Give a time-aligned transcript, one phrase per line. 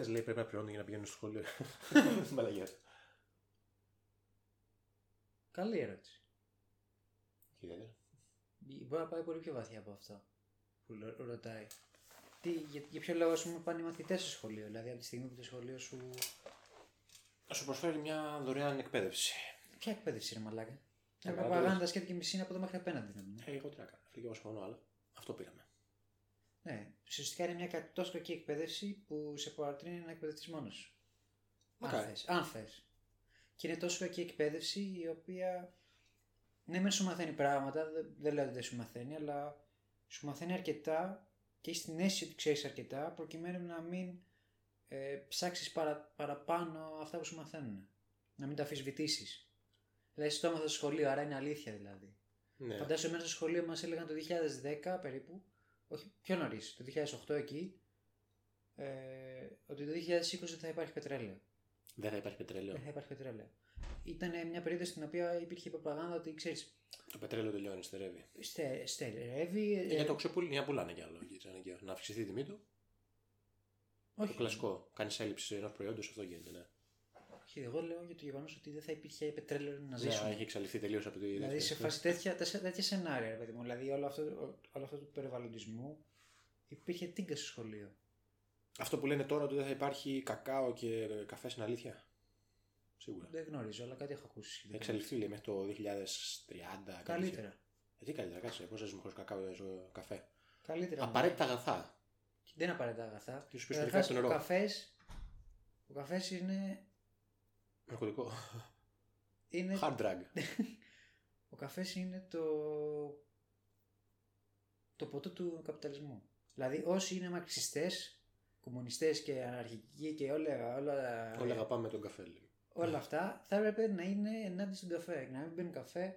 [0.00, 1.42] Μαθητέ λέει πρέπει να πληρώνουν για να πηγαίνουν στο σχολείο.
[2.34, 2.66] Μαλαγιά.
[5.50, 6.20] Καλή ερώτηση.
[7.60, 7.94] Ιδιαίτερα.
[8.58, 10.22] Μπορεί να πάει πολύ πιο βαθιά από αυτό
[10.86, 11.66] που λο- ρωτάει.
[12.40, 15.04] Τι, για, για ποιο λόγο ας πούμε, πάνε οι μαθητές στο σχολείο, δηλαδή από τη
[15.04, 16.10] στιγμή που το σχολείο σου.
[17.48, 19.32] Να σου προσφέρει μια δωρεάν εκπαίδευση.
[19.78, 23.12] Ποια εκπαίδευση είναι μαλάκα; Μια Καλά, προπαγάνδα σκέφτεται και μισή είναι από εδώ μέχρι απέναντι.
[23.16, 23.42] να πούμε.
[23.46, 24.02] Ε, εγώ τι να κάνω.
[24.10, 24.78] Φίλε, εγώ συμφωνώ, αλλά
[25.12, 25.59] αυτό πήραμε.
[26.62, 30.92] Ναι, ουσιαστικά είναι μια κα- τόσο κακή εκπαίδευση που σε παρατρύνει να εκπαιδευτείς μόνος σου.
[31.78, 32.08] Αν Μακάρι.
[32.08, 32.24] θες.
[32.28, 32.84] Αν θες.
[33.56, 35.74] Και είναι τόσο κακή εκπαίδευση η οποία.
[36.64, 39.64] Ναι, μεν σου μαθαίνει πράγματα, δεν, δεν λέω ότι δεν σου μαθαίνει, αλλά
[40.08, 41.28] σου μαθαίνει αρκετά
[41.60, 44.18] και έχει την αίσθηση ότι ξέρεις αρκετά προκειμένου να μην
[44.88, 47.88] ε, ψάξεις παρα, παραπάνω αυτά που σου μαθαίνουν.
[48.34, 49.46] Να μην τα αμφισβητήσει.
[50.14, 52.14] Δηλαδή, στο έμαθα στο σχολείο, άρα είναι αλήθεια δηλαδή.
[52.56, 52.76] Ναι.
[52.76, 55.42] Φαντάζομαι εμένα στο σχολείο μας έλεγαν το 2010 περίπου,
[55.92, 56.84] όχι πιο νωρίς, το
[57.28, 57.80] 2008 εκεί,
[58.74, 61.40] ε, ότι το 2020 δεν θα υπάρχει πετρέλαιο.
[61.94, 62.72] Δεν θα υπάρχει πετρέλαιο.
[62.72, 63.50] Δεν θα υπάρχει πετρέλαιο.
[64.04, 66.78] Ήταν μια περίοδο στην οποία υπήρχε η προπαγάνδα ότι ξέρεις,
[67.12, 68.24] Το πετρέλαιο τελειώνει, στερεύει.
[68.40, 69.74] στε, στερεύει.
[69.74, 70.46] ε, Για το ξεπουλ...
[70.46, 71.18] για να πουλάνε κι άλλο.
[71.22, 71.76] εκεί, σαν αγκαίο.
[71.80, 72.60] Να αυξηθεί η τιμή του.
[74.14, 74.90] όχι, Το κλασικό.
[74.94, 76.50] Κάνεις έλλειψη ενό προϊόντος, αυτό γίνεται.
[76.50, 76.66] Ναι.
[77.50, 80.30] Όχι, εγώ λέω για το γεγονός ότι δεν θα υπήρχε πετρέλαιο να Ναι, ζήσουμε.
[80.30, 81.80] έχει εξαλειφθεί τελείως από τη Δηλαδή σε δεύτερη.
[81.82, 83.62] φάση τέτοια, τέσσερα- τέτοια σενάρια, ρε παιδί μου.
[83.62, 84.22] Δηλαδή όλο αυτό,
[84.72, 86.04] όλο αυτό του περιβαλλοντισμού
[86.68, 87.94] υπήρχε τίγκα στο σχολείο.
[88.78, 92.04] Αυτό που λένε τώρα ότι δεν θα υπάρχει κακάο και καφέ είναι αλήθεια.
[92.96, 93.28] Σίγουρα.
[93.30, 94.68] Δεν γνωρίζω, αλλά κάτι έχω ακούσει.
[94.70, 96.92] Θα εξαλειφθεί λέει μέχρι το 2030.
[96.92, 97.42] κάτι Καλύτερα.
[97.42, 97.58] τέτοιο.
[98.00, 98.62] Ε, τι καλύτερα, κάτσε.
[98.62, 99.56] Πώς ζούμε χωρίς κακάο ή
[99.92, 100.28] καφέ.
[100.62, 101.04] Καλύτερα.
[101.04, 101.94] Απαραίτητα αγαθά.
[102.54, 103.46] Δεν είναι απαραίτητα αγαθά.
[103.50, 104.28] Τι σου πεις Καταρχάς, στο ο νερό.
[104.28, 104.94] καφές,
[105.86, 106.84] ο καφές είναι,
[107.90, 108.30] Ναρκωτικό.
[109.48, 110.16] είναι Hard drug.
[111.52, 112.44] ο καφές είναι το,
[114.96, 116.22] το ποτό του καπιταλισμού.
[116.54, 118.20] Δηλαδή όσοι είναι μαρξιστές,
[118.60, 122.22] κομμουνιστές και αναρχικοί και όλα, όλα, Όλα αγαπάμε τον καφέ.
[122.22, 122.50] λέει.
[122.72, 125.28] όλα αυτά θα έπρεπε να είναι ενάντια στον καφέ.
[125.32, 126.14] Να μην πίνουν καφέ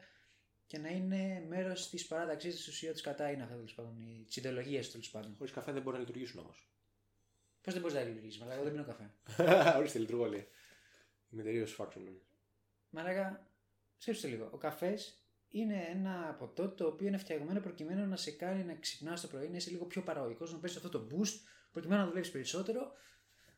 [0.66, 4.28] και να είναι μέρος της παράταξής της ουσία της κατά είναι αυτά τέλος πάντων, οι
[4.34, 5.36] ιδεολογίες τέλος πάντων.
[5.38, 6.68] Χωρίς καφέ δεν μπορεί να λειτουργήσουν όμως.
[7.62, 9.14] Πώς δεν μπορείς να λειτουργήσεις, αλλά εγώ δεν πίνω καφέ.
[9.80, 10.47] Ορίστε, λειτουργώ λέει.
[11.34, 12.22] Είμαι τελείω φάξον.
[12.90, 13.48] Μαλάκα,
[13.98, 14.50] σκέψτε λίγο.
[14.52, 19.22] Ο καφές είναι ένα ποτό το οποίο είναι φτιαγμένο προκειμένου να σε κάνει να ξυπνάς
[19.22, 21.40] το πρωί, να είσαι λίγο πιο παραγωγικός, να παίρνει αυτό το boost,
[21.72, 22.92] προκειμένου να δουλεύει περισσότερο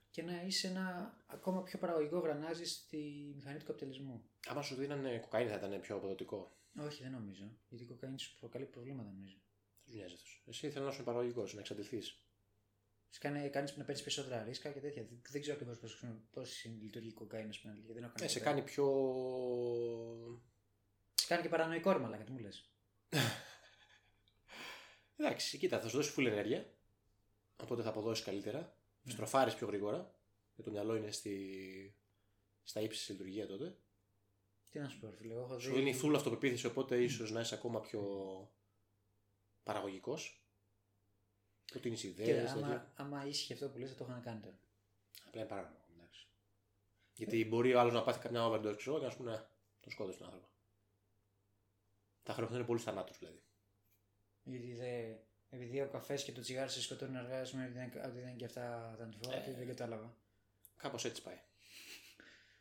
[0.09, 4.29] και να είσαι ένα ακόμα πιο παραγωγικό γρανάζι στη μηχανή του καπιταλισμού.
[4.47, 6.57] Άμα σου δίνανε κοκαίνη θα ήταν πιο αποδοτικό.
[6.79, 7.57] Όχι, δεν νομίζω.
[7.69, 9.37] Γιατί η κοκαίνη σου προκαλεί προβλήματα, νομίζω.
[9.83, 10.43] Δεν σου νοιάζει αυτός.
[10.45, 12.24] Εσύ θέλω να είσαι παραγωγικός, να εξαντληθείς.
[13.15, 15.03] Σε κάνει, κάνεις να παίρνεις περισσότερα ρίσκα και τέτοια.
[15.03, 15.79] Δεν, δεν ξέρω ακριβώς
[16.31, 17.73] πώς λειτουργεί η κοκαίνη, α πούμε.
[17.73, 18.51] γιατί δεν έχω Ε, σε ιδέα.
[18.51, 18.85] κάνει πιο.
[21.13, 22.69] Σε κάνει και παρανοϊκό ρε μαλάκα, τι μου λες.
[25.17, 26.73] Εντάξει, κοίτα, θα σου δώσει full ενέργεια.
[27.63, 28.77] Οπότε θα αποδώσεις καλύτερα.
[29.03, 29.11] Ναι.
[29.11, 30.15] Στροφάρεις πιο γρήγορα.
[30.55, 31.95] Γιατί το μυαλό είναι στη...
[32.63, 33.77] στα ύψης τη λειτουργία τότε.
[34.69, 35.33] Τι να σου πω, ρε φίλε.
[35.33, 38.01] Εγώ έχω Σου δει- δίνει full αυτοπεποίθηση, οπότε ίσως να είσαι ακόμα πιο
[39.63, 40.44] παραγωγικός.
[41.75, 42.49] Ότι είναι οι Και ιδέε.
[42.49, 44.55] άμα, άμα ίσχυε αυτό που λες θα το είχαν κάνει τώρα.
[45.27, 45.75] Απλά είναι παράνομο.
[45.97, 46.27] εντάξει.
[47.13, 49.47] Γιατί μπορεί ο άλλος να πάθει καμιά overdose ξέρω, και να σου πούνε «Α,
[49.81, 50.47] τον σκότωσε τον άνθρωπο.
[52.23, 53.41] Θα χρεωθούν πολλού θανάτους δηλαδή.
[54.43, 55.13] Γιατί δε,
[55.49, 58.21] επειδή ο καφές και το τσιγάρο σε σκοτώνουν αργά, ας πούμε, ότι δεν, ότι δεν
[58.27, 59.53] είναι και αυτά θανατηφόρα, Ε.
[59.57, 60.15] δεν κατάλαβα.
[60.77, 61.33] Κάπως έτσι πάει.
[61.35, 61.39] Α,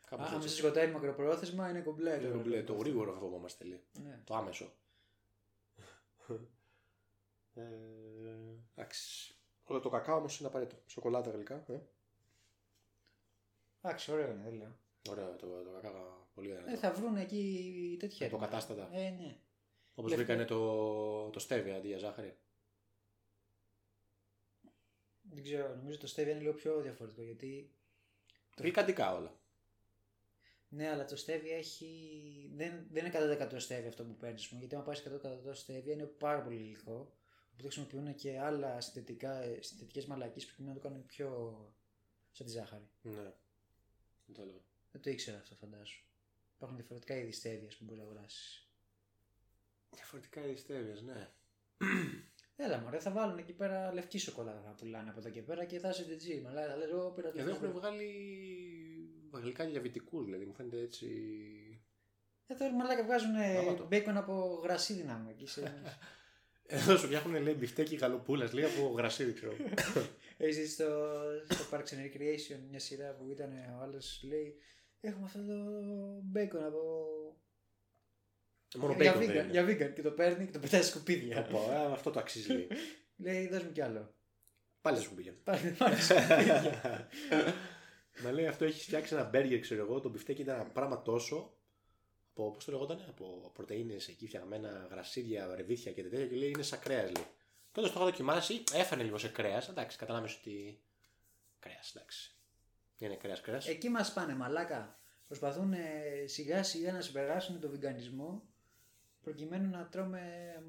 [0.08, 0.48] Κάπω Αν σε έτσι.
[0.56, 2.18] σκοτάει μακροπρόθεσμα είναι κομπλέ.
[2.18, 3.80] Το, μπλε, το γρήγορο φοβόμαστε λίγο.
[4.02, 4.20] Ναι.
[4.24, 4.72] Το άμεσο.
[7.54, 7.62] Ε,
[8.74, 9.34] εντάξει.
[9.64, 10.82] Όλο το κακάο όμως είναι απαραίτητο.
[10.86, 11.64] Σοκολάτα γλυκά.
[11.68, 11.78] Ε.
[13.82, 14.76] Εντάξει, ωραίο είναι, δεν λέω.
[15.10, 16.12] Ωραίο το, το κακάο.
[16.34, 16.76] Πολύ Ε, ωραίο.
[16.76, 18.26] θα βρουν εκεί τέτοια.
[18.26, 18.88] Υποκατάστατα.
[18.92, 19.36] Ε, ναι.
[19.94, 20.24] Όπως Λευκό.
[20.26, 22.36] βρήκανε το, το στέβια αντί για ζάχαρη.
[25.22, 27.70] Δεν ξέρω, νομίζω το stevia είναι λίγο πιο διαφορετικό γιατί.
[28.56, 29.38] Γλυκαντικά όλα.
[30.68, 32.50] Ναι, αλλά το stevia έχει.
[32.54, 36.42] Δεν, δεν είναι 100% stevia αυτό που παίρνεις, γιατί αν πάει 100% stevia είναι πάρα
[36.42, 36.76] πολύ
[37.56, 37.68] υλικό.
[37.68, 41.28] Οπότε χρησιμοποιούν και άλλα συνθετικές μαλακίες προκειμένου να το κάνουν πιο.
[42.32, 42.88] σαν τη ζάχαρη.
[43.02, 43.32] Ναι.
[44.26, 44.64] Δεν το λέω.
[44.92, 46.04] Δεν το ήξερα αυτό, φαντάσου.
[46.56, 48.68] Υπάρχουν διαφορετικά είδη stevia που μπορεί να αγοράσεις.
[49.94, 51.30] Διαφορετικά είδη στέβιας, ναι.
[52.56, 55.78] Έλα μωρέ, θα βάλουν εκεί πέρα λευκή σοκολάτα θα πουλάνε από εδώ και πέρα και
[55.78, 56.42] θα είσαι DG.
[56.42, 57.64] Μαλά, θα λες, εγώ πήρα Εδώ λευκή.
[57.64, 58.08] έχουν βγάλει
[59.32, 61.08] γλυκά διαβητικούς, δηλαδή μου φαίνεται έτσι.
[62.46, 63.86] Εδώ ρε μαλάκα βγάζουν Άμα το.
[63.86, 65.46] μπέικον από γρασίδι να μου εκεί.
[66.66, 69.52] σε- Εδώ σου φτιάχνουν λέει μπιφτέκι γαλοπούλας, λέει από γρασίδι, ξέρω.
[70.36, 70.84] Έχεις δει στο,
[71.48, 74.56] στο Parks and Recreation μια σειρά που ήταν ο άλλος λέει
[75.00, 75.54] Έχουμε αυτό το
[76.22, 76.80] μπέικον από.
[78.76, 79.48] Μόνο για, bacon δεν vegan, είναι.
[79.50, 81.48] για vegan και το παίρνει και το πετάει στα σκουπίδια.
[81.48, 82.52] Οπα, α, αυτό το αξίζει.
[82.52, 82.68] λέει.
[83.16, 84.14] λέει, δώσ' μου κι άλλο.
[84.80, 85.34] Πάλι σε σκουπίδια.
[85.44, 87.08] Πάλι πάλι σε σκουπίδια.
[88.22, 90.00] Μα λέει αυτό έχει φτιάξει ένα μπέργκερ, ξέρω εγώ.
[90.00, 91.56] Το μπιφτέκι ήταν ένα πράγμα τόσο.
[92.36, 96.26] Από, πώς το λεγόταν, από πρωτενε εκεί φτιαγμένα, γρασίδια, ρεβίθια και τέτοια.
[96.26, 97.26] Και λέει είναι σαν κρέας, λέει.
[97.72, 99.68] Τότε το είχα δοκιμάσει, έφανε λίγο σε κρέας.
[99.68, 100.80] Εντάξει, καταλάβει ότι.
[101.58, 102.34] Κρέας, εντάξει.
[102.98, 103.68] Δεν είναι κρέας, κρέας.
[103.68, 104.98] Εκεί μας πάνε μαλάκα.
[105.26, 105.78] Προσπαθούν ε,
[106.26, 108.42] σιγά σιγά να συμπεράσουν τον βιγκανισμό
[109.22, 110.22] προκειμένου να τρώμε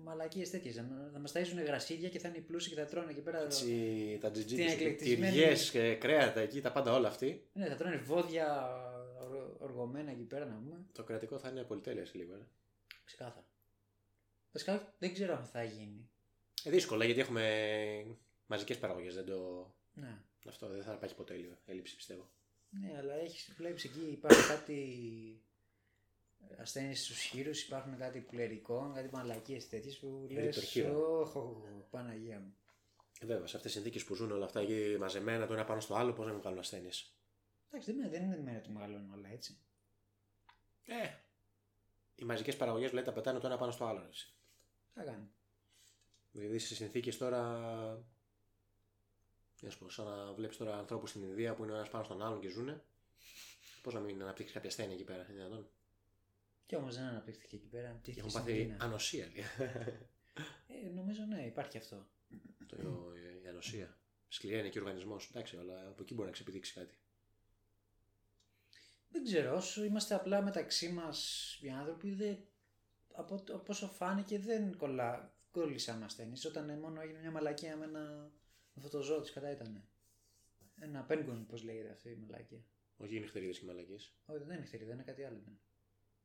[0.04, 0.76] μαλακίες τέτοιες.
[0.76, 0.84] Να,
[1.14, 3.44] να μας ταΐζουν γρασίδια και θα είναι οι πλούσιοι και θα τρώνε εκεί πέρα.
[3.44, 7.48] Έτσι, τα την τζιτζίτια, εκλεκτισμένη- τυριές και κρέατα εκεί, τα πάντα όλα αυτοί.
[7.54, 8.95] Ναι, θα τρώνε βόδια οργ-
[9.60, 10.86] οργωμένα εκεί πέρα να πούμε.
[10.92, 12.34] Το κρατικό θα είναι πολυτέλειας σε λίγο.
[12.34, 12.48] Ε.
[13.06, 13.48] Ξεκάθαρα.
[14.52, 16.10] Βασικά δεν ξέρω αν θα γίνει.
[16.64, 18.18] Ε, δύσκολα γιατί έχουμε
[18.48, 19.14] μαζικές παραγωγές.
[19.16, 19.72] Δεν το...
[19.94, 20.18] Ναι.
[20.48, 22.30] Αυτό δεν θα υπάρχει ποτέ λίγο έλλειψη πιστεύω.
[22.70, 24.80] Ναι, αλλά έχεις, βλέπεις εκεί υπάρχουν κάτι
[26.58, 31.20] ασθένειες στους χείρους, υπάρχουν κάτι πουλερικό, κάτι μαλακίες τέτοιες που Είναι λες το χείρο.
[31.20, 32.56] «Ωχ, ωχ, Παναγία μου.
[33.20, 35.80] Ε, βέβαια, σε αυτές τις συνθήκες που ζουν όλα αυτά εκεί μαζεμένα το ένα πάνω
[35.80, 37.15] στο άλλο, πώς να μην κάνουν ασθένειες.
[37.76, 39.58] Εντάξει, δεν, είναι- δεν είναι μέρα ότι μεγαλώνουν όλα έτσι.
[40.86, 41.08] Ε,
[42.16, 44.00] οι μαζικές παραγωγές λέει τα πετάνε το ένα πάνω στο άλλο.
[44.02, 44.34] ρε, εσύ.
[44.94, 45.32] Τι θα κάνουν;
[46.32, 48.04] Δηλαδή σε συνθήκες τώρα.
[49.56, 51.90] Τι να σου πω, σαν να βλέπεις τώρα ανθρώπους στην Ινδία που είναι ο ένας
[51.90, 52.84] πάνω στον άλλον και ζουνε.
[53.82, 55.70] Πώς να μην αναπτύξεις κάποια ασθένεια εκεί πέρα, είναι δυνατόν;
[56.66, 58.78] Κι όμως δεν αναπτύχθηκε εκεί πέρα, αναπτύχθηκε Έχουν στην πάθει Κίνα.
[58.80, 59.44] ανοσία, λέει.
[60.68, 62.08] Ε, νομίζω ναι, υπάρχει αυτό.
[62.68, 62.78] το,
[63.44, 63.98] η ανοσία.
[64.28, 65.30] Σκληραίνει και ο οργανισμός.
[65.30, 66.98] Εντάξει, αλλά από εκεί μπορεί να ξεπηδείξει κάτι.
[69.10, 71.20] Δεν ξέρω, όσο είμαστε απλά μεταξύ μας
[71.62, 72.38] οι άνθρωποι, δεν,
[73.14, 76.46] από, το- από όσο φάνηκε δεν κολλά, κόλλησαμε ασθένειες.
[76.46, 78.32] Όταν ε, μόνο έγινε μια μαλακία με ένα
[78.74, 79.88] με αυτό το ζώο της κατά ήταν.
[80.80, 82.64] Ένα πένγκον, πώς λέγεται αυτή η μαλακία.
[82.98, 84.14] Όχι νυχτερίδε και μαλακίες.
[84.26, 85.42] Όχι, δεν είναι χτερίδα, είναι κάτι άλλο.
[85.46, 85.54] Ναι.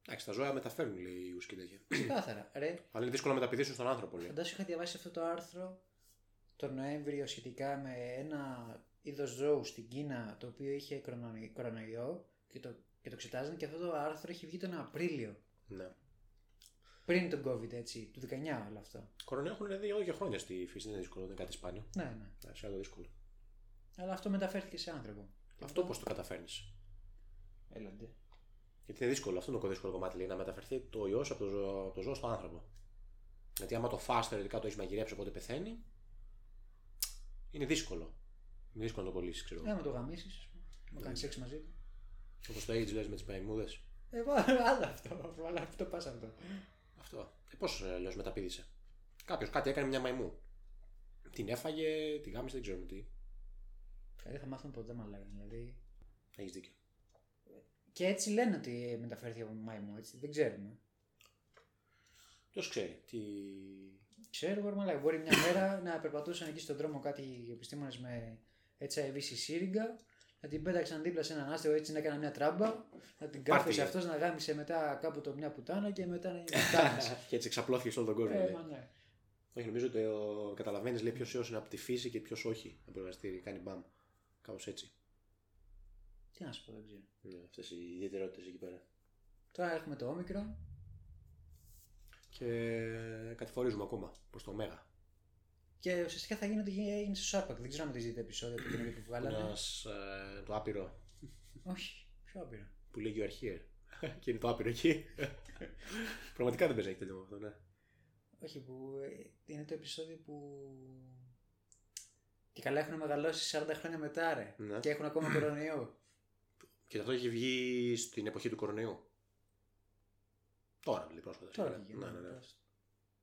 [0.07, 1.81] Εντάξει, τα ζώα μεταφέρουν λέει ιούς και τέτοια.
[1.89, 2.51] Ξεκάθαρα.
[2.55, 4.27] Ρε, Αλλά είναι δύσκολο να μεταπηδήσουν στον άνθρωπο, λέει.
[4.27, 5.83] φαντάσου είχα διαβάσει αυτό το άρθρο
[6.57, 12.61] το Νοέμβριο σχετικά με ένα είδος ζώου στην Κίνα το οποίο είχε κορονο- κορονοϊό και
[12.61, 15.37] το, και το εξετάζαν και αυτό το άρθρο έχει βγει τον Απρίλιο.
[15.67, 15.91] Ναι.
[17.05, 18.25] Πριν τον COVID, έτσι, του 19
[18.69, 19.09] όλο αυτό.
[19.25, 21.87] Κορονοϊό έχουν δηλαδή εδώ και χρόνια στη φύση, δεν είναι δύσκολο, δεν είναι κάτι σπάνιο.
[21.97, 22.31] Ναι, ναι.
[22.43, 23.07] Εντάξει, άλλο δύσκολο.
[23.97, 25.29] Αλλά αυτό μεταφέρθηκε σε άνθρωπο.
[25.63, 26.75] Αυτό πώς το καταφέρνεις;
[27.69, 28.09] Έλαντε.
[28.85, 31.49] Γιατί είναι δύσκολο, αυτό είναι το δύσκολο κομμάτι, λέει, να μεταφερθεί το ιός από το
[31.51, 32.65] ζώο, από το ζώο στο άνθρωπο.
[33.59, 35.85] Γιατί άμα το φας θεωρητικά το έχεις μαγειρέψει οπότε πεθαίνει,
[37.51, 38.15] είναι δύσκολο.
[38.75, 39.63] Είναι δύσκολο να το κολλήσεις, ξέρω.
[39.71, 40.63] Ε, με το γαμίσεις, ας πούμε.
[40.93, 41.05] Να Ναι.
[41.05, 41.75] κάνει σεξ μαζί του.
[42.49, 43.67] Όπως το AIDS λες με τις μαϊμούδε.
[44.11, 45.35] Ε, βα- άλλο αυτό.
[45.47, 46.35] Αλλά αυτό πα αυτό.
[46.99, 47.33] Αυτό.
[47.53, 48.67] Ε, Πώς ε, λες μεταπίδησε.
[49.25, 50.39] Κάποιος κάτι έκανε μια μαϊμού.
[51.31, 53.05] Την έφαγε, τη γάμισε, δεν ξέρουμε τι.
[54.23, 55.27] Δηλαδή θα μάθουμε ποτέ μαλάκα.
[55.33, 55.77] Δηλαδή.
[56.37, 56.73] Έχεις δίκιο.
[57.93, 60.17] Και έτσι λένε ότι μεταφέρθηκε από μαϊμού, έτσι.
[60.19, 60.79] Δεν ξέρουμε.
[62.51, 63.03] Ποιος ξέρει.
[63.07, 63.19] Τι...
[64.31, 64.99] Ξέρω εγώ, μαλάκα.
[64.99, 68.39] Μπορεί μια μέρα να περπατούσαν εκεί στον δρόμο κάτι επιστήμονες με
[68.79, 69.97] HIV στη σύριγγα,
[70.41, 72.85] να την πέταξαν δίπλα σε έναν άστεγο έτσι να έκανα μια τράμπα,
[73.19, 73.81] να την κάφησε Πάρτι.
[73.81, 77.13] αυτός να γάμισε μετά κάπου το μια πουτάνα και μετά να είναι πουτάνας.
[77.29, 78.37] και έτσι εξαπλώθηκε σε όλο τον κόσμο.
[78.39, 78.53] ε, λέει.
[78.53, 78.89] μα ναι.
[79.55, 80.53] Όχι, νομίζω ότι ο...
[80.57, 83.41] καταλαβαίνεις λέει ποιος ιό είναι από τη φύση και ποιος όχι από το εργαστήρι.
[83.41, 83.83] Κάνει μπαμ.
[84.43, 84.91] Κάπως έτσι.
[86.33, 87.01] Τι να σου πω, δεν ξέρω.
[87.23, 88.83] Ναι, Αυτές οι ιδιαιτερότητες εκεί πέρα.
[89.53, 90.57] Τώρα έχουμε το όμικρο.
[92.31, 92.47] Και
[93.37, 94.87] κατηφορίζουμε ακόμα προς το Μέγα.
[95.81, 97.59] Και ουσιαστικά θα γίνει ότι έγινε στο Σάρπακ.
[97.59, 99.37] Δεν ξέρω αν τη δείτε επεισόδιο του καινούργιου που βγάλανε.
[99.37, 99.57] Ένα
[100.39, 101.01] ε, το άπειρο
[101.63, 103.61] Όχι, πιο άπειρο; που λέγει ο Αρχίερ.
[104.21, 105.05] και είναι το άπειρο εκεί.
[106.35, 107.55] Πραγματικά δεν παίζει να έχει τέτοιο με αυτό, ναι.
[108.39, 110.65] Όχι, που ε, είναι το επεισόδιο που.
[112.53, 114.55] Και καλά έχουν μεγαλώσει 40 χρόνια μετά, ρε.
[114.59, 114.81] Ναι.
[114.81, 115.99] Και έχουν ακόμα κορονοϊό.
[116.87, 119.11] Και αυτό έχει βγει στην εποχή του κορονοϊού.
[120.81, 121.51] Τώρα, δηλαδή πρόσφατα.
[121.51, 121.85] Τώρα σίγουρα.
[121.87, 122.05] βγήκε.
[122.05, 122.39] Ναι, ναι, ναι.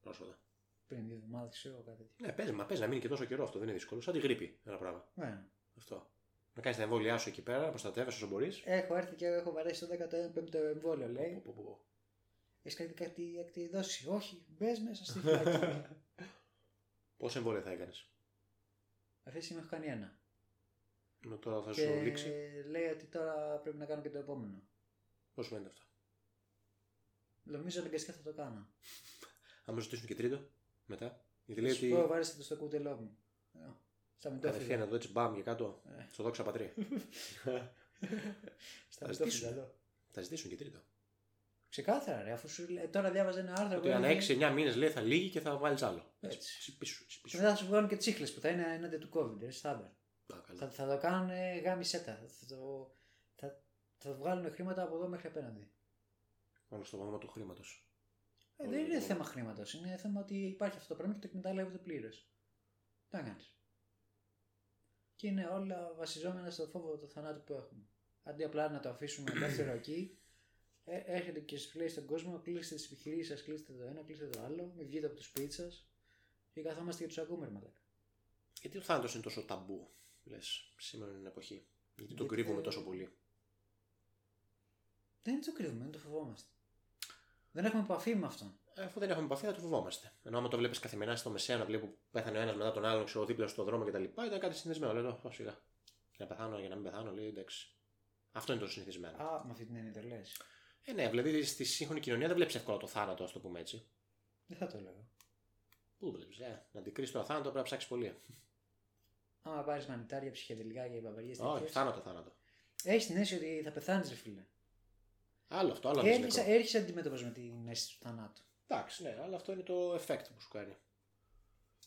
[0.02, 0.40] πρόσφατα.
[0.88, 0.96] Πρόσφατα.
[0.96, 2.26] Πριν δύο εβδομάδες, ξέρω κάτι τέτοιο.
[2.26, 4.02] Ναι, παίζει, μα παίζει να μείνει και τόσο καιρό αυτό, δεν είναι δύσκολο.
[4.02, 5.12] Σαν τη γρήπη ένα πράγμα.
[5.14, 5.44] Ναι.
[5.78, 6.10] Αυτό.
[6.54, 8.62] Να κάνεις τα εμβόλια σου εκεί πέρα, να προστατεύεσαι όσο μπορείς.
[8.66, 11.44] Έχω έρθει και έχω βαρέσει το 15ο εμβόλιο, λέει.
[12.64, 14.08] Έχεις κάτι, κάτι, κάτι δώσει.
[14.10, 15.82] Όχι, μπες μέσα στη φυλακή.
[17.18, 18.12] Πόσα εμβόλια θα έκανες;
[19.24, 20.20] Αυτή τη στιγμή έχω κάνει ένα.
[21.20, 22.30] Με τώρα θα σου Και λήξει.
[22.70, 24.64] λέει ότι τώρα πρέπει να κάνω και το επόμενο.
[25.34, 25.86] Πώς φαίνεται αυτό;
[27.44, 28.68] Νομίζω αναγκαστικά θα το κάνω.
[29.66, 30.50] Αν με ζητήσουν και τρίτο,
[30.88, 31.22] μετά.
[31.46, 32.02] Γιατί Θα λέει σου ότι.
[32.02, 33.18] πω, βάρεστε το στο κουτελό μου.
[33.54, 33.60] Ε,
[34.18, 34.84] Στα Κατευθείαν μητόφυλλα.
[34.84, 35.82] εδώ έτσι μπαμ και κάτω.
[36.00, 36.06] Ε.
[36.12, 36.74] Στο δόξα πατρί.
[38.90, 39.48] Στα Θα μητόφυλλα ζητήσουν.
[39.48, 39.74] εδώ.
[40.10, 40.80] θα ζητήσουν και τρίτο.
[41.70, 43.78] Ξεκάθαρα, ρε, αφού σου λέει, τώρα διάβαζα ένα άρθρο.
[43.78, 46.12] Ότι που ανά έλεγε- 6-9 μήνες λέει θα λύγει και θα βάλεις άλλο.
[46.20, 46.38] Έτσι.
[46.38, 46.78] Έτσι.
[46.78, 47.38] Πίσω, έτσι, Και πίσω.
[47.38, 49.86] μετά θα σου βγάλουν και τσίχλες που θα είναι ενάντια του COVID, ρε, στάνταρ.
[49.86, 50.60] Α, καλά.
[50.60, 51.30] Θα, θα το κάνουν
[51.64, 52.24] γάμισέ τα.
[52.28, 52.92] Θα, το,
[53.36, 53.62] θα,
[53.98, 55.72] θα βγάλουν χρήματα από εδώ μέχρι απέναντι.
[56.70, 57.87] Μόνο στο όνομα του χρήματος.
[58.58, 59.74] Ε, δεν είναι θέμα χρήματος.
[59.74, 62.30] Είναι θέμα ότι υπάρχει αυτό το πράγμα και το εκμεταλλεύεται πλήρως.
[63.10, 63.52] Τι να κάνεις.
[65.16, 67.88] και είναι όλα βασιζόμενα στο φόβο του θανάτου που έχουμε.
[68.24, 70.18] Αντί απλά να το αφήσουμε ελεύθερο εκεί,
[70.84, 74.28] ε, έρχεται και σου λέει στον κόσμο: Κλείστε τις επιχειρήσεις σας, κλείστε το ένα, κλείστε
[74.28, 75.90] το άλλο, μην βγείτε από το σπίτι σας
[76.52, 77.82] και καθόμαστε και τους ακούμε, ρε μαλάκα.
[78.62, 79.92] Γιατί ο θάνατος είναι τόσο ταμπού,
[80.24, 83.18] λες, σήμερα την εποχή; Γιατί το Γιατί- κρύβουμε τόσο πολύ;
[85.24, 86.50] Δεν το κρύβουμε, δεν το φοβόμαστε.
[87.58, 88.60] Δεν έχουμε επαφή με αυτόν.
[88.74, 90.12] Ε, Αφού δεν έχουμε επαφή, θα το φοβόμαστε.
[90.24, 92.86] Ενώ άμα το βλέπεις καθημερινά στο μεσαία να βλέπει που πέθανε ο ένας μετά τον
[92.86, 94.04] άλλον, ξέρω δίπλα στον δρόμο κτλ.
[94.04, 94.94] Ήταν κάτι συνηθισμένο.
[95.02, 95.52] Λέω, «Ω, σιγά.
[96.16, 97.68] Για να πεθάνω, για να μην πεθάνω, λέει εντάξει.
[98.32, 99.18] Αυτό είναι το συνηθισμένο.
[99.24, 100.42] Α, με αυτή την έννοια το λες.
[100.84, 103.88] Ε, ναι, δηλαδή στη σύγχρονη κοινωνία δεν βλέπεις εύκολα το θάνατο, ας το πούμε έτσι.
[104.46, 105.08] Δεν θα το λέω.
[105.98, 108.16] Πού βλέπεις, ε, να αντικρίσεις το θάνατο πρέπει να ψάξεις πολύ.
[109.42, 111.72] Άμα πάρεις μανιτάρια, ψυχεδελικά και μπαμπαριέ Όχι, τέτοιες.
[111.72, 112.32] θάνατο, θάνατο.
[112.84, 114.46] Έχεις την αίσθηση ότι θα πεθάνεις, ρε φίλε.
[115.48, 116.52] Άλλο αυτό, άλλο Έρχεσαι, αντίστοιχο.
[116.52, 118.42] έρχεσαι αντιμέτωπος με την αίσθηση του θανάτου.
[118.68, 120.76] Εντάξει, ναι, αλλά αυτό είναι το effect που σου κάνει.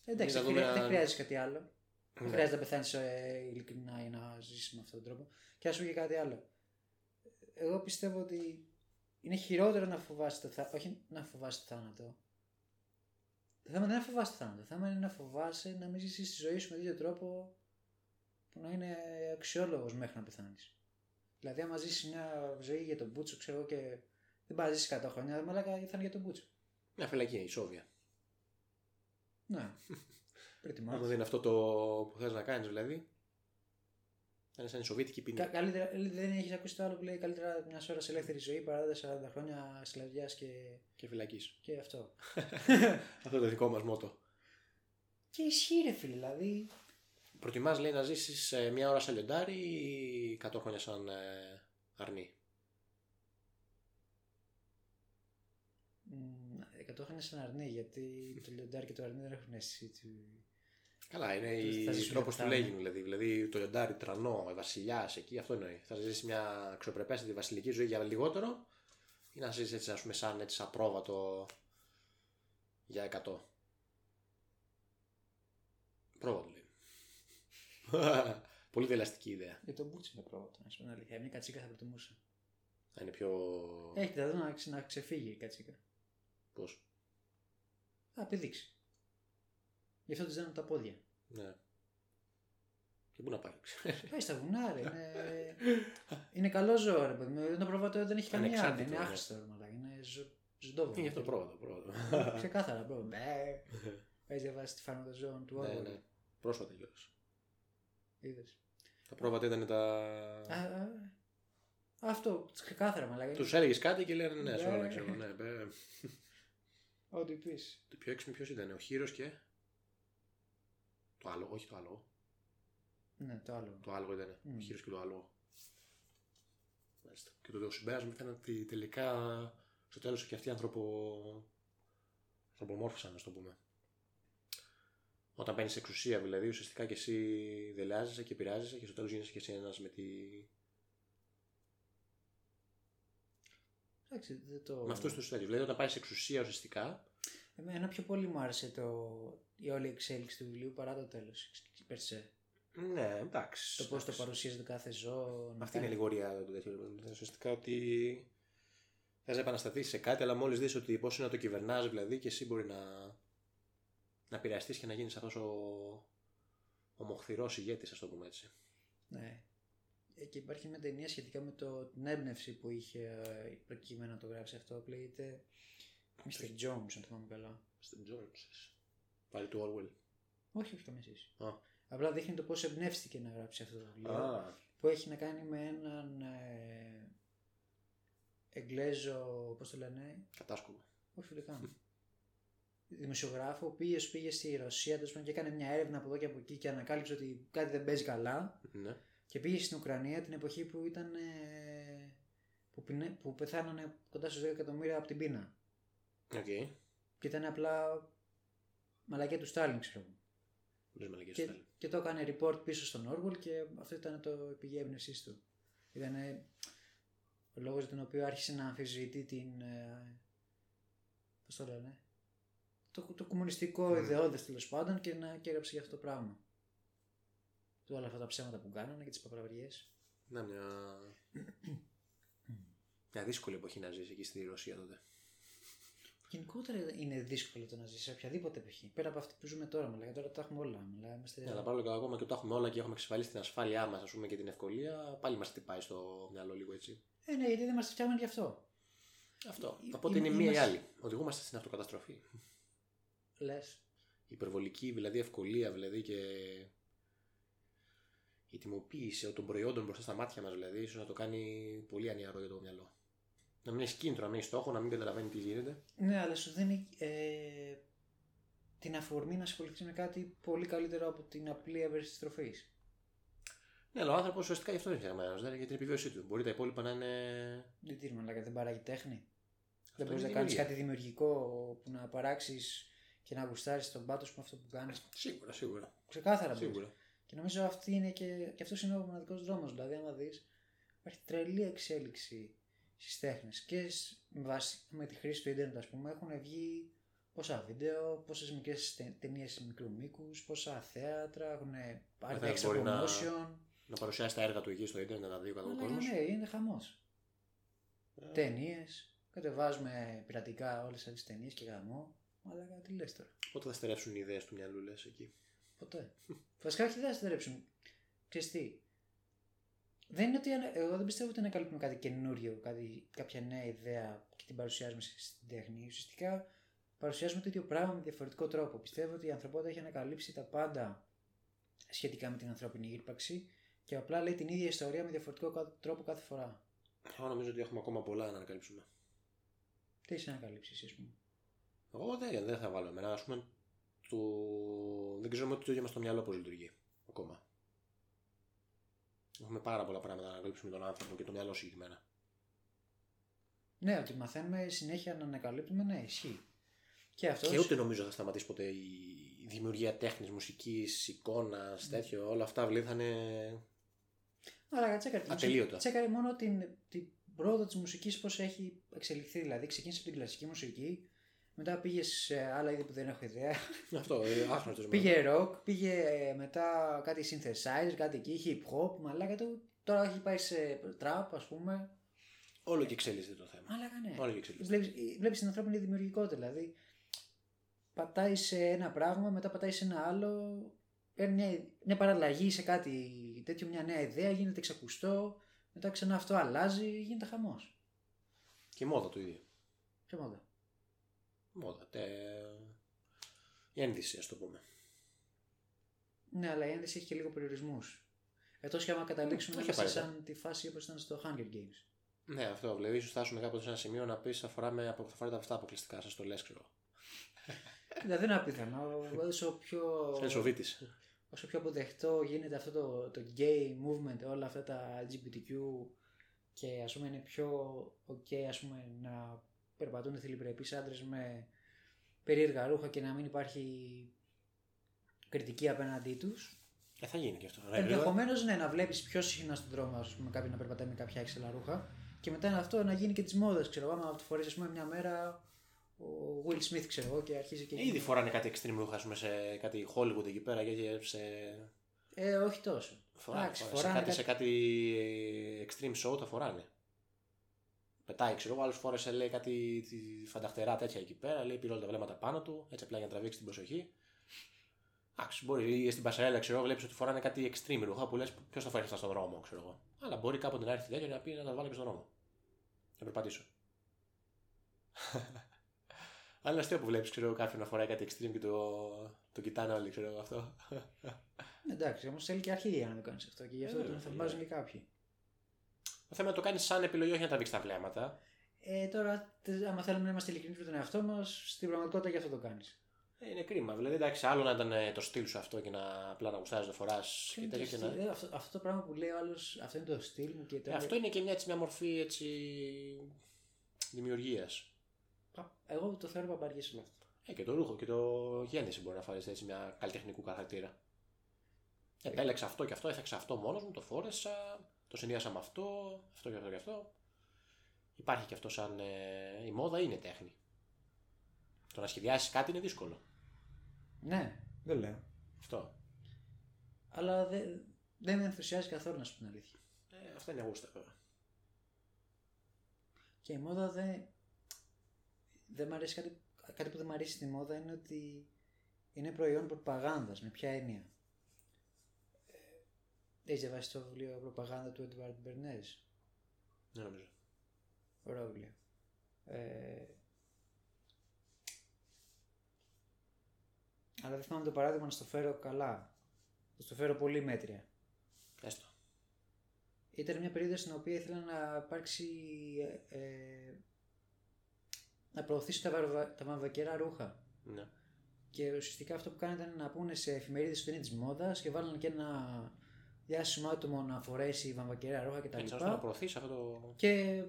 [0.04, 1.70] Εντάξει, να δεν, δούμε χρειά- αν- δεν χρειάζεται κάτι άλλο.
[2.12, 2.30] Δεν Ναι.
[2.32, 5.30] χρειάζεται να πεθάνεις ε, ειλικρινά για να ζήσει με αυτόν τον τρόπο.
[5.58, 6.48] Και ας πούμε και κάτι άλλο.
[7.54, 8.68] Εγώ πιστεύω ότι
[9.20, 10.76] είναι χειρότερο να φοβάσαι το θάνατο.
[10.76, 12.16] Όχι να φοβάσαι το θάνατο.
[13.62, 14.60] Το θέμα δεν είναι να φοβάσαι το θάνατο.
[14.60, 17.56] Το θέμα είναι να φοβάσαι να μην ζήσει τη ζωή σου με τέτοιο τρόπο
[18.52, 18.96] που να είναι
[19.32, 20.74] αξιόλογος μέχρι να πεθάνεις.
[21.40, 23.76] Δηλαδή, άμα ζήσεις μια ζωή για τον Μπούτσο, ξέρω εγώ και
[24.47, 26.44] δεν πάει να ζήσεις 100 χρόνια, μαλάκα θα είναι για τον Μπούτσο.
[26.94, 27.88] Μια φυλακή, η Σόβια.
[29.47, 29.70] Ναι.
[30.62, 30.88] Pretty much.
[30.88, 31.50] Άμα δεν είναι αυτό το
[32.12, 33.09] που θες να κάνεις, δηλαδή.
[34.50, 35.37] Θα είναι σαν η Σοβιετική ποινή.
[35.37, 38.61] Κα- καλύτερα, δεν έχεις ακούσει το άλλο που λέει καλύτερα μιας ώρας σε ελεύθερη ζωή
[38.61, 38.85] παρά
[39.26, 40.47] 40 χρόνια σκλαβιάς και,
[40.97, 41.59] Και φυλακής.
[41.61, 42.12] και αυτό.
[43.25, 44.18] αυτό είναι το δικό μας μότο.
[45.30, 46.66] και ισχύει, ρε φίλε, δηλαδή.
[47.40, 51.62] Προτιμάς, λέει, να ζήσεις μια ώρα σαν λιοντάρι ή 100 χρόνια σαν ε,
[51.97, 52.35] αρνί.
[56.02, 60.09] μ, 100 χρόνια σαν αρνί, γιατί το λιοντάρι και το αρνί δεν έχουν αίσθηση του.
[61.09, 61.47] Καλά, είναι
[61.85, 62.61] Θα η ζήσουμε τρόπος του πεθάμε.
[62.61, 63.00] λέγει δηλαδή.
[63.00, 65.80] Δηλαδή το λιοντάρι, τρανό, βασιλιάς εκεί, αυτό εννοεί.
[65.85, 68.66] Θα ζήσεις μια αξιοπρεπέστατη βασιλική ζωή για λιγότερο
[69.32, 71.47] ή να ζήσεις έτσι, ας πούμε, σαν έτσι απρόβατο
[72.87, 73.38] για 100.
[76.18, 76.59] Πρόβατο λέει.
[78.73, 79.59] Πολύ δελαστική ιδέα.
[79.62, 81.20] Για τον Μπούτσο είναι πρόβατο, να σου πω την αλήθεια.
[81.20, 82.12] Μια κατσίκα θα προτιμούσα.
[82.94, 83.30] Θα είναι πιο.
[83.97, 85.73] Έχει τα να, ξε- να ξεφύγει η κατσίκα.
[86.52, 86.82] Πώς;
[88.14, 88.75] Θα πηδήξει.
[90.04, 90.94] Γι' αυτό τη δίνουν τα πόδια.
[91.28, 91.54] Ναι.
[93.14, 93.52] Και πού να πάει.
[94.11, 94.80] Πάει στα βουνά, ρε.
[94.80, 95.56] Είναι,
[96.32, 97.42] είναι καλό ζώο, ρε παιδί μου.
[97.42, 98.62] Είναι πρόβατο, δεν έχει καμία άμυνα.
[98.66, 99.04] Ανεξάρτητο, Είναι ναι.
[99.04, 99.68] άχρηστο, ρε μαλάκα.
[99.73, 100.26] Είναι ζω,
[100.59, 100.92] ζωντόβο.
[100.92, 101.56] Είναι γι' αυτό πρόβατο.
[101.56, 101.92] πρόβατο.
[102.37, 103.06] Ξεκάθαρα, πρόβατο.
[103.09, 103.62] Μπε.
[104.26, 105.82] Έχει διαβάσει τη φάρμα των ζώων του ναι, Όργου.
[105.82, 106.00] ναι.
[106.40, 107.11] Πρόσφατα κιόλας.
[108.20, 108.54] Είδες.
[109.08, 109.78] Τα πρόβατα ήταν τα.
[110.48, 110.88] Α, α,
[112.00, 113.32] Αυτό, ξεκάθαρα μαλάκα.
[113.34, 114.88] Τους έλεγες κάτι και λένε ναι, σε όλα Ναι.
[114.88, 115.14] ξέρω.
[115.14, 115.66] Ναι, μπε.
[117.08, 117.84] Ό,τι πεις.
[117.88, 119.30] Το πιο έξυπνο ποιος ήταν, ο Χείρος και.
[121.18, 122.04] Το άλλο, όχι το άλλο.
[123.16, 123.78] Ναι, το άλλο.
[123.82, 124.38] Το άλλο ήταν.
[124.42, 124.56] Μμ.
[124.56, 125.30] Ο Χείρος και το άλλο.
[127.02, 127.30] Μάλιστα.
[127.42, 129.14] Και το, το συμπέρασμα ήταν ότι τελικά
[129.88, 130.78] στο τέλος και αυτοί οι άνθρωποι
[132.50, 133.56] ανθρωπομόρφωσαν, να το πούμε.
[135.40, 139.38] Όταν παίρνεις εξουσία, δηλαδή, ουσιαστικά και εσύ δελεάζεσαι και πειράζεσαι και στο τέλος γίνεσαι και
[139.38, 140.02] εσύ ένας με, τη...
[144.09, 144.75] Εντάξει, δεν το.
[144.87, 145.47] με αυτούς τους τέτοιου.
[145.47, 147.04] Δηλαδή, όταν πάρεις εξουσία ουσιαστικά,
[147.56, 149.09] Εμένα πιο πολύ μου άρεσε το...
[149.56, 151.50] η όλη εξέλιξη του βιβλίου παρά το τέλος.
[151.87, 152.30] Περσέ.
[152.92, 153.76] ναι, εντάξει.
[153.76, 154.18] Το πώς το εντάξει.
[154.18, 155.54] παρουσίαζε το κάθε ζώο.
[155.59, 156.73] να Αυτή είναι η κάνει- λιγορία του τέτοιου.
[156.73, 158.26] Δηλαδή, Ουσιαστικά ότι
[159.25, 162.18] θες να επανασταθεί σε κάτι, αλλά μόλις δεις ότι πώς είναι να το κυβερνάς, δηλαδή
[162.18, 162.78] και εσύ μπορεί να,
[164.30, 165.46] να επηρεαστείς και να γίνεις αυτός ο,
[166.96, 168.50] ο μοχθηρό ηγέτης, ας το πούμε έτσι.
[169.08, 169.42] Ναι.
[170.14, 174.18] Ε, Και υπάρχει μια ταινία σχετικά με το, την έμπνευση που είχε ε, προκειμένου να
[174.18, 174.75] το γράψει αυτό.
[174.75, 175.44] που Λέγεται
[176.25, 176.44] Mr.
[176.60, 177.62] Jones, αν θυμάμαι καλά.
[177.78, 178.70] Στον Jones.
[179.30, 179.88] Πάλι του Orwell.
[180.52, 181.34] Όχι, όχι καμία σχέση.
[181.38, 181.68] Α.
[181.88, 184.12] Απλά δείχνει το πώς εμπνεύστηκε να γράψει αυτό το βιβλίο.
[184.12, 187.14] Α, Που έχει να κάνει με έναν ε,
[188.52, 190.84] Εγγλέζο, πώς το λένε, κατάσκοπο.
[191.14, 191.60] όχι φιλικά.
[192.92, 196.26] Δημοσιογράφο, ο οποίος πήγε στη Ρωσία τέλος πάντων, και έκανε μια έρευνα από εδώ και
[196.26, 198.61] από εκεί και ανακάλυψε ότι κάτι δεν παίζει καλά.
[198.73, 198.97] Ναι.
[199.26, 201.14] Και πήγε στην Ουκρανία την εποχή που ήταν.
[201.14, 202.12] ε,
[202.75, 205.54] που, πεινε- που πεθάνανε κοντά στους 2 εκατομμύρια από την πείνα.
[206.35, 206.44] Οκ.
[207.18, 208.02] Και ήταν απλά
[209.04, 210.14] μαλακία του Στάλιν, ξέρω εγώ.
[210.92, 211.66] Λες μαλακίες Και, του Στάλιν.
[211.78, 214.30] και το έκανε report πίσω στον Όργουελ και αυτό ήταν το
[214.61, 215.42] πηγή έμπνευσής του.
[215.92, 216.44] Ήταν ε,
[217.54, 219.61] ο λόγος για τον οποίο άρχισε να αμφισβητεί την.
[219.61, 220.18] Ε,
[221.47, 221.99] πώς το λένε.
[222.90, 223.97] Το, το κομμουνιστικό Μμμ.
[223.97, 226.38] ιδεώδες τέλος πάντων και να και έγραψε για αυτό το πράγμα.
[227.85, 229.90] Του όλα αυτά τα ψέματα που κάνανε και τις παπραβριές.
[230.26, 230.62] Να μια.
[233.12, 235.00] μια δύσκολη εποχή να ζήσει εκεί στη Ρωσία τότε.
[236.30, 238.90] Γενικότερα είναι δύσκολο το να ζεις σε οποιαδήποτε εποχή.
[238.94, 240.12] Πέρα από αυτή που ζούμε τώρα, μιλάμε.
[240.12, 240.78] Τώρα τα έχουμε όλα.
[240.80, 241.40] Μιλάμε, είμαστε...
[241.44, 243.87] Ναι, αλλά πάλι και ακόμα και που τα έχουμε όλα και έχουμε εξασφαλίσει την ασφάλειά
[243.87, 247.02] μας και την ευκολία, πάλι μας χτυπάει στο μυαλό λίγο έτσι.
[247.25, 248.64] Ε, ναι, γιατί δεν μας φτιάχνουν γι' αυτό.
[249.49, 249.80] Αυτό.
[249.82, 250.80] Εί- Οπότε είμα- είναι μία ή είμαστε- άλλη.
[251.00, 252.18] Οδηγούμαστε στην αυτοκαταστροφή.
[253.40, 253.82] Λες.
[254.28, 256.20] Η υπερβολική δηλαδή ευκολία δηλαδή και
[258.50, 262.38] η τιμοποίηση των προϊόντων μπροστά στα μάτια μας δηλαδή, ίσως να το κάνει πολύ ανιαρό
[262.38, 262.92] για το μυαλό.
[263.62, 265.82] Να μην έχει κίνητρο, να μην έχει στόχο, να μην καταλαβαίνει τι γίνεται.
[265.97, 267.75] Ναι, αλλά σου δίνει ε,
[268.78, 272.70] την αφορμή να ασχοληθεί με κάτι πολύ καλύτερο από την απλή έβρεση της τροφής.
[273.92, 276.25] Ναι, αλλά ο άνθρωπος ουσιαστικά γι' αυτό είναι φτιαγμένος, δηλαδή για την επιβίωσή του.
[276.26, 277.64] Μπορεί τα υπόλοιπα να είναι.
[277.80, 279.25] Δεν τι μαλάκα, δεν παράγει τέχνη.
[279.97, 280.62] δεν είναι μπορείς να κάνεις δημιουργία.
[280.62, 281.28] κάτι δημιουργικό
[281.82, 282.89] που να παράξεις
[283.30, 285.08] και να γουστάρεις τον πάτος σου με αυτό που κάνεις.
[285.14, 285.94] Σίγουρα, σίγουρα.
[286.08, 286.68] Ξεκάθαρα μπορείς.
[286.68, 286.92] σίγουρα.
[287.26, 289.70] Και νομίζω αυτή είναι και, και αυτός είναι ο μοναδικός δρόμος.
[289.72, 290.49] Δηλαδή, άμα δεις,
[290.99, 292.54] υπάρχει τρελή εξέλιξη
[292.96, 296.90] στις τέχνες και σ- με, βάση, με τη χρήση του Ιντερνετ, ας πούμε, έχουν βγει
[297.32, 301.72] πόσα βίντεο, πόσες μικρές ταινίες μικρούς μήκους, πόσα θέατρα, έχουν
[302.18, 303.49] πάρει Βέβαια, extra μπορεί να- promotion.
[303.87, 305.96] Να παρουσιάσει τα έργα του εκεί στο Ιντερνετ να δει ο Αλλά κόσμο.
[305.96, 307.00] ναι, είναι χαμός.
[308.22, 308.26] Ε.
[308.32, 312.14] Ταινίες, κατεβάζουμε πειρατικά όλες αυτές τις ταινίες και γαμό.
[312.42, 315.32] Αλλά τι λες τώρα; Πότε θα στερεύσουν οι ιδέες του μυαλού, λες εκεί;
[315.78, 316.11] Ποτέ.
[316.62, 317.64] Βασικά όχι δεν θα στερέψουν.
[318.28, 318.78] Ξέρεις τι;
[320.09, 324.26] Δεν είναι ότι ανα- εγώ δεν πιστεύω ότι ανακαλύπτουμε κάτι καινούριο, κάτι, κάποια νέα ιδέα
[324.37, 325.87] και την παρουσιάζουμε σε- στην τέχνη.
[325.87, 326.50] Ουσιαστικά
[326.99, 328.78] παρουσιάζουμε το ίδιο πράγμα με διαφορετικό τρόπο.
[328.78, 331.04] Πιστεύω ότι η ανθρωπότητα έχει ανακαλύψει τα πάντα
[331.90, 333.49] σχετικά με την ανθρώπινη ύπαρξη
[333.85, 336.62] και απλά λέει την ίδια ιστορία με διαφορετικό κα- τρόπο κάθε φορά.
[337.18, 338.87] Εγώ νομίζω ότι έχουμε ακόμα πολλά να ανακαλύψουμε.
[340.06, 341.09] Τι έχεις ανακαλύψεις, εσύ, ας πούμε;
[341.94, 343.12] Εγώ δεν, δεν θα βάλω εμένα.
[343.12, 343.44] Α πούμε,
[344.09, 344.16] το...
[345.20, 346.70] δεν ξέρουμε ότι το ίδιο μας το μυαλό πώς λειτουργεί
[347.09, 347.42] ακόμα.
[349.42, 352.02] Έχουμε πάρα πολλά πράγματα να ανακαλύψουμε τον άνθρωπο και το μυαλό συγκεκριμένα.
[353.78, 356.40] Ναι, ότι μαθαίνουμε συνέχεια να ανακαλύπτουμε, ναι, ισχύει.
[357.14, 357.50] Και αυτό.
[357.50, 362.28] Και ούτε νομίζω θα σταματήσει ποτέ η δημιουργία τέχνης, μουσικής, εικόνας, τέτοιο.
[362.28, 363.62] Όλα αυτά δηλαδή θα είναι.
[364.68, 365.75] Αλλά τσέκαρε, τη Ατελείωτα.
[365.75, 367.06] μουσική- τσέκαρε μόνο την, την
[367.37, 369.41] πρόοδο της μουσικής πώς έχει εξελιχθεί.
[369.41, 371.09] Δηλαδή ξεκίνησε από την κλασική μουσική,
[371.60, 373.54] μετά πήγες σε άλλα είδη που δεν έχω ιδέα.
[374.00, 374.88] Αυτό, ε, άχρηστο.
[374.88, 379.62] πήγε rock, πήγε ε, μετά κάτι synthesizer, κάτι εκεί, hip hop, μαλάκα του.
[379.82, 381.90] Τώρα έχει πάει σε trap, ας πούμε.
[382.62, 383.64] Όλο και εξέλιξε το θέμα.
[383.68, 384.16] Μαλάκα ναι.
[384.18, 384.66] Όλο και εξέλιξε.
[384.66, 386.75] Βλέπεις, βλέπεις την ανθρώπινη δημιουργικότητα, δηλαδή
[387.94, 390.62] πατάει σε ένα πράγμα, μετά πατάει σε ένα άλλο,
[391.14, 395.36] παίρνει μια, μια παραλλαγή σε κάτι τέτοιο, μια νέα ιδέα, γίνεται ξακουστό,
[395.73, 397.75] μετά ξανά αυτό αλλάζει, γίνεται χαμός.
[398.75, 399.40] Και η μόδα το ίδιο.
[400.06, 400.49] Ποια μόδα.
[401.52, 401.86] Μόδα.
[401.91, 402.04] Τε...
[403.73, 404.63] Η ένδυση, ας το πούμε.
[406.30, 408.04] Ναι, αλλά η ένδυση έχει και λίγο περιορισμούς.
[408.60, 410.25] Εκτός και άμα καταλήξουμε να Όχι είμαστε απαραίτητα.
[410.25, 411.84] σαν τη φάση όπως ήταν στο Hunger Games.
[412.25, 412.76] Ναι, αυτό.
[412.76, 415.54] Δηλαδή, ίσως φτάσουμε κάποτε σε ένα σημείο να πεις θα φοράμε απο- θα φοράτε αυτά
[415.54, 416.00] αποκλειστικά.
[416.00, 416.71] Σας το λες, ξέρω.
[418.02, 419.00] δηλαδή δεν είναι απίθανο.
[419.26, 420.82] Όσο πιο, Σαν Σοβίτης.
[421.30, 425.50] όσο πιο αποδεκτό γίνεται αυτό το, το gay movement, όλα αυτά τα LGBTQ
[426.52, 427.49] και ας πούμε είναι πιο
[428.06, 429.43] ok ας πούμε να
[429.80, 431.47] περπατούν θηλυπρεπείς άντρες με
[432.25, 433.64] περίεργα ρούχα και να μην υπάρχει
[435.28, 436.60] κριτική απέναντί τους.
[437.00, 437.60] Ε, θα γίνει και αυτό.
[437.73, 440.95] Ε, Ενδεχομένως ναι, να βλέπεις πιο συχνά στον δρόμο ας πούμε, κάποιον να περπατάει με
[440.95, 443.69] κάποια έξελα ρούχα και μετά αυτό να γίνει και τη μόδα.
[443.69, 445.45] Ξέρω εγώ, άμα το φορέσει ας πούμε, μια μέρα
[445.99, 447.76] ο Will Smith, ξέρω εγώ, και αρχίζει και.
[447.76, 451.19] Ε, ήδη φοράνε κάτι extreme ρούχα ας πούμε, σε κάτι Hollywood εκεί πέρα και σε.
[452.14, 452.95] Ε, όχι τόσο.
[453.14, 453.80] Φοράνε, Εντάξει, φοράνε.
[453.80, 454.56] φοράνε σε, κάτι, σε
[455.62, 456.64] κάτι extreme show τα φοράνε.
[458.10, 461.80] Πετάει, ξέρω εγώ, άλλο φόρεσε λέει κάτι τη- φανταχτερά τέτοια εκεί πέρα, λέει πήρε όλα
[461.80, 463.90] τα βλέμματα πάνω του, έτσι απλά για να τραβήξει την προσοχή.
[465.16, 468.32] Εντάξει, μπορεί ή στην Πασαρέλα, ξέρω εγώ, βλέπεις ότι φοράνε κάτι extreme ρούχα που λες
[468.50, 469.80] ποιος θα φοράει αυτά στον δρόμο, ξέρω εγώ.
[470.00, 472.08] Αλλά μπορεί κάποτε να έρθει τέτοιο να πει να τα βάλω και στον δρόμο.
[472.99, 473.42] Να περπατήσω.
[476.42, 478.80] Αλλά είναι αστείο που βλέπεις, ξέρω εγώ, κάποιον να φοράει κάτι extreme και το,
[479.32, 480.54] το κοιτάνε όλοι, ξέρω εγώ αυτό.
[481.70, 483.90] Εντάξει, όμως θέλει και αρχή για να το κάνεις αυτό και γι' αυτό Ε, τον
[483.92, 484.44] βέβαια, θαυμάζουν ναι.
[484.44, 484.86] και κάποιοι.
[486.10, 488.18] Το θέμα είναι να το κάνεις σαν επιλογή, όχι να τραβήξει τα βλέμματα.
[488.60, 492.16] Ε, τώρα, τε- άμα θέλουμε να είμαστε ειλικρινεί με τον εαυτό μας, στην πραγματικότητα γι'
[492.16, 492.78] αυτό το κάνεις.
[493.18, 493.75] Ε, είναι κρίμα.
[493.76, 496.66] Δηλαδή, εντάξει, άλλο να ήταν ε, το στυλ σου αυτό και να απλά να γουστάζει
[496.66, 497.78] να φοράς και τέτοιο.
[497.78, 498.10] Και να...
[498.10, 500.58] αυτό, αυτό το πράγμα που λέει ο άλλος, αυτό είναι το στυλ μου και Ε,
[500.58, 500.76] τώρα.
[500.76, 502.26] αυτό είναι και μια, έτσι, μια μορφή έτσι,
[503.90, 504.64] δημιουργίας.
[505.34, 507.06] Πα- Εγώ το θεωρώ παπαριές όλο αυτό.
[507.26, 510.75] Ε, και το ρούχο και το γέννηση μπορεί να φάρεις έτσι μια καλλιτεχνικού χαρακτήρα.
[512.02, 514.58] Επέλεξα αυτό και αυτό, έφτιαξα αυτό μόνος μου, το φόρεσα,
[514.90, 516.92] το συνδύασα με αυτό, αυτό και αυτό και αυτό.
[517.96, 518.80] Υπάρχει και αυτό σαν.
[518.80, 520.34] Ε, η μόδα είναι τέχνη.
[521.74, 523.00] Το να σχεδιάσεις κάτι είναι δύσκολο.
[524.00, 525.02] Ναι, δεν λέω.
[525.38, 525.74] Αυτό.
[526.88, 527.64] Αλλά δεν,
[527.98, 529.58] δεν με ενθουσιάζει καθόλου να σου πω την αλήθεια.
[529.90, 530.94] Ε, αυτά είναι γούστα βέβαια.
[533.22, 534.06] Και η μόδα δεν.
[535.46, 536.20] δεν μ' αρέσει κάτι,
[536.54, 538.28] κάτι που δεν μου αρέσει στη μόδα είναι ότι
[538.92, 540.20] είναι προϊόν προπαγάνδας.
[540.20, 540.89] Με ποια έννοια.
[543.30, 545.78] Ε, Έχεις διαβάσει το βιβλίο Προπαγάνδα του Edward Bernays;
[546.73, 547.06] Δεν νομίζω.
[548.04, 548.54] Ωραίο βιβλίο.
[549.26, 549.84] Ε,
[554.02, 555.93] αλλά δεν θυμάμαι το παράδειγμα να στο φέρω καλά.
[556.56, 557.64] Να στο φέρω πολύ μέτρια.
[558.43, 558.66] Έστω.
[559.95, 562.06] Ήταν μια περίοδος στην οποία ήθελα να υπάρξει.
[562.88, 563.54] Ε, ε,
[565.12, 567.23] να προωθήσω τα, βαρβα, τα βαμβακερά ρούχα.
[567.45, 567.69] Ναι.
[568.30, 571.50] Και ουσιαστικά αυτό που κάνανε ήταν να πούνε σε εφημερίδες ότι είναι της μόδας και
[571.50, 572.52] βάλανε και ένα
[573.10, 575.38] διάσημο άτομο να φορέσει βαμβακερά ρούχα κτλ.
[575.38, 576.73] Έτσι ώστε να προωθήσει αυτό το.
[576.76, 577.23] Και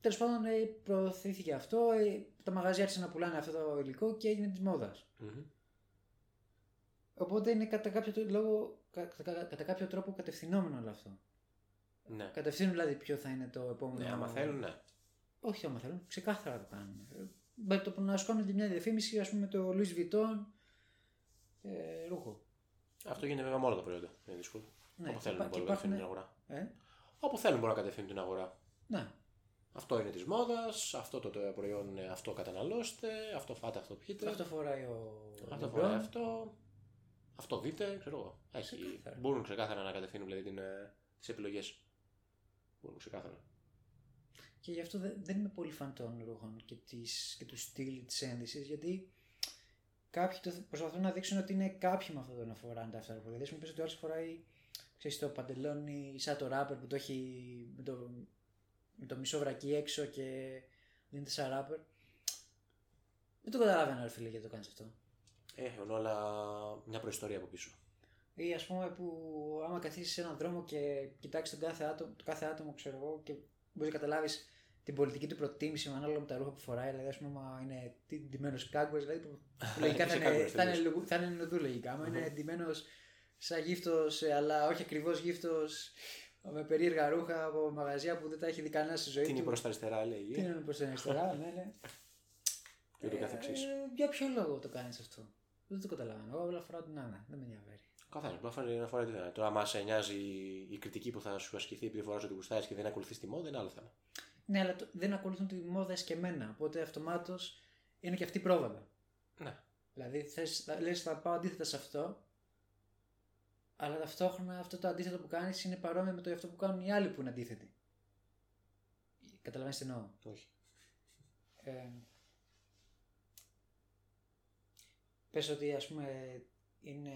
[0.00, 0.50] τέλος πάντων ε,
[0.84, 1.90] προωθήθηκε αυτό.
[1.92, 5.06] ε, Τα μαγαζιά άρχισαν να πουλάνε αυτό το υλικό και έγινε της μόδας.
[5.18, 5.42] Μμμ.
[7.14, 11.18] Οπότε είναι κατά κάποιο, τρόπο- λόγο, κα- κατά, κατά κάποιο τρόπο κατευθυνόμενο όλο αυτό.
[12.06, 12.30] Ναι.
[12.32, 14.04] Κατευθύνουν δηλαδή ποιο θα είναι το επόμενο.
[14.06, 14.74] Ναι, άμα θέλουν, ναι.
[15.40, 17.08] Όχι άμα θέλουν, ξεκάθαρα το κάνουν.
[17.18, 17.22] Ε,
[17.54, 20.44] Με το που να σου κάνουν και μια διαφήμιση, ας πούμε, το Louis Vuitton
[21.62, 22.42] ε, ρούχο.
[23.06, 24.08] Αυτό γίνεται βέβαια με όλα τα προϊόντα.
[24.26, 24.64] Είναι δύσκολο.
[24.96, 26.62] Ναι, Όπου και θέλουν υπά- μπορούν και να κατευθύνουν την υπάρχουν- αγορά.
[26.62, 26.72] Ε,
[27.20, 28.58] Όπου θέλουν μπορούν να κατευθύνουν την αγορά.
[28.86, 29.10] ναι.
[29.76, 34.28] Αυτό είναι της μόδας, αυτό το, το προϊόν είναι αυτό καταναλώστε, αυτό φάτε, αυτό πιείτε.
[34.28, 35.22] Αυτό φοράει ο.
[35.52, 35.70] Αυτό LeBron.
[35.70, 36.54] φοράει αυτό.
[37.36, 38.38] Αυτό δείτε, ξέρω εγώ.
[38.52, 39.16] Έχει, Ξεκάθαρα.
[39.20, 41.82] μπορούν ξεκάθαρα να κατευθύνουν δηλαδή, την, ε, τις επιλογές.
[42.80, 43.40] Μπορούν ξεκάθαρα.
[44.60, 48.04] Και γι' αυτό δεν, δεν είμαι πολύ φαν των ρούχων και, της, και του στυλ
[48.06, 49.12] της ένδυσης, γιατί
[50.10, 53.14] κάποιοι το, προσπαθούν να δείξουν ότι είναι κάποιοι με αυτό το να φοράνε τα αυτά.
[53.14, 54.44] Δηλαδή, μου πεις ότι ο άλλος φοράει
[55.08, 58.10] ξέρεις, το παντελόνι σαν το ράπερ που το έχει με το,
[58.96, 60.60] με το μισό βρακί έξω και
[61.10, 61.78] δίνεται σαν ράπερ.
[63.42, 64.92] Δεν το καταλαβαίνω, ρε φίλε, γιατί το κάνεις αυτό.
[65.54, 66.14] Έχουν όλα
[66.86, 67.70] μια προϊστορία από πίσω.
[68.34, 72.24] Ή ας πούμε που άμα καθίσεις σε έναν δρόμο και κοιτάξεις τον κάθε άτομο, το
[72.24, 73.34] κάθε άτομο, ξέρω εγώ, και
[73.72, 74.48] μπορείς να καταλάβεις
[74.84, 76.90] την πολιτική του προτίμηση με ανάλογα με τα ρούχα που φοράει.
[76.90, 77.94] Δηλαδή, ας πούμε, άμα είναι
[78.28, 80.92] ντυμένος κάγκουες, δηλαδή που, που λογικά θα Σε είναι, κάγκουες θα είναι, τελείως.
[80.92, 81.92] λογου- θα είναι νοδού λογικά.
[81.92, 82.84] Άμα είναι ντυμένος
[83.38, 85.90] σαν γύφτος, αλλά όχι ακριβώς γύφτος,
[86.42, 89.38] με περίεργα ρούχα από μαγαζιά που δεν τα έχει δει κανένας στη ζωή Τι είναι
[89.38, 89.44] του.
[89.44, 90.30] προς τα αριστερά, λέει.
[90.32, 91.72] Τι είναι προς την αριστερά, ναι, ναι.
[92.98, 93.62] Και ούτω καθεξής.
[93.64, 95.28] Ε, για ποιο λόγο το κάνεις αυτό;
[95.66, 96.28] Δεν το καταλαβαίνω.
[96.36, 97.24] Εγώ απλά φοράω την Άννα.
[97.28, 97.80] Δεν με ενδιαφέρει.
[98.10, 98.34] Καθένας.
[98.40, 99.30] Μπορεί να φοράει να φοράει τι θέλει.
[99.30, 100.14] Τώρα, άμα σε νοιάζει
[100.70, 103.48] η κριτική που θα σου ασκηθεί επειδή φοράς ότι γουστάρεις και δεν ακολουθείς τη μόδα,
[103.48, 103.92] είναι άλλο θέμα.
[104.46, 106.50] Ναι, αλλά το- δεν ακολουθούν τη μόδα εσκεμμένα.
[106.50, 107.60] Οπότε αυτομάτως
[108.00, 108.86] είναι και αυτή πρόβαλα.
[109.38, 109.58] Ναι.
[109.94, 112.23] Δηλαδή θες, θα- λες θα πάω αντίθετα σε αυτό,
[113.76, 116.92] αλλά ταυτόχρονα αυτό το αντίθετο που κάνεις είναι παρόμοιο με το αυτό που κάνουν οι
[116.92, 117.72] άλλοι που είναι αντίθετοι.
[119.42, 120.48] Καταλαβαίνεις τι εννοώ; Όχι.
[121.56, 121.88] Ε,
[125.30, 126.06] πες ότι ας πούμε
[126.80, 127.12] είναι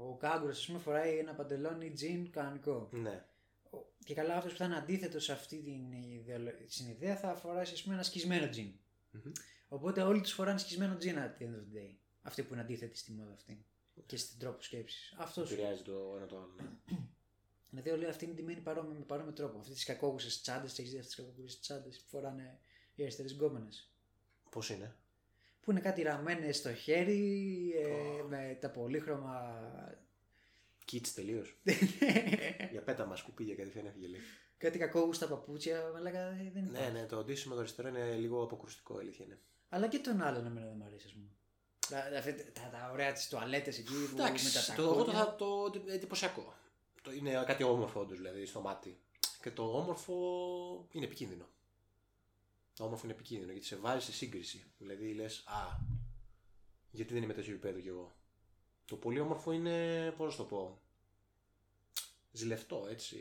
[0.00, 2.88] ο κάγκουρας ας πούμε φοράει ένα παντελόνι τζιν κανονικό.
[2.92, 3.24] Ναι.
[3.70, 7.34] Ο- Και καλά αυτός που θα είναι αντίθετος σε αυτή την, ιδεολο- στην ιδέα θα
[7.34, 8.72] φοράσει ας πούμε ένα σκισμένο τζιν.
[9.10, 9.32] Μμμ.
[9.68, 11.94] Οπότε όλοι τους φοράνε σκισμένο τζιν at the end of the day.
[12.22, 13.64] Αυτοί που είναι αντίθετοι στη μόδα αυτή.
[14.06, 15.14] Και στην τρόπο σκέψης.
[15.18, 15.52] Αυτός.
[15.52, 16.54] Επηρεάζει το ένα το άλλο.
[16.56, 16.96] ναι.
[17.70, 19.58] Δηλαδή όλοι αυτοί είναι ντυμένοι παρόμοιο, με παρόμοιο τρόπο.
[19.58, 22.58] Αυτέ τις κακόγουσε τσάντες, έχεις δει αυτές τις κακόγουσε τσάντες που φοράνε
[22.94, 23.92] οι αριστερές γκόμενες;
[24.50, 24.96] Πώς είναι;
[25.60, 29.60] Που είναι κάτι ραμμένες στο χέρι, ε, με τα πολύχρωμα.
[30.84, 31.60] Κίτς τελείως.
[32.72, 34.20] Για πέτα μας σκουπίδια κατευθείαν έφυγε λέει.
[34.58, 35.92] κάτι κακόγουστα παπούτσια.
[35.96, 36.10] Αλλά
[36.52, 36.78] δεν είναι.
[36.80, 39.38] Ναι, ναι, το ντύσιμο το αριστερό είναι λίγο αποκρουστικό, η αλήθεια είναι.
[39.68, 41.26] Αλλά και τον άλλον εμένα δεν μου αρέσει, ας πούμε.
[41.88, 45.04] Τα, τα, τα, τα ωραία τη τουαλέτες εκεί που με τα Εντάξει, το, εγώ το,
[45.04, 45.24] τακούνια.
[45.24, 46.54] θα, το εντυπωσιακό.
[47.02, 48.98] Το είναι κάτι όμορφο όντως δηλαδή στο μάτι.
[49.42, 50.14] Και το όμορφο
[50.90, 51.48] είναι επικίνδυνο.
[52.76, 54.64] Το όμορφο είναι επικίνδυνο γιατί σε βάζει σε σύγκριση.
[54.78, 55.76] Δηλαδή λες, Α,
[56.90, 58.16] γιατί δεν είμαι τέτοιο επίπεδο κι εγώ.
[58.84, 60.80] Το πολύ όμορφο είναι, πώς να το πω,
[62.32, 63.18] ζηλευτό έτσι.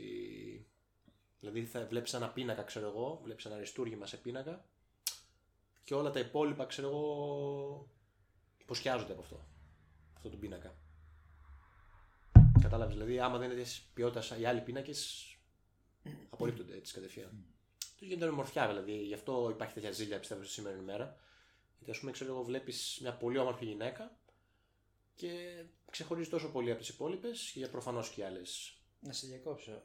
[1.39, 4.65] Δηλαδή θα βλέπεις ένα πίνακα, ξέρω εγώ, βλέπεις ένα αριστούργημα σε πίνακα
[5.83, 7.87] και όλα τα υπόλοιπα, ξέρω εγώ,
[8.63, 9.45] υποσκιάζονται από αυτό.
[10.15, 10.75] Αυτό τον πίνακα.
[12.61, 15.27] Κατάλαβες, δηλαδή άμα δεν είναι της ποιότητας οι άλλοι πίνακες
[16.29, 17.45] απορρίπτονται έτσι κατευθείαν.
[17.97, 21.17] Τους γίνεται ομορφιά δηλαδή, γι' αυτό υπάρχει τέτοια ζήλια πιστεύω στη σήμερα ημέρα.
[21.77, 24.17] Γιατί ας πούμε ξέρω εγώ βλέπεις μια πολύ όμορφη γυναίκα
[25.15, 29.27] και ξεχωρίζει τόσο πολύ από τις υπόλοιπες και για προφανώς και οι άλλες Να σε
[29.27, 29.83] διακόψω.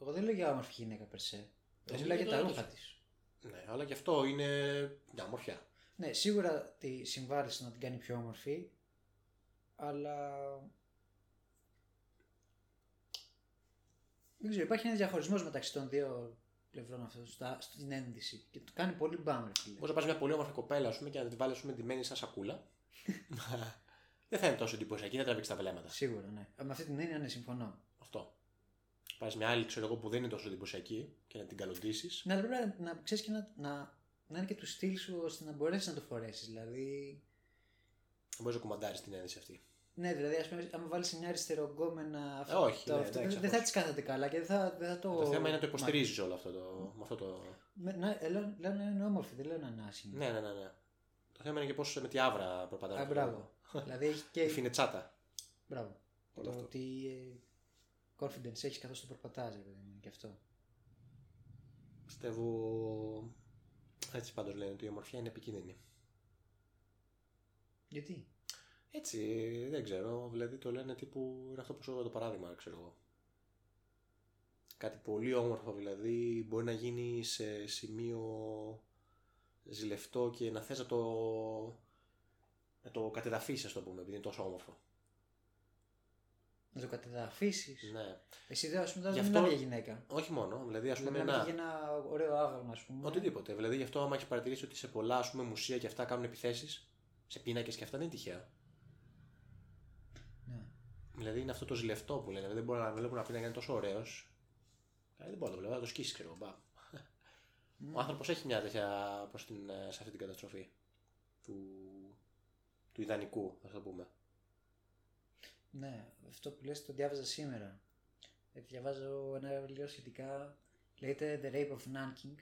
[0.00, 1.36] Εγώ δεν λέω για όμορφη γυναίκα περσέ.
[1.84, 2.74] Εγώ Εσύ μιλάω για για τα το ρούχα έντος.
[2.74, 2.98] της.
[3.50, 4.46] Ναι, αλλά και αυτό είναι
[5.14, 5.66] μια ομορφιά.
[5.96, 8.70] Ναι, σίγουρα τη συμβάλλει στο να την κάνει πιο όμορφη,
[9.76, 10.30] αλλά.
[14.38, 16.36] Δεν ξέρω, υπάρχει ένας διαχωρισμός μεταξύ των δύο
[16.70, 19.74] πλευρών αυτών στα- στην ένδυση και το κάνει πολύ μπάμ, ρε φίλε.
[19.78, 21.72] Μπορείς να πα μια πολύ όμορφη κοπέλα ας πούμε, και να την βάλεις ας πούμε,
[21.72, 22.66] ντυμένη σαν σακούλα.
[24.28, 25.88] δεν θα είναι τόσο εντυπωσιακή, δεν τραβήξεις τα βλέμματα.
[25.88, 26.48] Σίγουρα, ναι.
[26.64, 27.78] Με αυτή την έννοια, ναι, συμφωνώ.
[27.98, 28.36] Αυτό.
[29.18, 32.22] Πάρεις μια άλλη, ξέρω εγώ, που δεν είναι τόσο εντυπωσιακή και να την καλοντήσεις.
[32.24, 35.20] Ναι, αλλά πρέπει να, να ξέρεις και να, να να είναι και του στυλ σου
[35.24, 36.46] ώστε να μπορέσεις να το φορέσεις.
[36.46, 37.22] Δηλαδή.
[38.38, 39.62] Μπορείς να κουμαντάρεις την ένδυση αυτή.
[39.94, 42.38] Ναι, δηλαδή, ας πούμε, άμα βάλεις μια αριστερογκόμενα.
[42.40, 43.70] αυτό- όχι, το- ναι, αυτό, εντάξει, δεν θα σαφώς.
[43.72, 45.14] τι κάθεται καλά και δεν θα, δεν θα το.
[45.16, 46.92] Το θέμα είναι να το υποστηρίζεις όλο αυτό το.
[46.96, 47.42] Με αυτό το...
[47.74, 50.16] Με, να, ε, λέω, λέω να είναι όμορφη, δεν λέω να είναι άσχημη.
[50.16, 50.72] Ναι, ναι, ναι, ναι.
[51.32, 52.94] Το θέμα είναι και πώς με τη άβρα προπαντά.
[52.96, 53.50] Α, μπράβο.
[53.84, 54.48] δηλαδή έχει Η και.
[54.48, 55.18] φινετσάτα.
[55.68, 55.96] Μπράβο.
[56.34, 56.62] Όλο το αυτό.
[56.64, 57.38] ότι ε,
[58.24, 60.38] confidence έχεις καθώς το προπατάζει, παιδί μου, και αυτό.
[62.06, 63.34] Πιστεύω.
[64.12, 65.76] Έτσι πάντως λένε ότι η ομορφιά είναι επικίνδυνη.
[67.88, 68.26] Γιατί;
[68.90, 69.18] Έτσι,
[69.70, 70.28] δεν ξέρω.
[70.32, 71.46] Δηλαδή το λένε τύπου.
[71.50, 72.96] Είναι αυτό που σου είπα το παράδειγμα, ξέρω εγώ.
[74.76, 78.22] Κάτι πολύ όμορφο δηλαδή μπορεί να γίνει σε σημείο
[79.64, 80.98] ζηλευτό και να θες να το,
[82.82, 84.78] να το κατεδαφίσεις, ας το πούμε, επειδή είναι τόσο όμορφο.
[86.76, 87.92] Να το κατεδαφίσεις.
[87.92, 88.20] Ναι.
[88.48, 90.04] Εσύ δεν, ας πούμε, δεν Γι' μιλάμε αυτό- για γυναίκα.
[90.08, 91.44] Όχι μόνο, δηλαδή ας πούμε Μιλάμε ένα...
[91.44, 93.06] και για ένα ωραίο άγαλμα, ας πούμε.
[93.06, 93.54] Οτιδήποτε.
[93.54, 96.24] Δηλαδή γι' αυτό άμα έχεις παρατηρήσει ότι σε πολλά ας πούμε, μουσεία και αυτά κάνουν
[96.24, 96.88] επιθέσεις,
[97.26, 98.48] σε πίνακες και αυτά δεν είναι τυχαία.
[100.46, 100.66] Ναι.
[101.16, 102.40] Δηλαδή είναι αυτό το ζηλευτό που λένε.
[102.40, 104.34] Δηλαδή δεν μπορεί να βλέπουν ένα πίνακα είναι τόσο ωραίος.
[105.18, 106.36] Ε, δεν μπορεί να το βλέπω, θα το σκίσει, ξέρω εγώ.
[106.38, 106.62] μπα.
[107.92, 108.88] Ο άνθρωπος έχει μια τέτοια
[109.30, 110.68] προς την, ε, σε αυτή την καταστροφή
[111.42, 111.56] του,
[112.92, 114.08] του ιδανικού, ας το πούμε.
[115.78, 117.80] Ναι, αυτό που λες το διάβαζα σήμερα.
[118.54, 120.56] Ε, Διαβάζω ένα βιβλίο σχετικά,
[121.00, 122.34] λέγεται The Rape of Nanking.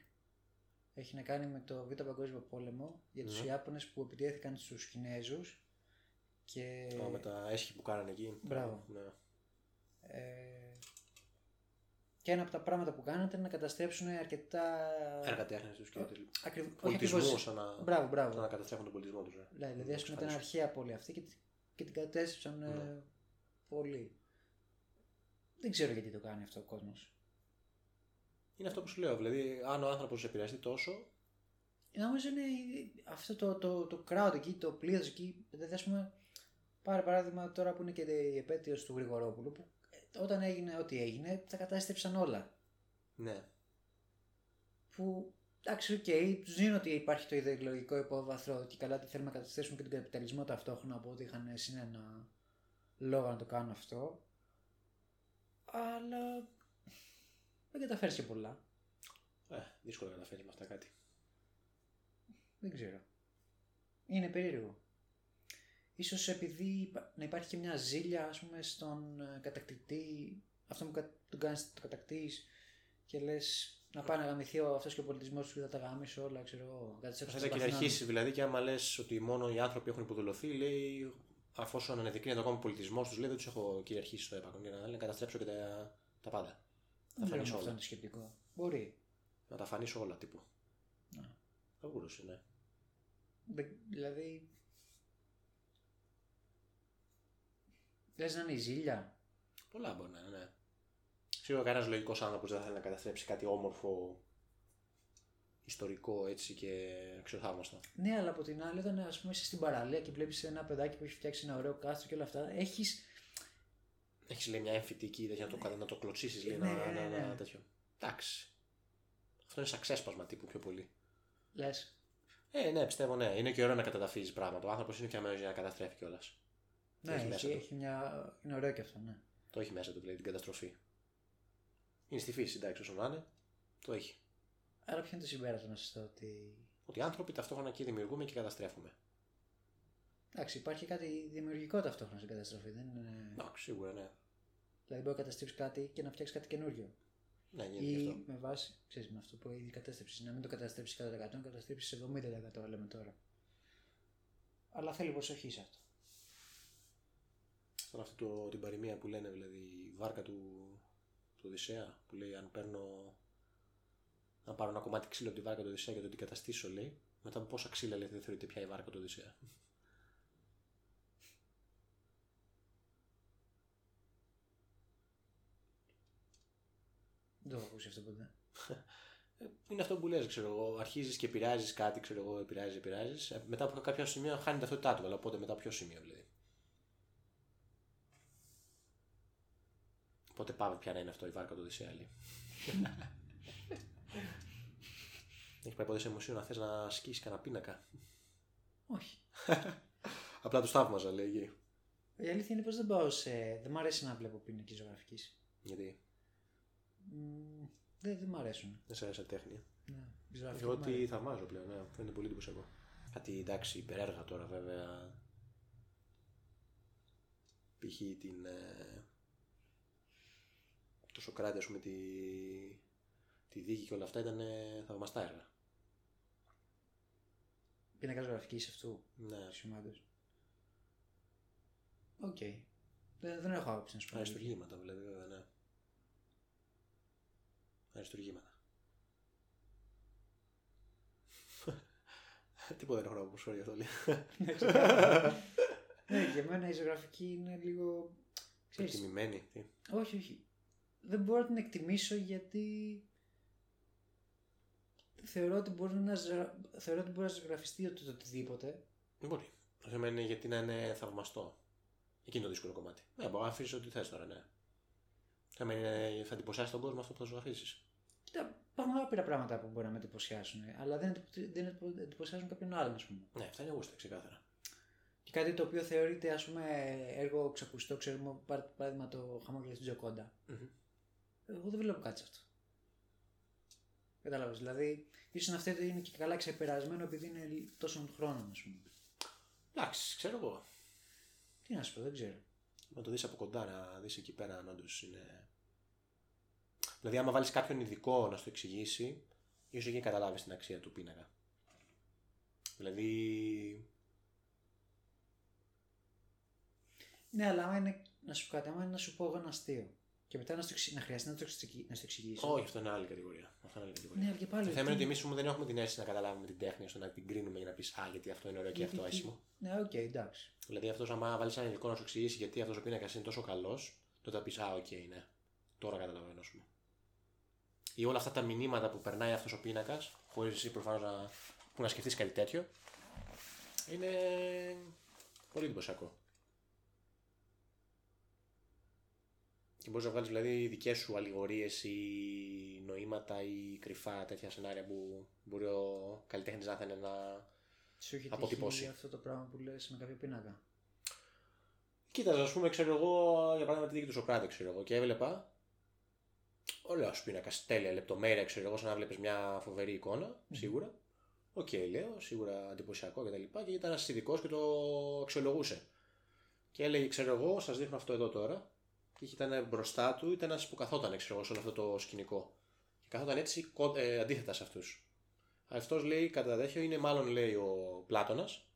[0.95, 3.47] Έχει να κάνει με το Β' Παγκόσμιο Πόλεμο για τους Ναι.
[3.47, 5.61] Ιάπωνες που επιτέθηκαν στους Κινέζους
[6.45, 8.39] και Το με τα έσχη που κάνανε εκεί.
[8.43, 8.85] Μπράβο.
[8.87, 9.01] Ναι.
[10.07, 10.21] ε,
[12.23, 14.91] και ένα από τα πράγματα που κάνανε ήταν να καταστρέψουν αρκετά
[15.25, 16.27] Έργα τέχνης τους και ακριβ...
[16.67, 18.33] όχι πολιτισμούς ακριβώς- σαν να, Μπράβο, μπράβο.
[18.33, 19.35] σαν να καταστρέφουν τον πολιτισμό τους.
[19.59, 21.23] Ναι, Δηλαδή, ας πούμε, ήταν αρχαία πόλη αυτή και,
[21.75, 22.97] και την κατέστρεψαν ε, Ναι.
[23.75, 24.11] Πολύ.
[25.61, 27.13] Δεν ξέρω γιατί το κάνει αυτό ο κόσμος.
[28.57, 29.17] Είναι αυτό που σου λέω.
[29.17, 31.07] Δηλαδή, αν ο άνθρωπος επηρεαστεί τόσο,
[31.97, 35.45] Νομίζω είναι η- αυτό το, το, το crowd εκεί, το πλήθος εκεί.
[35.51, 36.13] Δηλαδή, ας πούμε,
[36.83, 39.67] πάρε παράδειγμα τώρα που είναι και η επέτειος του Γρηγορόπουλου, που
[40.13, 42.53] ε, όταν έγινε ό,τι έγινε, τα κατάστρεψαν όλα.
[43.15, 43.45] ναι.
[44.91, 49.31] Που εντάξει, OK, okay, του δίνω ότι υπάρχει το ιδεολογικό υπόβαθρο και καλά ότι θέλουμε
[49.31, 52.29] να καταστρέψουμε και τον καπιταλισμό ταυτόχρονα, οπότε είχαν συν ένα
[52.99, 54.23] λόγο να το κάνουν αυτό.
[55.65, 56.49] Αλλά
[57.73, 58.59] δεν καταφέρεις και πολλά.
[59.49, 60.87] Ε, δύσκολο να καταφέρεις με αυτά κάτι.
[62.59, 63.01] Δεν ξέρω.
[64.07, 64.77] Είναι περίεργο.
[65.97, 70.91] Ίσως επειδή υπα- να υπάρχει και μια ζήλια ας πούμε στον ε, κατακτητή, αυτό που
[70.91, 72.47] κα- τον κάνεις το κατακτής
[73.07, 75.79] και λες να πάει να γαμηθεί ο αυτός και ο πολιτισμός σου και θα τα
[75.79, 76.99] γαμίσει όλα, ξέρω εγώ.
[77.01, 81.13] καταστρέψω Θα το κυριαρχήσεις δηλαδή και άμα λες ότι μόνο οι άνθρωποι έχουν υποδουλωθεί, λέει,
[81.55, 84.61] αφόσον ανεδεικνύεται ακόμα ο πολιτισμός τους, λέει δεν τους έχω κυριαρχήσει στο έπακρο.
[84.61, 86.61] Για να λέει, να καταστρέψω και τα, τα πάντα.
[87.17, 87.69] Δεν Θα ξέρω αν φανείς αυτό όλα.
[87.71, 88.35] είναι το σκεπτικό.
[88.55, 88.97] Μπορεί.
[89.49, 90.41] Να τα φανείς όλα τύπου.
[91.17, 91.23] Ναι.
[91.81, 92.41] Θα μπορούσε, ναι.
[93.45, 94.49] Δεν- Δηλαδή...
[98.17, 99.17] Λες να είναι η ζήλια.
[99.71, 100.51] Πολλά μπορεί να είναι, ναι.
[101.43, 104.22] Σίγουρα κανένας λογικός άνθρωπος δεν θα θέλει να καταστρέψει κάτι όμορφο,
[105.73, 107.81] ιστορικό έτσι και αξιοθαύμαστο.
[107.95, 110.97] Ναι, αλλά από την άλλη, όταν ας πούμε είσαι στην παραλία και βλέπεις ένα παιδάκι
[110.97, 113.05] που έχει φτιάξει ένα ωραίο κάστρο και όλα αυτά, έχεις
[114.27, 117.01] Έχεις λέει μια έμφυτη εκεί τέτοια, να το, να το κλωτσίσεις, λέει Ναι, ένα, ναι,
[117.01, 117.17] ένα, ναι.
[117.17, 117.61] ένα τέτοιο.
[117.99, 118.47] Εντάξει.
[119.47, 120.91] Αυτό είναι σαν ξέσπασμα τύπου πιο πολύ.
[121.53, 121.97] λες
[122.51, 123.35] Ε, ναι, πιστεύω ναι.
[123.37, 124.69] Είναι και ωραίο να καταδαφίζει πράγματα.
[124.69, 126.37] Ο άνθρωπος είναι φτιαγμένο για να καταστρέφει κιόλας.
[127.01, 127.75] Ναι, έχει έχει, μέσα έχει, του.
[127.75, 128.39] μια...
[128.45, 129.17] είναι ωραίο και αυτό, ναι.
[129.51, 130.77] Το έχει μέσα του, δηλαδή την καταστροφή.
[132.09, 133.25] Είναι στη φύση, εντάξει, όσο να είναι.
[133.85, 134.17] Το έχει.
[134.85, 136.57] Άρα ποιο είναι το συμπέρασμα στο ότι...
[136.87, 138.93] Ότι οι άνθρωποι ταυτόχρονα και δημιουργούμε και καταστρέφουμε.
[140.35, 142.71] Εντάξει, υπάρχει κάτι δημιουργικό ταυτόχρονα στην καταστροφή.
[142.71, 143.29] Δεν είναι...
[143.33, 144.11] Εντάξει, σίγουρα ναι.
[144.87, 146.93] Δηλαδή μπορεί να καταστρέψεις κάτι και να φτιάξεις κάτι καινούριο.
[147.51, 148.33] Ναι, γίνεται και Ή αυτό.
[148.33, 151.01] με βάση, ξέρεις, με αυτό που ήδη κατέστρεψε, να μην το καταστρέψεις 100%,
[151.33, 152.03] να καταστρέψεις
[152.65, 153.15] 70% λέμε τώρα.
[154.71, 155.79] Αλλά θέλει προσοχή σε αυτό.
[157.91, 160.33] Σαν αυτή το, την παροιμία που λένε, δηλαδή η βάρκα του,
[161.39, 163.15] του Οδυσσέα, που λέει αν παίρνω.
[164.45, 167.01] Να πάρω ένα κομμάτι ξύλο από τη βάρκα του Οδυσσέα και το αντικαταστήσω, λέει.
[167.23, 169.35] Μετά από πόσα ξύλα λέει, δεν θεωρείται πια η βάρκα του Οδυσσέα.
[177.43, 178.31] Δεν το έχω ακούσει αυτό ποτέ.
[179.39, 180.77] Ε, Είναι αυτό που λες, ξέρω εγώ.
[180.79, 183.43] Αρχίζεις και επηρεάζει κάτι, ξέρω εγώ, επηρεάζει, επηρεάζει.
[183.47, 185.07] Μετά από κάποιο σημείο χάνει την ταυτότητά του.
[185.07, 186.27] Αλλά οπότε μετά από ποιο σημείο δηλαδή.
[190.31, 192.09] Οπότε πάμε πια να είναι αυτό η βάρκα του Οδυσσέα, λέει.
[195.65, 197.85] Έχει πάει ποτέ σε μουσείο να θες να σκίσεις κανένα πίνακα;
[198.87, 199.19] Όχι.
[200.43, 201.51] Απλά τους θαύμαζα, λέει εκεί.
[202.17, 203.61] Η αλήθεια είναι πως δεν πάω σε.
[203.63, 205.39] Δεν μ' αρέσει να βλέπω πίνακες ζωγραφικής.
[205.63, 206.01] Γιατί;
[208.01, 208.81] Δεν, δεν μ' αρέσουν.
[208.87, 209.65] δεν σε αρέσει τέχνη.
[209.87, 210.05] Ναι.
[210.33, 211.07] Ζωγραφική Εγώ μου τι αρέσει.
[211.07, 211.85] θαυμάζω πλέον, ναι.
[211.97, 212.69] Φαίνεται πολύ εντυπωσιακό.
[213.13, 215.15] Κάτι εντάξει, υπερέργα τώρα βέβαια.
[217.79, 217.97] Π.χ.
[218.19, 218.45] την.
[218.45, 219.05] Ε,
[221.13, 221.91] το Σοκράτη, ας πούμε, τη,
[223.49, 225.51] τη δίκη και όλα αυτά ήταν ε, θαυμαστά έργα.
[228.03, 229.37] Πίνακα ζωγραφικής αυτού Ναι.
[229.47, 229.91] του σημάδο.
[232.21, 232.37] Οκ.
[233.21, 234.17] Δεν, δεν έχω άποψη να σου πω.
[234.17, 235.45] Αριστουργήματα δηλαδή, βέβαια, ναι.
[237.93, 238.53] Αριστουργήματα.
[242.79, 243.87] Τίποτα δεν έχω να πω sorry για αυτό λέει.
[244.39, 245.43] Ναι, ξεκάθαρα.
[246.09, 248.17] ναι, για μένα η ζωγραφική είναι λίγο.
[248.71, 249.49] Ξέρεις, Εκτιμημένη.
[249.53, 249.65] Τι.
[249.91, 250.45] όχι, όχι.
[251.01, 253.03] Δεν μπορώ να την εκτιμήσω γιατί
[255.25, 258.83] θεωρώ ότι μπορεί να, ζω- θεωρώ ότι μπορεί να ζωγραφιστεί το, το οτιδήποτε.
[259.19, 259.51] Δεν μπορεί.
[259.83, 261.57] Το θέμα είναι γιατί να είναι θαυμαστό.
[262.25, 263.03] Εκείνο το δύσκολο κομμάτι.
[263.17, 264.35] Ναι, μπορεί να αφήσει ό,τι θες τώρα, ναι.
[265.49, 267.77] Το θέμα είναι θα εντυπωσιάσει τον κόσμο αυτό που θα σου αφήσει.
[268.25, 272.49] Κοίτα, υπάρχουν άπειρα πράγματα που μπορεί να με εντυπωσιάσουν, αλλά δεν, εντυπω- δεν εντυπω- εντυπωσιάζουν
[272.49, 273.21] κάποιον άλλον, ας πούμε.
[273.33, 274.41] Ναι, αυτά είναι γούστα, ξεκάθαρα.
[275.23, 276.63] Και κάτι το οποίο θεωρείται, ας πούμε,
[277.17, 280.33] έργο ξακουστό, ξέρουμε, πάρε το παράδειγμα το χαμόγελο στην Τζοκόντα.
[280.47, 280.67] Μμμ.
[281.47, 282.45] Εγώ δεν βλέπω κάτι σε αυτό.
[284.23, 288.77] Κατάλαβες, δηλαδή, ίσως αυτό είναι και καλά ξεπερασμένο επειδή είναι τόσο χρόνο, ας πούμε.
[289.75, 290.69] Εντάξει, ξέρω εγώ.
[291.67, 292.37] Τι να σου πω, δεν ξέρω.
[292.89, 295.47] Να το δεις από κοντά, να δεις εκεί πέρα αν όντως είναι.
[297.01, 299.23] Δηλαδή, άμα βάλεις κάποιον ειδικό να σου το εξηγήσει,
[299.71, 301.31] ίσως εκεί καταλάβεις την αξία του πίνακα.
[302.77, 303.87] Δηλαδή.
[307.31, 309.49] Ναι, αλλά άμα είναι, να σου πω κάτι, άμα είναι να σου πω εγώ ένα
[309.49, 309.91] αστείο
[310.33, 312.53] και μετά να, στο, εξη- να χρειαστεί να το, εξηγη- να στο εξηγήσω.
[312.53, 313.55] Όχι, αυτό είναι άλλη κατηγορία.
[313.65, 314.23] Αυτό είναι άλλη κατηγορία.
[314.23, 314.65] Ναι, αλλά και πάλι.
[314.67, 316.99] Το θέμα τι- είναι ότι εμείς δεν έχουμε την αίσθηση να καταλάβουμε την τέχνη, ώστε
[316.99, 319.15] να την κρίνουμε για να πεις Α, γιατί αυτό είναι ωραίο και γιατί αυτό τι-
[319.15, 319.39] άσχημο.
[319.59, 320.51] Ναι, οκ, εντάξει.
[320.67, 323.41] Δηλαδή, αυτός, άμα βάλεις έναν ειδικό να σου εξηγήσει γιατί αυτός ο πίνακας είναι τόσο
[323.41, 325.25] καλός, τότε θα πεις Α, οκ, ναι.
[325.79, 326.63] Τώρα καταλαβαίνω, ας πούμε.
[327.95, 331.31] Ή όλα αυτά τα μηνύματα που περνάει αυτός ο πίνακας, χωρίς εσύ προφανώς να,
[331.75, 332.67] που να σκεφτείς κάτι τέτοιο,
[333.93, 334.09] είναι
[335.53, 336.13] πολύ εντυπωσιακό.
[339.83, 341.97] Και μπορείς να βγάλεις δηλαδή δικές σου αλληγορίες ή
[342.87, 347.11] νοήματα ή κρυφά τέτοια σενάρια που μπορεί ο καλλιτέχνης να θέλει να.
[347.99, 348.79] Σου έχει Αποτυπώσει.
[348.79, 350.61] τύχει αυτό το πράγμα που λες με κάποιο πίνακα;
[352.11, 355.53] Κοίταζα, ας πούμε, ξέρω εγώ, για παράδειγμα τη δίκη του Σοκράτη, ξέρω εγώ, και έβλεπα.
[356.83, 360.95] Ωραίο πίνακα, τέλεια λεπτομέρεια, ξέρω εγώ, σαν να βλέπεις μια φοβερή εικόνα, σίγουρα.
[361.53, 363.43] Οκ, λέω, σίγουρα εντυπωσιακό κτλ.
[363.43, 364.61] Και, και ήταν ένας ειδικό και το
[365.23, 365.83] αξιολογούσε.
[366.71, 368.72] Και έλεγε, ξέρω εγώ, σας δείχνω αυτό εδώ τώρα.
[369.25, 372.55] Και ήταν μπροστά του, ήταν ένας που καθόταν, ξέρω εγώ, σε όλο αυτό το σκηνικό.
[373.03, 375.07] Και καθόταν έτσι κο- ε, αντίθετα σε αυτούς.
[375.69, 378.67] Αυτός λέει, κατά τέτοιο, είναι μάλλον λέει ο Πλάτωνας,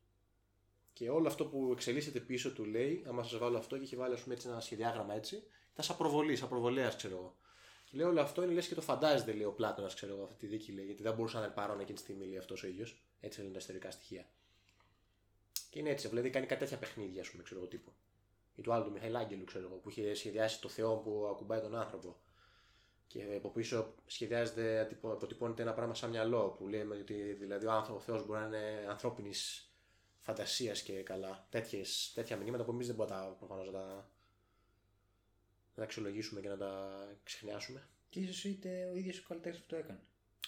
[0.92, 4.14] και όλο αυτό που εξελίσσεται πίσω του λέει, άμα σας βάλω αυτό και έχει βάλει
[4.14, 5.36] ας πούμε, έτσι ένα σχεδιάγραμμα έτσι,
[5.72, 7.36] ήταν σαν προβολής, σαν προβολέας, ξέρω εγώ.
[7.84, 10.36] Και λέει όλο αυτό είναι λες και το φαντάζεται, λέει ο Πλάτωνας, ξέρω εγώ, αυτή
[10.38, 12.66] τη δίκη λέει, γιατί δεν μπορούσε να είναι παρόν εκείνη τη στιγμή, λέει αυτός ο
[12.66, 13.02] ίδιος.
[13.20, 14.28] Έτσι λένε τα ιστορικά στοιχεία.
[15.70, 17.92] Και είναι έτσι, δηλαδή κάνει κάτι τέτοια παιχνίδια, ας πούμε, ξέρω εγώ τύπου.
[18.56, 21.60] Ή του άλλου του Μιχαήλ Άγγελου, ξέρω εγώ, που είχε σχεδιάσει το Θεό που ακουμπάει
[21.60, 22.16] τον άνθρωπο.
[23.06, 27.72] Και από πίσω σχεδιάζεται, ατυπω- αποτυπώνεται ένα πράγμα σαν μυαλό που λέμε ότι δηλαδή ο,
[27.72, 29.70] άνθρωπο, ο Θεός μπορεί να είναι ανθρώπινης
[30.20, 31.46] φαντασίας και καλά.
[31.50, 36.40] Τέτοιες, τέτοια μηνύματα που εμείς δεν μπορούμε να τα, προφανώς, να τα, να τα αξιολογήσουμε
[36.40, 37.88] και να τα ξεχνιάσουμε.
[38.08, 40.00] Και ίσως είτε ο ίδιος ο καλλιτέχνης που το έκανε.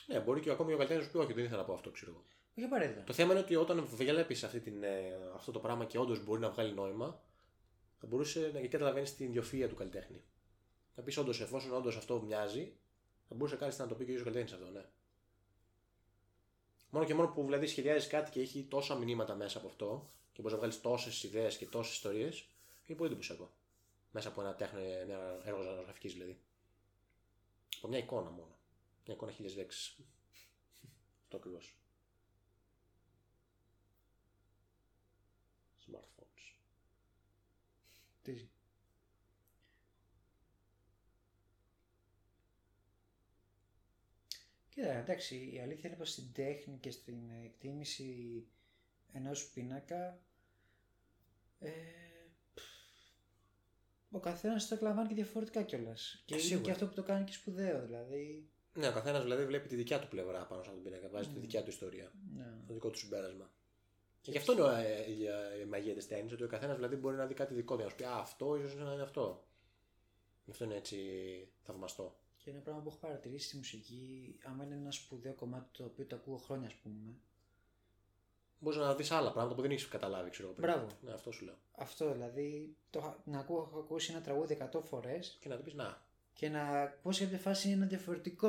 [0.07, 1.91] Ναι, μπορεί και ακόμη ο καλλιτέχνης να σου πει: Όχι, δεν ήθελα να πω αυτό,
[1.91, 2.25] ξέρω εγώ.
[2.57, 3.05] Όχι απαραίτητα.
[3.05, 4.37] Το θέμα είναι ότι όταν βλέπει
[5.35, 7.23] αυτό το πράγμα και όντως μπορεί να βγάλει νόημα,
[8.01, 10.23] θα μπορούσε να και καταλαβαίνεις την ιδιοφυα του καλλιτέχνη.
[10.95, 12.73] Να πεις όντως, εφόσον όντως αυτό μοιάζει,
[13.29, 14.87] θα μπορούσε κάλλιστα να το πει και ο ίδιος καλλιτέχνης αυτό, ναι.
[16.91, 20.43] Μόνο και μόνο που δηλαδή σχεδιάζεις κάτι και έχει τόσα μηνύματα μέσα από αυτό και
[20.43, 22.49] μπορείς να βγάλεις τόσες ιδέες και τόσες ιστορίες,
[22.87, 23.51] είναι πολύ εντυπωσιακό.
[24.11, 26.39] Μέσα από ένα, τέχνο, ένα έργο ζωγραφικής δηλαδή.
[27.77, 28.59] Από μια εικόνα μόνο.
[29.07, 30.05] Μια εικόνα χίλιες λέξει.
[31.25, 31.75] Αυτό ακριβώς.
[35.87, 36.55] Smartphones.
[38.29, 38.49] Τι.
[44.71, 48.47] Κοίτα, εντάξει, η αλήθεια είναι πως στην τέχνη και στην εκτίμηση
[49.13, 50.21] ενός πίνακα
[51.59, 51.71] ε,
[54.11, 56.23] ο καθένας το εκλαμβάνει και διαφορετικά κιόλας.
[56.27, 56.65] Και είναι σίγουρα.
[56.65, 58.49] και αυτό που το κάνει και σπουδαίο, δηλαδή.
[58.75, 61.09] Ναι, ο καθένας δηλαδή βλέπει τη δικιά του πλευρά πάνω σε αυτόν τον πίνακα.
[61.09, 61.41] Βάζει τη Mm.
[61.41, 62.13] δικιά του ιστορία.
[62.35, 62.45] Ναι.
[62.67, 63.53] Το δικό του συμπέρασμα.
[64.21, 66.97] Και γι' αυτό είναι ε, η, ε, η μαγεία τη τέχνη, ότι ο καθένας δηλαδή
[66.97, 67.83] μπορεί να δει κάτι δικό του.
[67.83, 69.45] Να σου πει Α, αυτό ίσως να είναι αυτό.
[70.45, 70.99] Γι' αυτό είναι έτσι
[71.63, 72.19] θαυμαστό.
[72.37, 76.05] Και ένα πράγμα που έχω παρατηρήσει στη μουσική, άμα είναι ένα σπουδαίο κομμάτι το οποίο
[76.07, 77.15] το ακούω χρόνια, ας πούμε.
[78.59, 80.57] Μπορείς να δεις άλλα πράγματα που δεν έχεις καταλάβει, ξέρω εγώ.
[80.57, 80.69] πριν.
[80.71, 80.87] Μπράβο.
[81.01, 81.55] Ναι, αυτό σου λέω.
[81.73, 85.63] Αυτό δηλαδή, το, είχα- να ακούω, έχω ακούσει ένα τραγούδι 100 φορές Και να του
[85.63, 86.03] πεις Να,
[86.39, 88.49] και να ακούσει κάποια φάση ένα διαφορετικό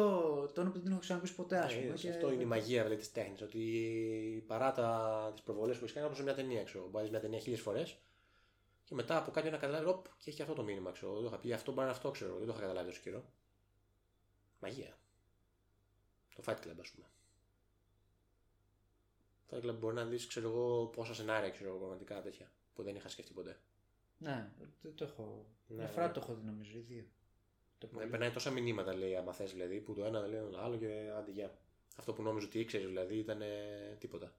[0.54, 1.94] τόνο που δεν έχω ξανακούσει ποτέ, ας πούμε.
[1.94, 2.10] Ε, και...
[2.10, 3.42] Αυτό είναι η μαγεία δηλαδή, της τέχνης.
[3.42, 4.72] Ότι παρά
[5.32, 6.84] τις προβολές που έχεις κάνει, όπως μια ταινία, ξέρω.
[6.84, 7.98] Μπορεί να δεις μια ταινία χίλιες φορές
[8.84, 11.14] και μετά από κάτι να καταλάβεις, οπ, και έχει αυτό το μήνυμα, ξέρω.
[11.14, 12.38] Δεν το είχα πει, αυτό μπορεί να είναι αυτό, ξέρω.
[12.38, 13.24] Δεν το είχα καταλάβει τόσο καιρό.
[14.60, 14.98] Μαγεία.
[16.36, 17.06] Το Fight Club, ας πούμε.
[19.48, 22.84] Το Fight Club μπορεί να δεις, ξέρω εγώ, πόσα σενάρια, ξέρω εγώ, πραγματικά τέτοια που
[22.84, 23.60] δεν είχα σκεφτεί ποτέ.
[24.18, 25.46] Ναι, το, το έχω.
[25.68, 26.14] Ναι, Μια ναι, φορά ναι.
[26.14, 27.06] το έχω δει νομίζω, ή δύο.
[27.80, 28.10] Το Ναι, πολύ.
[28.10, 31.32] περνάει τόσα μηνύματα, λέει, άμα θες, δηλαδή, που το ένα λέει το άλλο και άντε
[31.32, 31.58] γεια.
[31.96, 34.34] Αυτό που νόμιζε ότι ήξερε, δηλαδή, ήταν ε, τίποτα.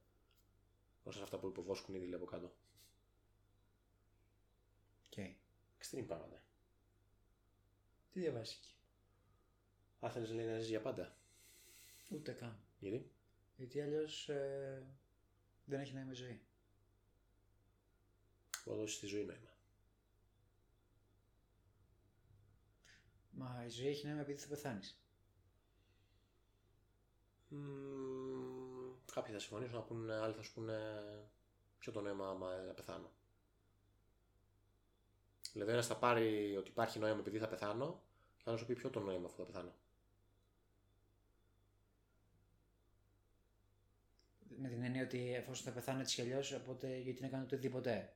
[1.05, 2.53] Όσα αυτά που υποβόσκουν ήδη λέει, από κάτω.
[5.07, 5.25] OK.
[5.81, 6.43] Extreme πράγματα.
[8.13, 8.75] Τι διαβάσεις εκεί;
[10.01, 11.17] Αν θέλεις λέει, να ζεις για πάντα.
[12.09, 12.59] Ούτε καν.
[12.79, 13.11] Γιατί;
[13.57, 14.31] Γιατί αλλιώς
[15.65, 16.41] δεν έχει νόημα η ζωή.
[18.65, 19.50] Μπορείς να δώσει τη ζωή νόημα.
[23.41, 25.01] Μα η ζωή έχει νόημα επειδή θα πεθάνεις.
[27.49, 30.79] Μμμ, κάποιοι θα συμφωνήσουν να πούνε, άλλοι θα σου πούνε
[31.79, 33.11] ποιο το νόημα άμα να πεθάνω.
[35.53, 38.03] Δηλαδή, ένας θα πάρει ότι υπάρχει νόημα επειδή θα πεθάνω,
[38.37, 39.75] και άλλος σου πει ποιο το νόημα αφού θα πεθάνω.
[44.57, 48.13] Με την έννοια ότι εφόσον θα πεθάνω έτσι κι αλλιώς, οπότε γιατί να κάνω οτιδήποτε;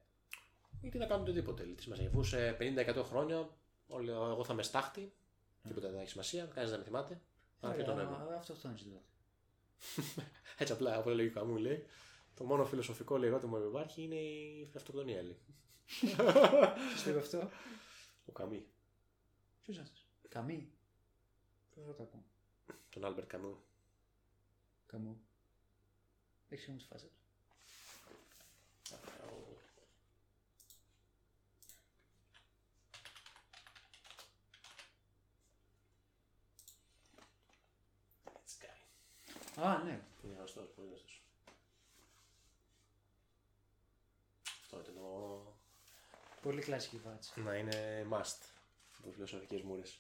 [0.81, 2.09] Ή τι να κάνω οτιδήποτε; λέει, Τι σημασία.
[2.09, 3.57] Αφού σε 50-100 χρόνια
[3.87, 5.12] όλοι, εγώ θα είμαι στάχτη,
[5.68, 7.20] τίποτα δεν έχει σημασία, κανείς δεν με θυμάται.
[7.61, 8.32] Άρα ποιο το Ωραία, νόημα.
[8.32, 9.01] α, Αυτό αυτό είναι τότε.
[10.59, 11.87] Έτσι απλά, όπως λέει ο Καμού, λέει,
[12.35, 15.22] το μόνο φιλοσοφικό λέει, ερώτημα που υπάρχει είναι η αυτοκτονία.
[15.22, 15.39] Λέει.
[16.01, 17.51] Ποιο το είπε αυτό.
[18.26, 18.66] Ο Καμί,
[19.62, 20.72] Ποιος είναι αυτός; Καμί.
[21.74, 22.24] Πώ θα το ακούω;
[22.91, 23.62] τον Άλμπερτ Καμού.
[24.87, 25.20] Καμού.
[26.49, 27.24] Δεν ξέρω τη φάση του.
[39.57, 40.00] Α, ναι.
[40.24, 41.22] Είναι γνωστός, πολύ γνωστός.
[44.62, 45.57] Αυτό ήταν το.
[46.42, 47.40] Πολύ κλασική φάτσα.
[47.40, 48.38] Να είναι must
[48.98, 49.98] από φιλοσοφικές μούρες.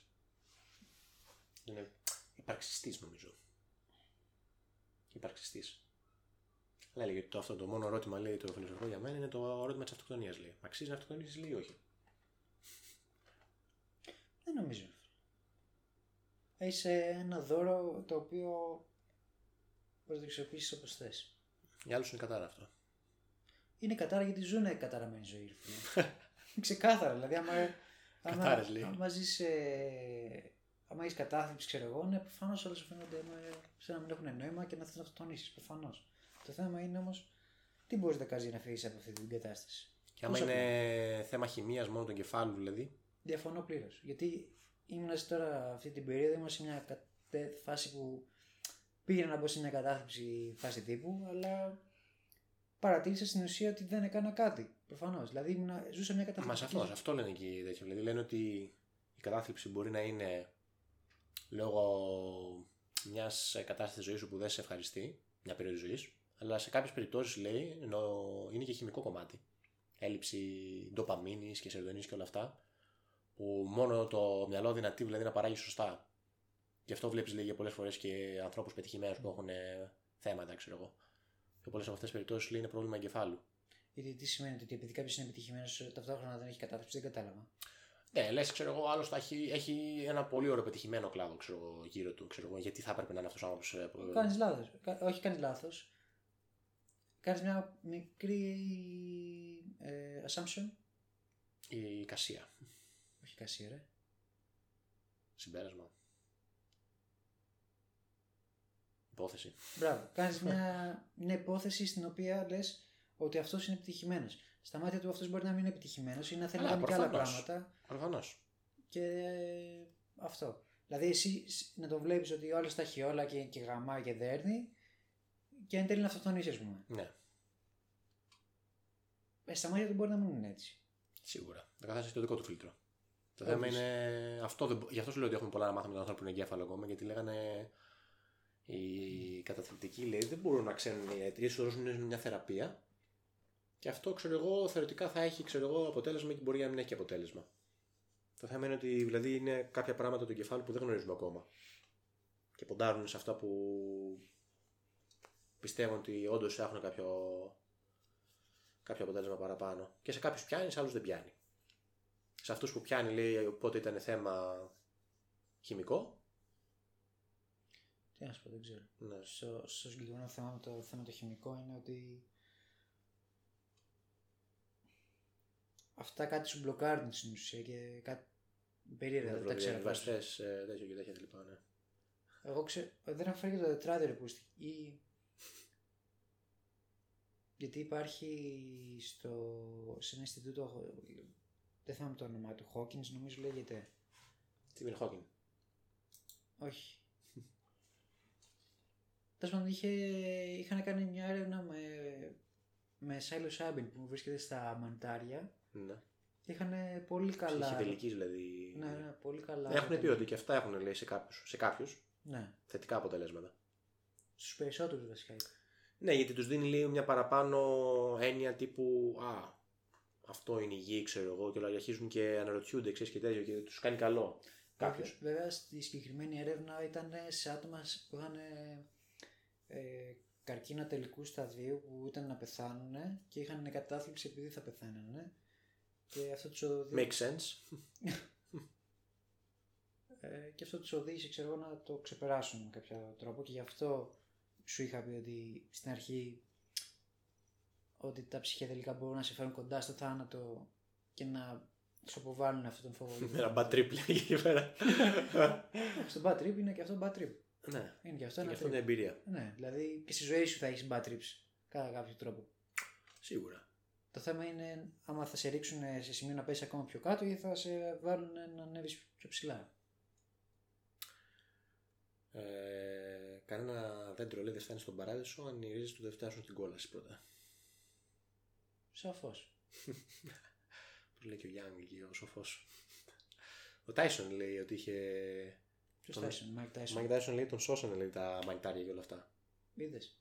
[1.64, 1.90] Είναι
[2.36, 3.28] υπαρξιστής νομίζω.
[5.12, 5.78] Υπαρξιστής.
[6.94, 9.62] Αλλά έλεγε ότι το, αυτό το μόνο ερώτημα λέει το φιλοσοφικό για μένα είναι το
[9.62, 10.38] ερώτημα της αυτοκτονίας.
[10.38, 10.54] Λέει.
[10.60, 11.78] Μα αξίζει να αυτοκτονήσεις, λέει ή όχι;
[14.44, 14.86] Δεν νομίζω.
[16.58, 18.84] Έχει ένα δώρο το οποίο
[20.06, 21.34] μπορείς να το αξιοποιήσεις όπως θες.
[21.84, 22.68] Για άλλους είναι κατάρα αυτό.
[23.78, 25.46] Είναι κατάρα γιατί ζουν καταραμένη ζωή.
[25.46, 26.06] ρε φίλε.
[26.60, 27.14] Ξεκάθαρα.
[27.14, 27.52] Δηλαδή, άμα,
[28.22, 28.82] άμα, Κατάρες, λέει.
[28.82, 30.52] άμα ζεις, ε,
[30.88, 34.36] άμα έχεις κατάθλιψη, ξέρω εγώ, ναι, προφανώς όλα σου φαίνονται ε, σαν να μην έχουν
[34.36, 35.52] νόημα και να θες να αυτοκτονήσει.
[35.54, 36.08] Προφανώς.
[36.44, 37.28] Το θέμα είναι όμως
[37.86, 39.88] τι μπορείς να κάνεις για να φύγεις από αυτή την κατάσταση.
[40.14, 42.98] Και άμα Πόσο είναι θέμα χημίας μόνο του εγκεφάλου δηλαδή.
[43.22, 44.00] Διαφωνώ πλήρως.
[44.02, 44.48] Γιατί
[44.86, 48.26] ήμουν τώρα αυτή την περίοδο, ήμουν σε μια κατε- φάση που
[49.04, 51.78] πήγαινα να μπω σε μια κατάθλιψη φάση τύπου, αλλά
[52.78, 54.74] παρατήρησα στην ουσία ότι δεν έκανα κάτι.
[54.86, 55.28] Προφανώς.
[55.28, 56.64] Δηλαδή ήμουν, ζούσα μια Μα κατάθλιψη.
[56.64, 57.84] αυτό, αυτό λένε εκεί τέτοιο.
[57.84, 58.36] Δηλαδή λένε ότι
[59.16, 60.48] η κατάθλιψη μπορεί να είναι
[61.48, 62.66] λόγω
[63.04, 67.36] μιας κατάστασης ζωής σου που δεν σε ευχαριστεί, μια περίοδος ζωής, αλλά σε κάποιες περιπτώσεις
[67.36, 68.00] λέει ενώ
[68.52, 69.40] είναι και χημικό κομμάτι.
[69.98, 70.38] Έλλειψη
[70.92, 72.60] ντοπαμίνης και σερδονή και όλα αυτά,
[73.34, 76.08] που μόνο το μυαλό δυνατή δηλαδή να παράγει σωστά.
[76.84, 80.76] Γι' αυτό βλέπεις λέει για πολλές φορές και ανθρώπους πετυχημένους που έχουν ε, θέματα, ξέρω
[80.76, 80.94] εγώ.
[81.62, 83.40] Και πολλές από αυτές τις περιπτώσεις λέει είναι πρόβλημα εγκεφάλου.
[83.94, 87.48] Γιατί τι σημαίνει ότι επειδή κάποιος είναι επιτυχημένος, ταυτόχρονα δεν έχει κατάθλιψη, δεν κατάλαβα.
[88.12, 91.86] Ναι, λες, ξέρω εγώ, άλλος θα έχει, έχει ένα πολύ ωραίο πετυχημένο κλάδο ξέρω, εγώ,
[91.86, 92.26] γύρω του.
[92.26, 94.14] Ξέρω εγώ, γιατί θα έπρεπε να είναι αυτός ο άνθρωπος.
[94.14, 94.72] Κάνεις λάθος.
[95.00, 95.94] Όχι, κάνεις λάθος.
[97.20, 98.56] Κάνεις μια μικρή
[99.78, 100.70] ε, assumption.
[101.68, 102.50] Η κασία.
[103.22, 103.84] Όχι κασία, ρε.
[105.34, 105.93] Συμπέρασμα.
[109.14, 109.54] Υπόθεση.
[109.78, 110.08] Μπράβο.
[110.14, 114.38] Κάνεις μια, μια υπόθεση στην οποία λες ότι αυτός είναι επιτυχημένος.
[114.62, 116.84] Στα μάτια του αυτός μπορεί να μην είναι επιτυχημένος ή να θέλει να Α, κάνει
[116.86, 117.42] και άλλα προφανώς.
[117.44, 117.74] πράγματα.
[117.86, 118.44] Προφανώς.
[118.88, 119.86] Και ε,
[120.16, 120.64] αυτό.
[120.86, 124.14] Δηλαδή εσύ σ- να το βλέπεις ότι όλο τα έχει όλα και, και γαμάει και
[124.14, 124.68] δέρνει
[125.66, 126.84] και εν τέλει να αυτοκτονήσει, ας πούμε.
[126.86, 127.10] Ναι,
[129.44, 130.78] Ε, στα μάτια του μπορεί να μην είναι έτσι.
[131.22, 131.68] σίγουρα.
[131.80, 132.74] Το καθένα έχει το δικό του φίλτρο.
[133.34, 133.48] Το Obvious.
[133.48, 134.40] θέμα είναι.
[134.42, 134.76] Αυτό δεν...
[134.76, 136.86] μπο- Γι' αυτό σου λέω ότι έχουμε πολλά να μάθουμε με τον ανθρώπινο εγκέφαλο ακόμα,
[136.86, 137.70] γιατί λέγανε.
[138.66, 142.82] Οι καταθλιπτικοί λέει δεν μπορούν να ξέρουν οι ιατροί, σου δώσουν μια θεραπεία
[143.78, 146.94] και αυτό ξέρω εγώ θεωρητικά θα έχει ξέρω εγώ, αποτέλεσμα και μπορεί να μην έχει
[146.94, 147.46] αποτέλεσμα.
[148.40, 151.46] Το θέμα είναι ότι δηλαδή είναι κάποια πράγματα του εγκεφάλου που δεν γνωρίζουμε ακόμα
[152.54, 153.48] και ποντάρουν σε αυτά που
[155.60, 157.06] πιστεύουν ότι όντως έχουν κάποιο,
[158.82, 159.94] κάποιο αποτέλεσμα παραπάνω.
[160.02, 161.32] Και σε κάποιους πιάνει, σε άλλους δεν πιάνει.
[162.42, 164.56] Σε αυτούς που πιάνει, λέει, οπότε ήταν θέμα
[165.60, 166.18] Χημικό.
[168.16, 168.82] Τι να σου πω, δεν ξέρω.
[168.98, 169.24] Ναι.
[169.24, 172.24] Στο, στο συγκεκριμένο θέμα με το θέμα το χημικό είναι ότι
[175.94, 178.26] αυτά κάτι σου μπλοκάρουν στην ουσία και κάτι
[178.98, 179.78] περίεργα δεν τα ξέρω.
[179.82, 180.06] πώς.
[180.06, 181.58] Νευρodiαβιβαστές, ε, τέτοιο και τέτοια λοιπά, ναι.
[182.42, 185.00] Εγώ ξέρω, δεν έχω φέρει και το τετράδιο που στη- ή...
[187.56, 190.94] Γιατί υπάρχει στο, σε ένα Ινστιτούτο,
[191.84, 193.90] δεν θυμάμαι το όνομα του, Hawkins νομίζω λέγεται.
[194.74, 195.22] Stephen Hawking;
[196.58, 196.98] Όχι.
[199.44, 199.88] Τέλος πάντων, είχε,
[200.58, 201.78] είχαν κάνει μια έρευνα με,
[202.98, 205.94] με psilocybin που βρίσκεται στα μανιτάρια Ναι.
[206.40, 206.72] και είχαν
[207.08, 207.60] πολύ καλά.
[207.66, 208.74] Ψυχεδελικής δηλαδή.
[208.78, 209.70] Ναι, ναι, πολύ καλά.
[209.76, 213.54] Έχουν πει ότι και αυτά έχουν λέει σε κάποιους, σε κάποιους Ναι, θετικά αποτελέσματα.
[214.34, 215.32] στους περισσότερους βασικά.
[215.32, 215.44] είπε.
[215.98, 217.58] Ναι, γιατί τους δίνει λίγο μια παραπάνω
[218.20, 219.58] έννοια τύπου «Α,
[220.26, 223.52] αυτό είναι η γη, ξέρω εγώ» και όλα αρχίζουν και αναρωτιούνται, ξέρεις και τέτοιο και
[223.60, 224.40] τους κάνει καλό
[224.76, 225.18] κάποιους.
[225.20, 227.80] Βέβαια, στη συγκεκριμένη έρευνα ήταν σε άτομα
[228.10, 228.32] που είχαν
[229.66, 232.94] ε, καρκίνο τελικού σταδίου που ήταν να πεθάνουν
[233.28, 235.32] και είχαν κατάθλιψη επειδή θα πεθάνανε.
[236.08, 237.78] Και αυτό τους οδήγησε, Makes sense.
[240.20, 243.60] ε, και αυτό τους οδήγησε ξέρω εγώ, να το ξεπεράσουν με κάποιο τρόπο και γι'
[243.60, 244.18] αυτό
[244.64, 246.42] σου είχα πει ότι στην αρχή
[247.96, 250.68] ότι τα ψυχεδελικά μπορούν να σε φέρουν κοντά στο θάνατο
[251.14, 251.68] και να
[252.06, 253.26] σου αποβάλουν αυτόν τον φόβο.
[253.26, 254.72] Με ένα bad trip λέει εκεί πέρα.
[256.08, 257.30] Στο bad trip είναι και αυτό bad trip.
[257.70, 258.68] Ναι, Είναι και αυτό και ένα αυτό trip.
[258.68, 259.22] είναι εμπειρία.
[259.24, 262.48] Ναι, δηλαδή και στη ζωή σου θα έχεις bad trips κατά κάποιο τρόπο.
[263.20, 263.68] Σίγουρα.
[264.10, 267.36] Το θέμα είναι άμα θα σε ρίξουν σε σημείο να πέσει ακόμα πιο κάτω ή
[267.36, 269.76] θα σε βάλουν να ανέβεις πιο ψηλά.
[272.32, 276.54] Ε, κανένα δέντρο λέει δεν φτάνει στον παράδεισο αν οι ρίζες του δεν φτάσουν στην
[276.54, 277.26] κόλαση πρώτα.
[278.92, 279.34] Σαφώς.
[281.18, 282.68] Που λέει και ο Γιουνγκ εκεί, ο σοφός.
[283.84, 285.58] Ο Τάισον λέει ότι είχε...
[286.04, 286.96] Ποιος Τον- Τάισον, Μάικ Ο Τάισον.
[286.96, 289.30] Μάικ Τάισον λέει τον σώσανε λέει τα μανιτάρια και όλα αυτά.
[289.74, 290.18] Είδες.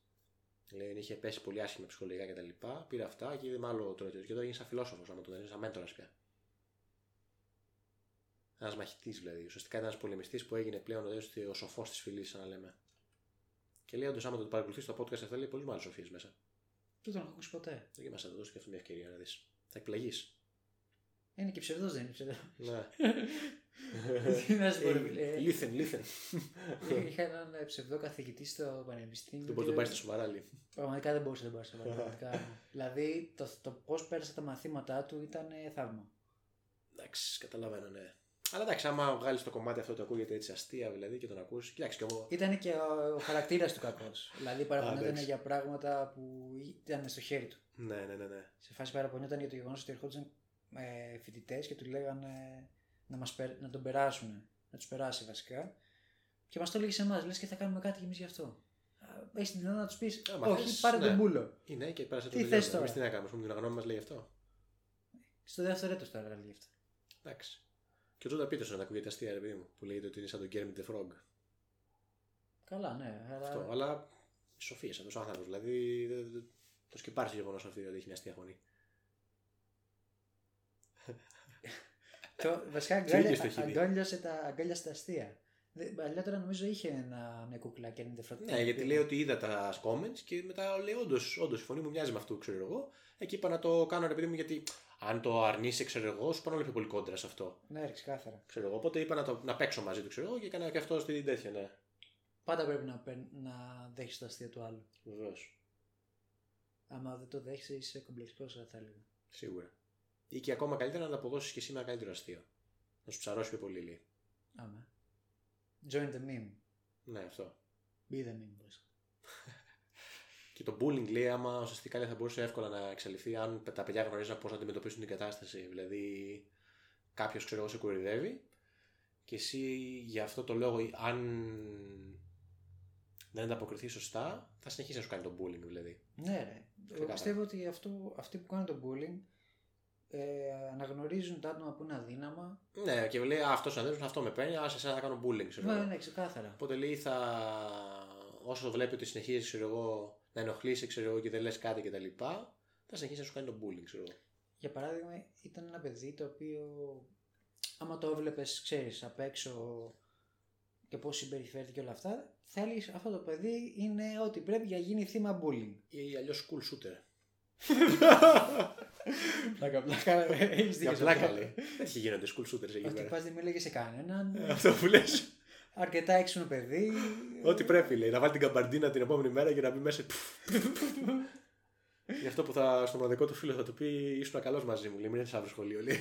[0.72, 2.50] Λέει είχε πέσει πολύ άσχημα ψυχολογικά κτλ.
[2.88, 4.18] Πήρε αυτά και είδε με άλλο τρόπο.
[4.18, 6.12] Και τώρα έγινε σαν φιλόσοφος, άμα τον δει, σαν μέντορας πια.
[8.60, 9.46] Ένας μαχητής δηλαδή.
[9.46, 12.76] Ουσιαστικά ήταν ένας πολεμιστής που έγινε πλέον ο, ο σοφός της φυλής, σαν να λέμε.
[13.86, 16.36] Και λέει όντως, άμα το παρακολουθείς το podcast αυτό, λέει πολύ μεγάλε σοφίες μέσα.
[17.04, 17.90] Δεν τον έχω ακούσει ποτέ.
[17.96, 19.48] Δοκίμασα να το δώσεις και αυτή μια ευκαιρία να δεις.
[19.68, 20.38] Θα εκπλαγείς.
[21.36, 22.38] Είναι και ψευδός, δεν είναι ψευδός.
[22.58, 22.88] ναι.
[24.48, 25.22] Τι να σου πω, ρε φίλε.
[25.22, 26.02] Ε, Λίθεν, λίθεν.
[27.08, 29.46] Είχα έναν ε, ψευδό καθηγητή στο πανεπιστήμιο.
[29.46, 30.50] Δεν μπορείς να τον πάρεις στα σοβαρά, λέει.
[30.76, 32.48] Πραγματικά δεν μπορούσε να τον πάρει στο πραγματικά.
[32.72, 36.12] δηλαδή το, το πώς πέρασε τα μαθήματά του ήταν ε, θαύμα.
[36.94, 38.16] Εντάξει, καταλαβαίνω, ναι.
[38.52, 41.74] Αλλά εντάξει, άμα βγάλεις το κομμάτι αυτό το ακούγεται έτσι αστεία δηλαδή και τον ακούσει.
[41.74, 42.28] Κοιτάξτε κι εγώ.
[42.30, 44.34] Ήταν και ο, ο χαρακτήρας του κακός.
[44.38, 45.24] δηλαδή παραπονιόταν εντάξει.
[45.24, 46.52] για πράγματα που
[46.86, 47.58] ήταν στο χέρι του.
[47.76, 48.26] Ναι, ναι, ναι.
[48.28, 48.46] ναι.
[48.60, 50.32] Σε φάση παραπονιόταν για το γεγονός ότι ερχόντουσαν
[50.76, 52.68] ε, φοιτητές και του λέγανε
[53.08, 54.48] να, μας, περ- να τον περάσουν.
[54.72, 55.76] Να τους περάσει βασικά.
[56.50, 58.58] Και μας το έλεγε σε εμάς, λες και θα κάνουμε κάτι κι εμείς γι' αυτό.
[59.34, 61.08] Έχεις την δυνατότητα να τους πεις: Άμα Όχι, θες, πάρε ναι.
[61.08, 61.58] τον πούλο.
[61.64, 62.62] Είναι και πέρασε το Τι τελείωμα.
[62.62, 64.32] θες τώρα; Εμείς τι να κάνουμε, ας πούμε, την γνώμη μας λέει αυτό.
[65.44, 66.66] Στο δεύτερο έτος τώρα λέει αυτό.
[67.24, 67.62] Εντάξει.
[68.18, 70.50] Και ο Τζόντα Πίτερσον ακούγεται αστεία, ρε παιδί μου, που λέγεται ότι είναι σαν τον
[70.52, 71.08] Kermit the Frog.
[72.64, 73.26] Καλά, ναι.
[73.30, 73.48] Αλλά...
[73.48, 73.68] Αυτό.
[73.72, 74.10] Αλλά
[74.58, 75.46] σοφίε αυτό ο άνθρωπος.
[75.46, 76.48] Δηλαδή δεν- δεν-
[76.90, 78.60] το σκυπάρει το γεγονός αυτό ότι έχει μια αστεία φωνή.
[82.36, 83.80] Το, βασικά Και ο ίδιος το αγκάλια, έχει δει.
[83.80, 85.38] αγκάλιασε τα, αγκάλιασε τα αστεία.
[85.72, 88.38] Δε- Παλιότερα νομίζω είχε ένα, μια κούκλα και ένα τεφρό.
[88.44, 91.90] Ναι, γιατί λέει ότι είδα τα comments και μετά λέει όντως, όντως, η φωνή μου
[91.90, 92.90] μοιάζει με αυτού, ξέρω εγώ.
[93.18, 94.64] Εκεί είπα να το κάνω ρε παιδί μου γιατί
[95.00, 97.60] αν το αρνείσαι, ξέρω εγώ, σου πάνε όλο πιο πολύ κόντρα σε αυτό.
[97.68, 98.44] Ναι, ρε, ξεκάθαρα.
[98.46, 98.76] Ξέρω εγώ.
[98.76, 101.26] Οπότε είπα να, το, να παίξω μαζί του, ξέρω εγώ, και έκανα και αυτό στην
[101.26, 101.70] τέτοια, ναι.
[102.44, 103.52] Πάντα πρέπει να, παίρν- να
[103.96, 104.86] δέχεσαι τα αστεία του άλλου.
[105.04, 105.60] Βεβαίως.
[106.88, 109.06] Άμα δεν το δέχεσαι, είσαι κομπλεξικός, θα έλεγα.
[109.30, 109.74] Σίγουρα.
[110.34, 112.44] Ή και ακόμα καλύτερα να ανταποδώσει και εσύ με ένα καλύτερο αστείο.
[113.06, 114.02] Να σου ψαρώσει πιο πολύ, λέει.
[114.56, 114.88] Άμα.
[115.92, 116.50] Join the meme.
[117.04, 117.56] Ναι, αυτό.
[118.12, 118.80] Be the meme, boys.
[120.54, 124.04] Και το bullying λέει άμα ουσιαστικά λέει, θα μπορούσε εύκολα να εξαλειφθεί αν τα παιδιά
[124.04, 125.60] γνωρίζαν πώς να αντιμετωπίσουν την κατάσταση.
[125.60, 126.46] Δηλαδή,
[127.14, 128.42] κάποιος ξέρω εγώ σε κορυδεύει
[129.26, 129.76] και εσύ
[130.06, 131.48] για αυτό το λόγο, αν
[133.32, 136.00] δεν ανταποκριθεί σωστά, θα συνεχίσει να σου κάνει το bullying δηλαδή.
[136.16, 136.66] Ναι, ρε.
[136.78, 137.14] Εγώ Ξεκάθαρα.
[137.14, 139.20] πιστεύω ότι αυτό, αυτοί που κάνουν το bullying
[140.18, 142.60] ε, αναγνωρίζουν τα άτομα που είναι αδύναμα.
[142.74, 145.48] Ναι, και λέει αυτός ο αδέρφος αυτό με παίρνει, α εσένα θα κάνω bullying.
[145.50, 145.84] Ξέρω Ναι, εγώ.
[145.84, 146.52] ναι, ξεκάθαρα.
[146.54, 147.16] Οπότε λέει θα.
[148.46, 152.06] Όσο βλέπει ότι συνεχίζεις ξέρω εγώ, να ενοχλήσει ξέρω εγώ, και δεν λες κάτι κτλ.,
[152.18, 153.84] θα συνεχίσει να σου κάνει το bullying.
[153.84, 154.18] Ξέρω εγώ.
[154.58, 156.62] Για παράδειγμα, ήταν ένα παιδί το οποίο,
[157.78, 159.52] άμα το έβλεπες, ξέρεις, απ' έξω
[160.88, 164.78] και πώς συμπεριφέρεται και όλα αυτά, θα έλεγε αυτό το παιδί είναι ότι πρέπει για
[164.78, 165.74] γίνει θύμα bullying.
[165.90, 166.98] Ή αλλιώς school shooter.
[169.60, 170.34] Πλάκα, πλάκα.
[170.34, 171.34] Έχεις Για δίκιο σε πλάκα αυτό.
[171.36, 171.54] λέει.
[171.80, 173.08] Έτσι γίνονται school shooters εκεί Ότι πέρα.
[173.10, 174.46] πας δεν μίλαγε σε κανέναν.
[174.50, 175.28] Αυτό που λες.
[175.74, 176.92] Αρκετά έξυπνο παιδί.
[177.44, 178.10] Ό,τι πρέπει λέει.
[178.10, 180.04] Να βάλει την καμπαρντίνα την επόμενη μέρα και να μπει μέσα.
[182.22, 183.86] Γι' αυτό που θα στο μοναδικό του φίλο θα του πει
[184.20, 185.00] ήσουν καλός μαζί μου.
[185.00, 185.82] Λέει μην είναι αύριο σχολείο.
[185.82, 186.00] Λέει.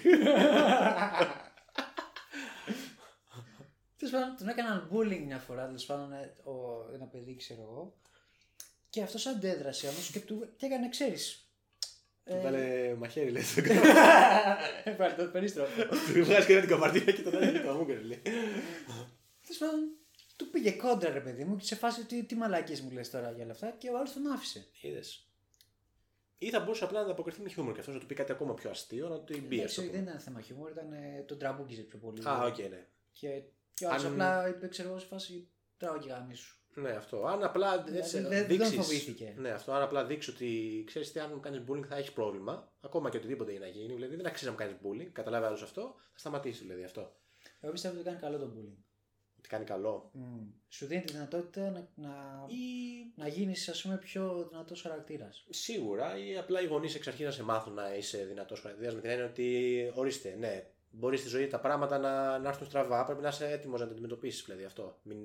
[3.96, 5.64] Τέλος πάντων, τον έκαναν bullying μια φορά.
[5.66, 7.96] Τέλος πάντων, ε, ο- ένα παιδί, ξέρω εγώ.
[8.90, 11.51] Και αυτός αντέδρασε όμως και του και έκανε, ξέρεις.
[12.24, 13.42] Του βάλε μαχαίρι λέει.
[13.42, 13.64] στον
[14.96, 15.82] Πάρε το περίστροφο.
[16.12, 18.22] Του βγάζει και την καμπαρντίνα και τον έλεγε το μου λέει.
[19.42, 19.88] Τέλος πάντων,
[20.36, 23.30] του πήγε κόντρα ρε παιδί μου και σε φάση τι, τι μαλακίες μου λες τώρα
[23.30, 24.66] για όλα αυτά και ο άλλος τον άφησε.
[24.80, 25.26] Είδες.
[26.38, 28.54] Ή θα μπορούσε απλά να ανταποκριθεί με χιούμορ και αυτός να του πει κάτι ακόμα
[28.54, 29.92] πιο αστείο, να του μπει Εντάξει, αυτό.
[29.92, 32.28] δεν ήταν θέμα χιούμορ, ήταν ε, τον τραμπούκιζε πιο πολύ.
[32.28, 32.86] Α, οκ, ναι.
[33.12, 33.42] Και,
[33.74, 36.61] και ο άλλος Αν- απλά είπε, ξέρω εγώ, σε φάση τράω και γάμι σου.
[36.74, 37.26] Ναι, αυτό.
[37.26, 39.34] Αν απλά Δηλαδή, έτσι, δεν- δεν δείξεις- φοβήθηκε.
[39.36, 39.72] Ναι, αυτό.
[39.72, 43.16] Αν απλά δείξεις ότι ξέρεις τι, αν μου κάνεις bullying θα έχεις πρόβλημα, ακόμα και
[43.16, 43.94] οτιδήποτε είναι να γίνει.
[43.94, 45.10] Δηλαδή δεν αξίζει να μου κάνεις bullying.
[45.12, 47.16] Καταλάβει άλλο αυτό, θα σταματήσει δηλαδή αυτό.
[47.60, 48.76] Εγώ πιστεύω ότι κάνει καλό το bullying.
[49.38, 50.10] Ότι κάνει καλό.
[50.14, 50.46] Mm.
[50.68, 52.56] Σου δίνει τη δυνατότητα να, να, Ή
[53.16, 55.44] να γίνεις ας πούμε πιο δυνατός χαρακτήρας.
[55.50, 59.00] σίγουρα, ή απλά οι γονείς εξ αρχής να σε μάθουν να είσαι δυνατός χαρακτήρας με
[59.00, 63.04] την έννοια ότι ορίστε, ναι, μπορείς στη ζωή τα πράγματα να, να έρθουν στραβά.
[63.04, 64.98] Πρέπει να είσαι έτοιμος να τα αντιμετωπίσεις δηλαδή αυτό.
[65.02, 65.18] Μην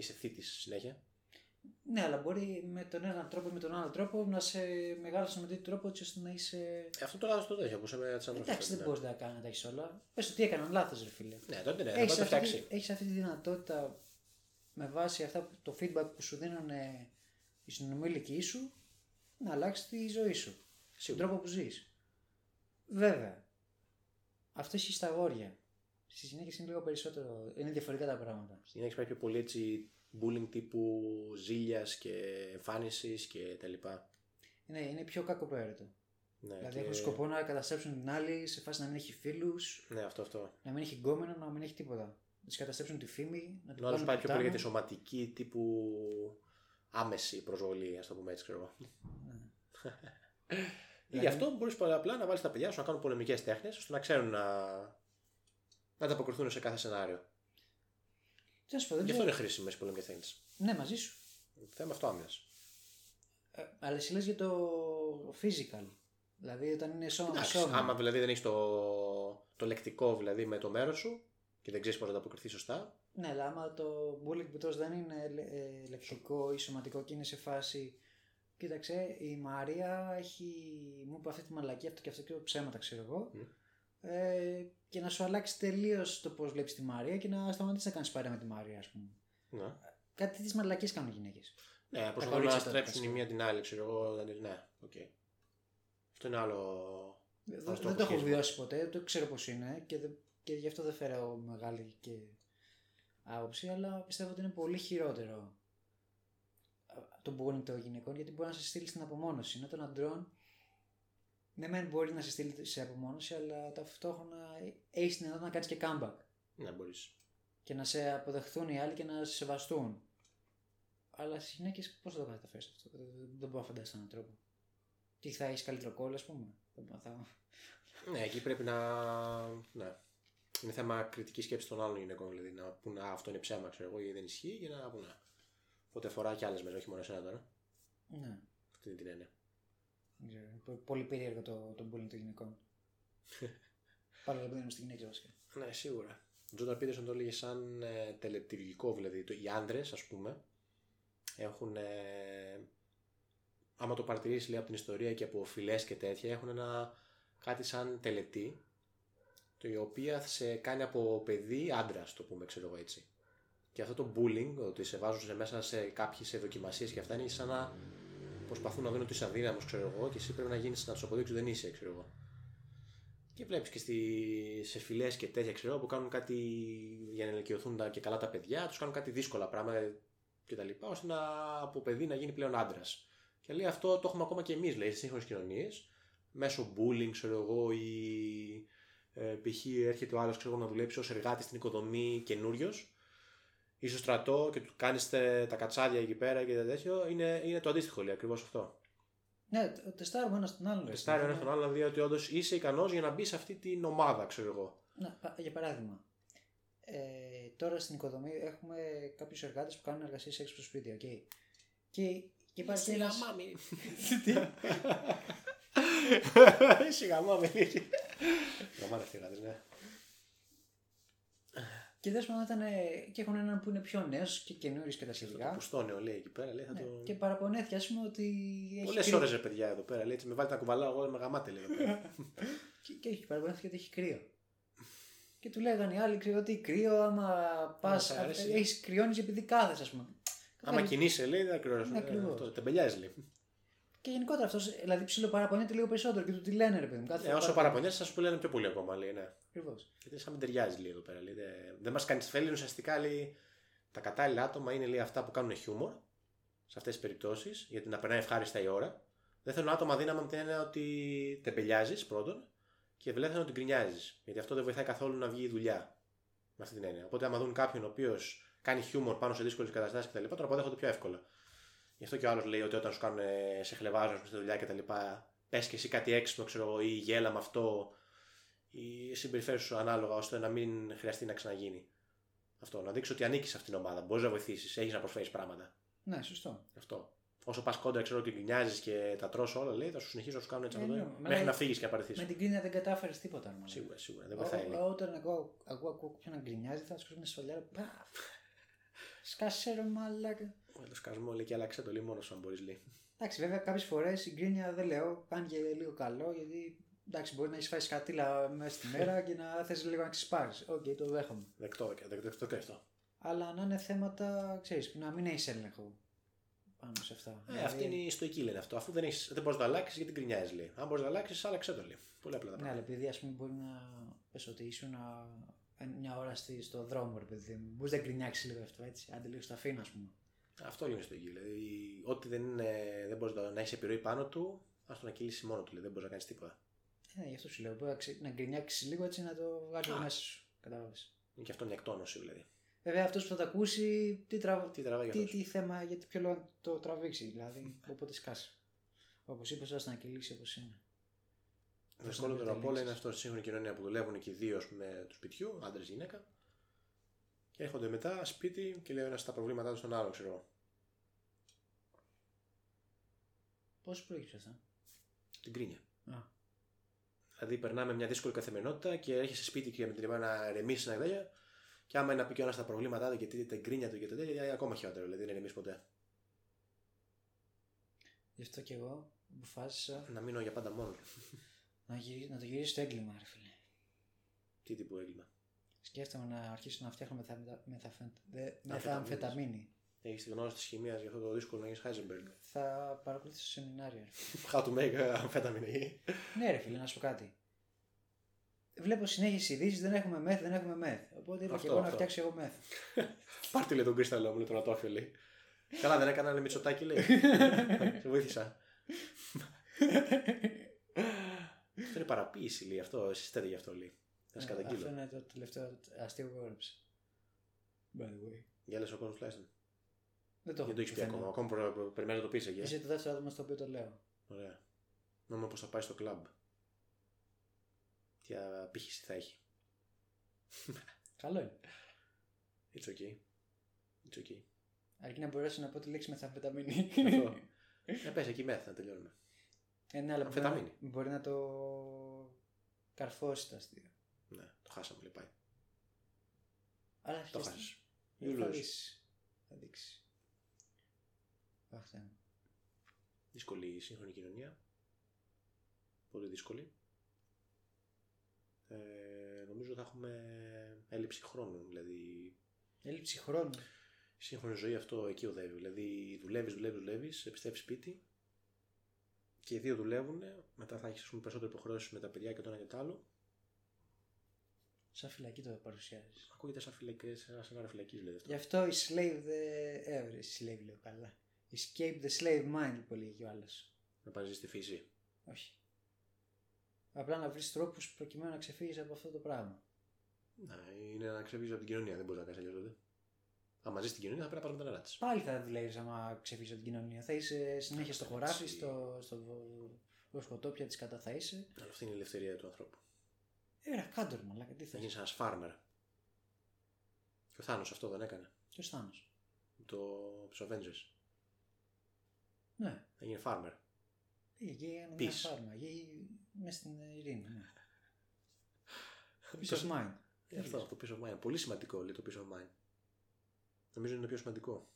[0.00, 1.00] είσαι θήτης συνέχεια.
[1.82, 4.58] Ναι, αλλά μπορεί με τον έναν τρόπο ή με τον άλλο τρόπο να σε
[5.00, 6.88] μεγάλωσε με τέτοιο τρόπο έτσι ώστε να είσαι.
[7.00, 8.38] Ε, αυτό τώρα στο τέτοιο που είσαι με τι ανθρώπου.
[8.40, 10.00] Εντάξει, δεν μπορείς να κάνεις να τα έχεις όλα.
[10.14, 11.38] Πες ότι έκαναν λάθος, ρε φίλε.
[11.46, 12.66] Ναι, τότε ναι, θα Έχεις το αυτή, φτιάξει.
[12.68, 14.00] έχεις αυτή τη δυνατότητα
[14.72, 17.08] με βάση αυτά που- το feedback που σου δίνουν ε,
[17.64, 18.72] οι συνομήλικοι σου
[19.38, 20.50] να αλλάξεις τη ζωή σου.
[20.52, 21.26] Τον Σίγουρα.
[21.26, 21.90] τρόπο που ζεις.
[22.86, 23.44] Βέβαια,
[24.52, 25.56] αυτό ισχύει στα αγόρια.
[26.16, 27.52] Στι γυναίκε είναι λίγο περισσότερο.
[27.56, 28.60] Είναι διαφορετικά τα πράγματα.
[28.64, 29.90] Στην έχει πάει πιο πολύ έτσι
[30.20, 32.12] bullying τύπου ζήλιας και
[32.52, 34.10] εμφάνισης και τα λοιπά.
[34.66, 35.84] Είναι, είναι πιο κακοπροαίρετο.
[36.38, 36.80] Ναι, δηλαδή και...
[36.80, 40.52] έχουν σκοπό να καταστρέψουν την άλλη σε φάση να μην έχει φίλους, ναι, αυτό αυτό.
[40.62, 42.16] να μην έχει γκόμενο, να μην έχει τίποτα.
[42.40, 44.62] Να τη καταστρέψουν τη φήμη, να την Ο άλλο κάνουν πάει πιο πολύ για τη
[44.62, 44.78] πουτάνα.
[44.78, 46.40] σωματική τύπου
[46.90, 48.74] άμεση προσβολή, ας το πούμε έτσι, ξέρω εγώ.
[48.78, 49.40] Ναι.
[51.10, 53.92] Ή γι' αυτό μπορείς απλά να βάλεις τα παιδιά σου να κάνουν πολεμικές τέχνες, ώστε
[53.92, 54.44] να ξέρουν να,
[55.98, 57.24] να ανταποκριθούν σε κάθε σενάριο.
[58.66, 59.36] Τι να σου πω, δεν Γι' αυτό ξέρω.
[59.38, 60.22] είναι χρήσιμες οι πολεμικέ τέχνε.
[60.56, 61.16] Ναι, μαζί σου.
[61.74, 62.28] Θέμα αυτό άμυνα.
[63.52, 65.84] Ε, αλλά εσύ λες για το physical.
[66.36, 67.76] Δηλαδή όταν είναι σώμα με σώμα.
[67.76, 71.20] Άμα δηλαδή δεν έχεις το, το λεκτικό δηλαδή με το μέρος σου
[71.62, 74.92] και δεν ξέρεις πώς να ανταποκριθεί σωστά, Ναι, αλλά άμα το bullying που τόσο δεν
[74.92, 77.98] είναι λε- ε, λεκτικό ή σωματικό και είναι σε φάση.
[78.56, 80.44] Κοίταξε, η Μαρία έχει.
[81.06, 83.30] μου είπε αυτή τη μαλακία, αυτό και αυτό και το ψέματα, ξέρω εγώ.
[83.32, 83.40] Μμ.
[84.08, 87.92] Ε, και να σου αλλάξει τελείως το πώς βλέπεις τη Μαρία και να σταματήσεις να
[87.92, 89.08] κάνεις παρέα με τη Μαρία, ας πούμε.
[89.48, 89.74] ναι.
[90.14, 91.54] Κάτι τις μαλακίες κάνουν οι γυναίκες.
[91.88, 93.12] Ναι, προσπαθούν κορίτσια να τότε, στρέψουν η βασικά.
[93.12, 94.14] μία την άλλη, ξέρω εγώ.
[94.14, 94.92] δεν- Ναι, οκ.
[96.12, 96.84] Αυτό είναι άλλο.
[97.44, 98.28] Δεν, Αυτό δεν το έχω σχέσμα.
[98.28, 102.10] βιώσει ποτέ, το ξέρω πώς είναι και, δεν- και γι' αυτό δεν φέρω μεγάλη και
[103.22, 105.56] άποψη, αλλά πιστεύω ότι είναι πολύ χειρότερο
[107.22, 109.58] το bullying των γυναικών γιατί μπορεί να σε στείλει στην απομόνωση.
[109.58, 110.35] Ενώ των αντρών,
[111.56, 114.58] ναι, μεν μπορεί να σε στείλει σε απομόνωση, αλλά ταυτόχρονα
[114.90, 116.24] έχεις την δυνατότητα να κάνεις και comeback
[116.56, 117.14] Ναι, μπορείς.
[117.62, 120.00] και να σε αποδεχθούν οι άλλοι και να σε σεβαστούν.
[121.10, 124.38] Αλλά στι γυναίκες πώς θα το καταφέρεις αυτό, δεν, δεν μπορώ να φανταστώ έναν τρόπο.
[125.20, 127.26] Τι θα έχεις καλύτερο κόλλο, ας πούμε; Θα- θα-
[128.12, 129.46] Ναι, εκεί πρέπει να.
[129.72, 129.96] Ναι.
[130.62, 132.30] Είναι θέμα κριτικής σκέψης των άλλων γυναικών.
[132.30, 135.16] Δηλαδή να πούνε Α, αυτό είναι ψέμα, ξέρω εγώ, ή δεν ισχύει, και να πούνε.
[135.88, 137.48] Οπότε αφορά και άλλες μέσα, όχι μόνο εσένα τώρα.
[138.06, 138.38] Ναι.
[138.74, 139.28] Αυτή είναι την έννοια.
[139.28, 139.64] Δεν ξέρω.
[139.66, 140.05] Είναι πο-
[140.84, 142.56] Πολύ περίεργο το, το bullying των γυναικών.
[144.24, 145.28] Πάλι δεν είναι στη γυναίκα βασικά.
[145.54, 146.20] Ναι, σίγουρα.
[146.52, 149.24] Ο Τζόνταν Πίτερσον το έλεγε σαν ε, τελετουργικό, δηλαδή.
[149.24, 150.36] Το, οι άντρες, ας πούμε,
[151.36, 151.76] έχουν.
[151.76, 152.60] Ε,
[153.76, 156.98] άμα το παρατηρήσεις λέει από την ιστορία και από φυλές και τέτοια, έχουν ένα
[157.44, 158.60] κάτι σαν τελετή,
[159.58, 163.04] το οποία σε κάνει από παιδί άντρα, το πούμε, ξέρω εγώ έτσι.
[163.72, 167.28] Και αυτό το bullying, ότι σε βάζουν σε μέσα σε κάποιες δοκιμασίες και αυτά, είναι
[167.28, 167.76] σαν να
[168.46, 171.02] προσπαθούν να δουν ότι είσαι αδύναμος, ξέρω εγώ, και εσύ πρέπει να γίνεις να τους
[171.02, 172.12] αποδείξεις ότι δεν είσαι, ξέρω εγώ.
[173.34, 176.34] Και βλέπεις και στη, σε φυλές και τέτοια, ξέρω εγώ, που κάνουν κάτι
[177.14, 179.80] για να ελικιωθούν τα- και καλά τα παιδιά, τους κάνουν κάτι δύσκολα πράγματα
[180.46, 180.68] κτλ.
[180.80, 181.18] ώστε να,
[181.60, 183.08] από παιδί να γίνει πλέον άντρας.
[183.40, 185.90] Και λέει αυτό το έχουμε ακόμα και εμείς, λέει, στι σύγχρονες κοινωνίες,
[186.32, 188.66] μέσω bullying, ξέρω εγώ, ή
[189.12, 189.66] ε, π.χ.
[189.66, 192.95] έρχεται ο άλλος να δουλέψει ως εργάτης στην οικοδομή καινούριος
[193.86, 194.98] ή στο στρατό και του κάνει
[195.48, 198.78] τα κατσάδια εκεί πέρα και τέτοιο, είναι, είναι το αντίστοιχο, λέει ακριβώς αυτό.
[199.48, 200.84] Ναι, τε- τεστάρουμε ένα τον άλλον.
[200.84, 200.90] ρε.
[200.90, 201.38] Τεστάρει ο ένας Ναι.
[201.40, 204.24] τον άλλον να δει ότι όντως είσαι ικανός για να μπει σε αυτή την ομάδα,
[204.26, 204.82] ξέρω εγώ.
[204.94, 206.00] Να, πα- για παράδειγμα,
[206.80, 206.98] ε,
[207.56, 208.76] τώρα στην οικοδομή έχουμε
[209.16, 210.98] κάποιους εργάτες που κάνουν εργασίες έξω από το σπίτι, οκ.
[210.98, 212.22] Και,
[212.52, 213.16] και υπάρχει ένας...
[216.90, 217.88] Σιγά μου λίγη.
[218.80, 219.62] Γαμάνε αυτοί οι γάτες, ναι.
[222.00, 222.60] Και δες μου ήταν.
[223.12, 225.52] και έχουν έναν που είναι πιο νέος και καινούριος και τα Το σχετικά.
[225.54, 226.54] πουστόνιο λέει εκεί πέρα.
[226.54, 227.02] Λέει, θα Ναι, το...
[227.04, 228.22] Και παραπονέθηκε, ας πούμε, ότι.
[228.76, 229.16] έχει Πολλές κρύο.
[229.16, 230.04] ώρες ρε παιδιά εδώ πέρα.
[230.04, 232.14] Λέει, έτσι, με βάλει τα κουβαλάω εγώ με γαμάτε λέει εδώ πέρα.
[232.82, 234.20] Και, και έχει παραπονέθηκε ότι έχει κρύο.
[235.38, 237.28] Και του λέγανε οι άλλοι κρύο, ότι κρύο, άμα
[237.80, 238.04] πας.
[238.04, 238.50] σ' αρέσει.
[238.52, 240.06] Έχεις κρυώνεις επειδή κάθεσαι, ας πούμε.
[240.62, 241.76] Άμα κινείσαι λέει, δεν ακριβώ.
[241.84, 242.52] Ναι, ακριβώς.
[242.52, 243.14] Τεμπελιάζει λέει.
[244.06, 247.06] Και γενικότερα αυτός, δηλαδή ψιλοπαραπονιέται λίγο περισσότερο και του τι λένε, ρε παιδί μου.
[247.06, 247.62] Κάθε Ε, φορά όσο παραπονιέται.
[247.62, 249.12] παραπονιέσαι, θα σου λένε πιο πολύ ακόμα λέει.
[249.12, 249.28] Ναι.
[249.48, 249.90] Ακριβώς.
[250.02, 251.22] Γιατί σαν μην ταιριάζει λέει εδώ πέρα.
[251.22, 251.34] Λέει.
[251.34, 251.44] Δεν,
[251.80, 253.36] δεν μας κάνεις θέλει ουσιαστικά λέει.
[253.90, 255.90] Τα κατάλληλα άτομα είναι λέει, αυτά που κάνουν χιούμορ
[256.66, 259.00] σε αυτές τις περιπτώσεις, γιατί να περνάει ευχάριστα η ώρα.
[259.42, 262.44] Δεν θέλουν άτομα δύναμα με την έννοια ότι τεμπελιάζεις πρώτον
[262.96, 264.20] και δεν θέλουν ότι γκρινιάζεις.
[264.24, 265.96] Γιατί αυτό δεν βοηθάει καθόλου να βγει η δουλειά.
[266.56, 267.04] Με αυτή την έννοια.
[267.04, 270.76] Οπότε, άμα δουν κάποιον ο οποίος κάνει χιούμορ πάνω σε δύσκολες καταστάσεις κτλ., τον αποδέχονται
[270.76, 271.22] πιο εύκολα.
[271.96, 274.56] Γι' αυτό και ο άλλος λέει ότι όταν σου κάνουν ε, σε χλεβάζουν στη δουλειά
[274.56, 274.78] κτλ.,
[275.48, 277.90] πες και εσύ κάτι έξυπνο, ξέρω εγώ, ή γέλα με αυτό,
[278.70, 281.88] ή συμπεριφέρεις σου ανάλογα ώστε να μην χρειαστεί να ξαναγίνει.
[282.60, 284.00] Αυτό, να δείξει ότι ανήκεις σε αυτήν την ομάδα.
[284.00, 285.72] Μπορείς να βοηθήσεις, έχεις να προσφέρεις πράγματα.
[286.02, 286.66] Ναι, σωστό.
[286.76, 287.10] Αυτό.
[287.44, 290.42] Όσο πας κόντρα, ξέρω και γκρινιάζεις και τα τρώ όλα, λέει, θα σου συνεχίσει να
[290.42, 290.94] σου κάνουν έτσι Ε, αυτό.
[290.94, 292.20] ναι, το- με- Μέχρι να φύγεις και να παραιτηθεί.
[292.20, 293.50] Με την κρίνια δεν κατάφερες τίποτα.
[293.60, 294.26] Ρε, Σίγουρα, σίγουρα.
[294.26, 294.66] Δεν Ό- βοηθάει.
[294.68, 294.78] λέει.
[294.80, 297.60] ό- Όταν εγώ ακούω ακούω κάποιον να γκρινιάζει, θα σκοτώσω μια σφαλιάρα.
[297.74, 297.86] Παφ.
[299.30, 300.54] Σκάσε ρε μαλάκα.
[300.84, 302.82] Ε, Το σκασμό λέει και άλλαξε το λέει μόνο σου αν μπορείς λέει.
[303.18, 307.48] Εντάξει, βέβαια κάποιες φορές η γκρίνια δεν λέω, κάνει και λίγο καλό γιατί εντάξει, μπορεί
[307.50, 310.64] να έχεις φάει σκατήλα μέσα στη μέρα και να θες λίγο να ξεσπάσεις.
[310.68, 311.46] Οκ, το δέχομαι.
[311.56, 312.82] Δεκτό, δεκτό, δεκτό και αυτό.
[313.18, 315.92] Αλλά να είναι θέματα, ξέρεις, να μην έχεις έλεγχο
[316.80, 317.44] πάνω σε αυτά.
[317.48, 318.76] Ε, αυτή είναι η στωικοί λένε αυτό.
[318.76, 320.72] Αφού δεν, έχεις, δεν μπορείς να το αλλάξεις, γιατί γκρινιάζεις λέει.
[320.76, 321.96] Αν μπορείς να αλλάξεις, άλλαξε το λέει.
[322.20, 322.82] Πολύ απλά τα Ναι, πράγματα.
[322.82, 323.82] αλλά επειδή ας πούμε μπορεί να
[324.32, 325.28] πες ότι ήσουν να...
[325.98, 327.70] μια ώρα στη, στο δρόμο, ρε παιδί μου.
[327.76, 329.12] Μπορείς να γκρινιάξεις λίγο αυτό έτσι.
[329.16, 330.06] Άντε λίγο στα αφήνω, ας πούμε.
[330.62, 331.26] Αυτό λέει στο εκεί.
[331.26, 335.12] Δηλαδή, ό,τι δεν, είναι, δεν μπορεί να, να έχεις επιρροή πάνω του, ας το να
[335.12, 335.72] κυλήσει μόνο του.
[335.72, 335.82] Λέει.
[335.82, 336.58] Δεν μπορείς να κάνεις τίποτα.
[337.16, 337.74] Ε, ναι, γι' αυτό σου λέω.
[337.74, 338.18] Μπορεί να, ξε...
[338.20, 339.98] να γκρινιάξεις λίγο έτσι να το βγάλεις Α.
[339.98, 340.44] μέσα σου.
[340.60, 341.14] Κατάλαβες.
[341.34, 342.46] Είναι και αυτό μια εκτόνωση δηλαδή.
[342.82, 344.70] Βέβαια αυτός που θα το ακούσει, τι, τραβ...
[344.70, 345.40] Τι τραβάει για τι, αυτός.
[345.40, 347.24] τι θέμα, γιατί ποιο λόγο να το τραβήξει.
[347.24, 348.50] Δηλαδή, όποτε σκάσει.
[349.24, 350.74] Όπως είπες, ώστε να κυλήσει όπως είναι.
[351.96, 352.96] Το δυσκολότερο να απ' όλα είναι τελείξεις.
[352.96, 356.24] αυτό στη σύγχρονη κοινωνία που δουλεύουν και οι δύο ας πούμε, του σπιτιού, άντρες γυναίκα.
[357.56, 360.48] Και έρχονται μετά σπίτι και λέει ο ένας τα προβλήματά τους στον άλλο, ξέρω εγώ.
[363.84, 364.50] Πώς προέκυψε αυτό;
[365.42, 365.80] Την κρίνια.
[366.06, 366.18] Α.
[367.38, 371.02] Δηλαδή, περνάμε μια δύσκολη καθημερινότητα και έρχεσαι σπίτι και με την ημέρα να ρεμίσεις ένα
[371.02, 371.30] τέτοια.
[371.86, 373.90] Και άμα είναι να πει και ο ένας τα προβλήματά του και τι- την κρίνια
[373.90, 375.04] του και τα τέτοια, ακόμα χειρότερο.
[375.04, 375.84] Δηλαδή, δεν ρεμίσει ποτέ.
[378.34, 380.98] Γι' αυτό και εγώ αποφάσισα Να μείνω για πάντα μόνος.
[381.86, 382.28] να, γυρί...
[382.28, 383.52] να το γυρίσω στο έγκλημα, ρε φίλε.
[384.64, 385.28] Τι τύπου έγκλημα.
[385.86, 387.36] Σκέφτομαι να αρχίσω να φτιάχνω μεθα...
[387.36, 388.84] μετα- μεθαφεν- δε- Αμφεταμίνες.
[388.84, 389.68] μεθαμφεταμίνη.
[390.02, 392.30] Έχεις τη γνώση της χημίας για αυτό το δύσκολο να γίνει Heisenberg.
[392.40, 392.60] Θα
[393.04, 394.00] παρακολουθήσω σεμινάρια.
[394.04, 394.42] ρε φίλε.
[394.52, 395.94] How to make a amphetamine.
[396.38, 397.34] ναι, ρε φίλε, να σου πω κάτι.
[398.74, 401.00] Βλέπω συνέχεια ειδήσεις, δεν έχουμε μεθ, δεν έχουμε μεθ.
[401.16, 401.94] Οπότε είπα και Αυτό, εγώ να αυτό.
[401.96, 402.54] φτιάξω εγώ μεθ.
[403.52, 405.10] Πάρτε λέει τον κρίσταλο μου, λέει τον ατόφιο λέει.
[405.80, 407.02] Καλά, δεν έκανα ένα μυτσοτάκι λέει.
[408.02, 408.56] Σε βοήθησα.
[411.78, 413.08] Αυτό είναι παραποίηση λέει αυτό.
[413.10, 413.98] Εσεί τέτοια γι' αυτό λέει.
[414.40, 414.88] Θα σα Ε, Αυτό καταγγείλω.
[414.88, 416.78] είναι το τελευταίο αστείο που έγραψε.
[417.98, 418.42] By the way.
[418.64, 419.48] Γέλασε ο κόσμος τουλάχιστον.
[420.42, 421.16] Δεν το Δεν το έχεις πει πουθενά.
[421.16, 421.28] ακόμα.
[421.30, 422.60] Ακόμα προ- προ- περιμένει να το πεις εκεί.
[422.60, 422.62] ε.
[422.62, 424.00] Είσαι το δεύτερο άτομο στο οποίο το λέω.
[424.28, 424.60] Ωραία.
[425.26, 426.24] Νόμιζα πω θα πάει στο κλαμπ.
[428.22, 429.38] Τι απήχηση θα έχει.
[431.16, 431.60] Καλό είναι.
[432.74, 433.16] It's okay.
[434.10, 434.40] It's okay.
[435.00, 436.90] Αρκεί να μπορέσω να πω τη λέξη μεθαμφεταμίνη.
[437.06, 437.34] Αυτό.
[437.88, 439.12] Ε, πες εκεί μέσα να τελειώνουμε.
[439.92, 440.72] Ε, ναι, αλλά μπορεί Αμφεταμίνη.
[440.80, 442.30] να, μπορεί να το
[442.94, 443.82] καρφώσει το αστείο.
[444.28, 445.28] Ναι, το χάσαμε λέει πάει.
[447.02, 447.80] Αλλά Το αρχίζει- χάσεις.
[448.18, 448.50] Ε, You Θα lose.
[448.52, 449.02] δεις.
[449.48, 450.02] Θα δείξει.
[451.70, 452.16] Αχ, Θεέ μου.
[453.32, 454.56] Δύσκολη η σύγχρονη κοινωνία.
[456.10, 456.72] Πολύ δύσκολη.
[458.68, 461.64] Ε, νομίζω θα έχουμε έλλειψη χρόνου.
[461.64, 462.34] Δηλαδή
[462.82, 463.50] Έλλειψη χρόνου.
[464.18, 465.54] η σύγχρονη ζωή αυτό εκεί οδεύει.
[465.54, 468.02] Δηλαδή δουλεύεις, δουλεύεις, δουλεύεις, επιστρέφεις σπίτι
[469.40, 470.22] και οι δύο δουλεύουν.
[470.54, 473.04] Μετά θα έχεις περισσότερη υποχρέωση με τα παιδιά και το ένα και το άλλο.
[474.98, 476.30] Σαν φυλακή το παρουσιάζεις.
[476.32, 478.28] Ακούγεται σαν φυλακή, σαν σενάριο φυλακή δηλαδή αυτό.
[478.28, 479.80] Γι' αυτό η slave the.
[479.84, 481.16] Ε, βρε, η slave λέω καλά.
[481.50, 483.74] Escape the slave mind που λέγει ο άλλος.
[484.02, 484.90] Να πας στη φύση.
[485.24, 485.54] Όχι.
[486.92, 489.62] Απλά να βρεις τρόπους προκειμένου να ξεφύγεις από αυτό το πράγμα.
[490.34, 490.54] Να,
[490.92, 491.96] είναι να ξεφύγεις από την κοινωνία.
[491.96, 492.76] Δεν μπορείς να κάνεις αλλιώς τότε.
[493.62, 494.96] Αν μαζί στην κοινωνία θα πρέπει να πάρεις με τα νερά τη.
[494.98, 497.02] Πάλι θα δουλεύεις άμα ξεφύγεις από την κοινωνία.
[497.02, 498.56] Θα είσαι συνέχεια στο χωράφι, Εντάξει.
[498.56, 499.16] στο, στο
[500.10, 501.46] βοσκοτόπια της κατά θα είσαι.
[501.58, 502.78] Αλλά αυτή είναι η ελευθερία του ανθρώπου.
[503.68, 504.80] Ε, ρε, κάντο ρε μαλάκα, τι Να θες.
[504.80, 505.50] γίνει ένας φάρμερ.
[507.34, 508.30] Και ο Θάνος αυτό δεν έκανε.
[508.50, 509.10] Ποιος Θάνος.
[509.66, 509.76] Το
[510.30, 510.90] του Avengers.
[512.56, 512.84] Ναι.
[512.98, 513.52] Να γίνει φάρμερ.
[514.38, 515.12] Εκεί είναι μια Peace.
[515.28, 515.52] φάρμα.
[515.52, 515.88] Εκεί
[516.32, 517.22] μέσα στην ειρήνη.
[517.28, 517.52] Ναι.
[519.42, 519.92] Peace of mind.
[520.28, 521.20] Ε, Αυτό το peace of mind.
[521.20, 522.48] Πολύ σημαντικό λέει το peace of mind.
[523.72, 524.70] Νομίζω είναι το πιο σημαντικό.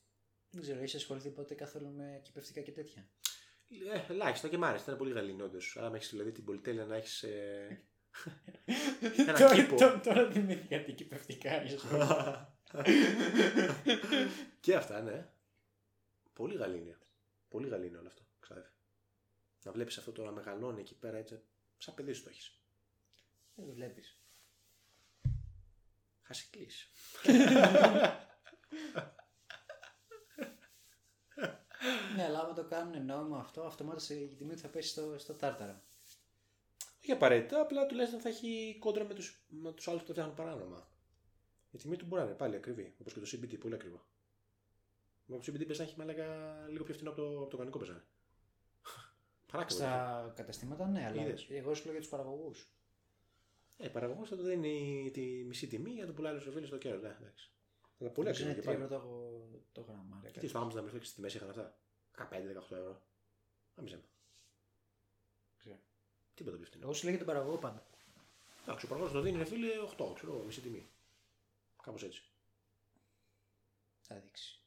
[0.51, 3.09] Δεν ξέρω, είσαι ασχοληθεί ποτέ καθόλου με κυπευτικά και τέτοια;
[3.93, 4.83] Ε, ελάχιστα και μ' άρεσε.
[4.85, 5.77] Ήταν πολύ γαλήνο όντως.
[5.77, 7.23] Αλλά με έχεις δηλαδή την πολυτέλεια να έχεις.
[7.23, 7.85] Ε...
[9.17, 9.77] Ένα Τώρα- κήπο.
[9.77, 11.79] τώρα- Τώρα δεν είναι γιατί κυπευτικά είσαι
[14.61, 15.29] και αυτά, ναι.
[16.33, 16.99] Πολύ γαλήνια.
[17.49, 18.23] Πολύ γαλήνιο όλο αυτό.
[18.41, 18.71] Ξάδερφε.
[19.65, 21.41] Να βλέπεις αυτό τώρα να μεγαλώνει εκεί πέρα έτσι.
[21.79, 22.59] Σαν παιδί σου το έχεις.
[23.55, 24.19] Δεν το βλέπεις.
[26.23, 26.91] Χασικλής.
[32.17, 35.35] Ναι, αλλά άμα το κάνουν νόμιμο αυτό, αυτομάτως η τιμή του θα πέσει στο, στο
[35.35, 35.83] τάρταρα.
[37.11, 40.37] Όχι απαραίτητα, απλά τουλάχιστον θα έχει κόντρα με τους με τους άλλους που το φτιάχνουν
[40.37, 40.89] παράνομα.
[41.71, 44.05] Η τιμή του μπορεί να είναι πάλι ακριβή, όπως και το CBD, πολύ ακριβό.
[45.25, 46.27] Με το CBD πες να έχει μαλάκα
[46.71, 48.05] λίγο πιο φθηνό από το, από το κανονικό πεζάνε.
[49.53, 49.81] Παράκριβο.
[49.81, 51.47] Στα καταστήματα, ναι, αλλά Είδες.
[51.51, 52.73] εγώ σου λέω για τους παραγωγούς.
[53.77, 56.99] Ε, παραγωγό θα το δίνει τη μισή τιμή για το πουλάει ο φίλος στο κέρο.
[56.99, 57.51] Ναι, εντάξει.
[58.01, 58.83] Αλλά πολύ είναι ακριβό και 3 πάλι.
[58.83, 60.31] ευρώ το, το γραμμάρι.
[60.31, 61.79] Και τι στο Amazon μέχρι και στη μέση είχαν αυτά.
[62.19, 63.03] 15-18 ευρώ.
[63.75, 64.03] Άμιζε με.
[66.41, 66.57] Ξέρω.
[66.57, 66.85] Τίποτα πιο φθηνό.
[66.85, 67.87] Εγώ σου λέω για τον παραγωγό πάντα.
[68.63, 69.69] Εντάξει, ο παραγωγός το δίνει ρε φίλε
[69.99, 70.89] 8, ξέρω εγώ, μισή τιμή.
[71.83, 72.23] Κάπως έτσι.
[74.01, 74.63] Θα δείξει.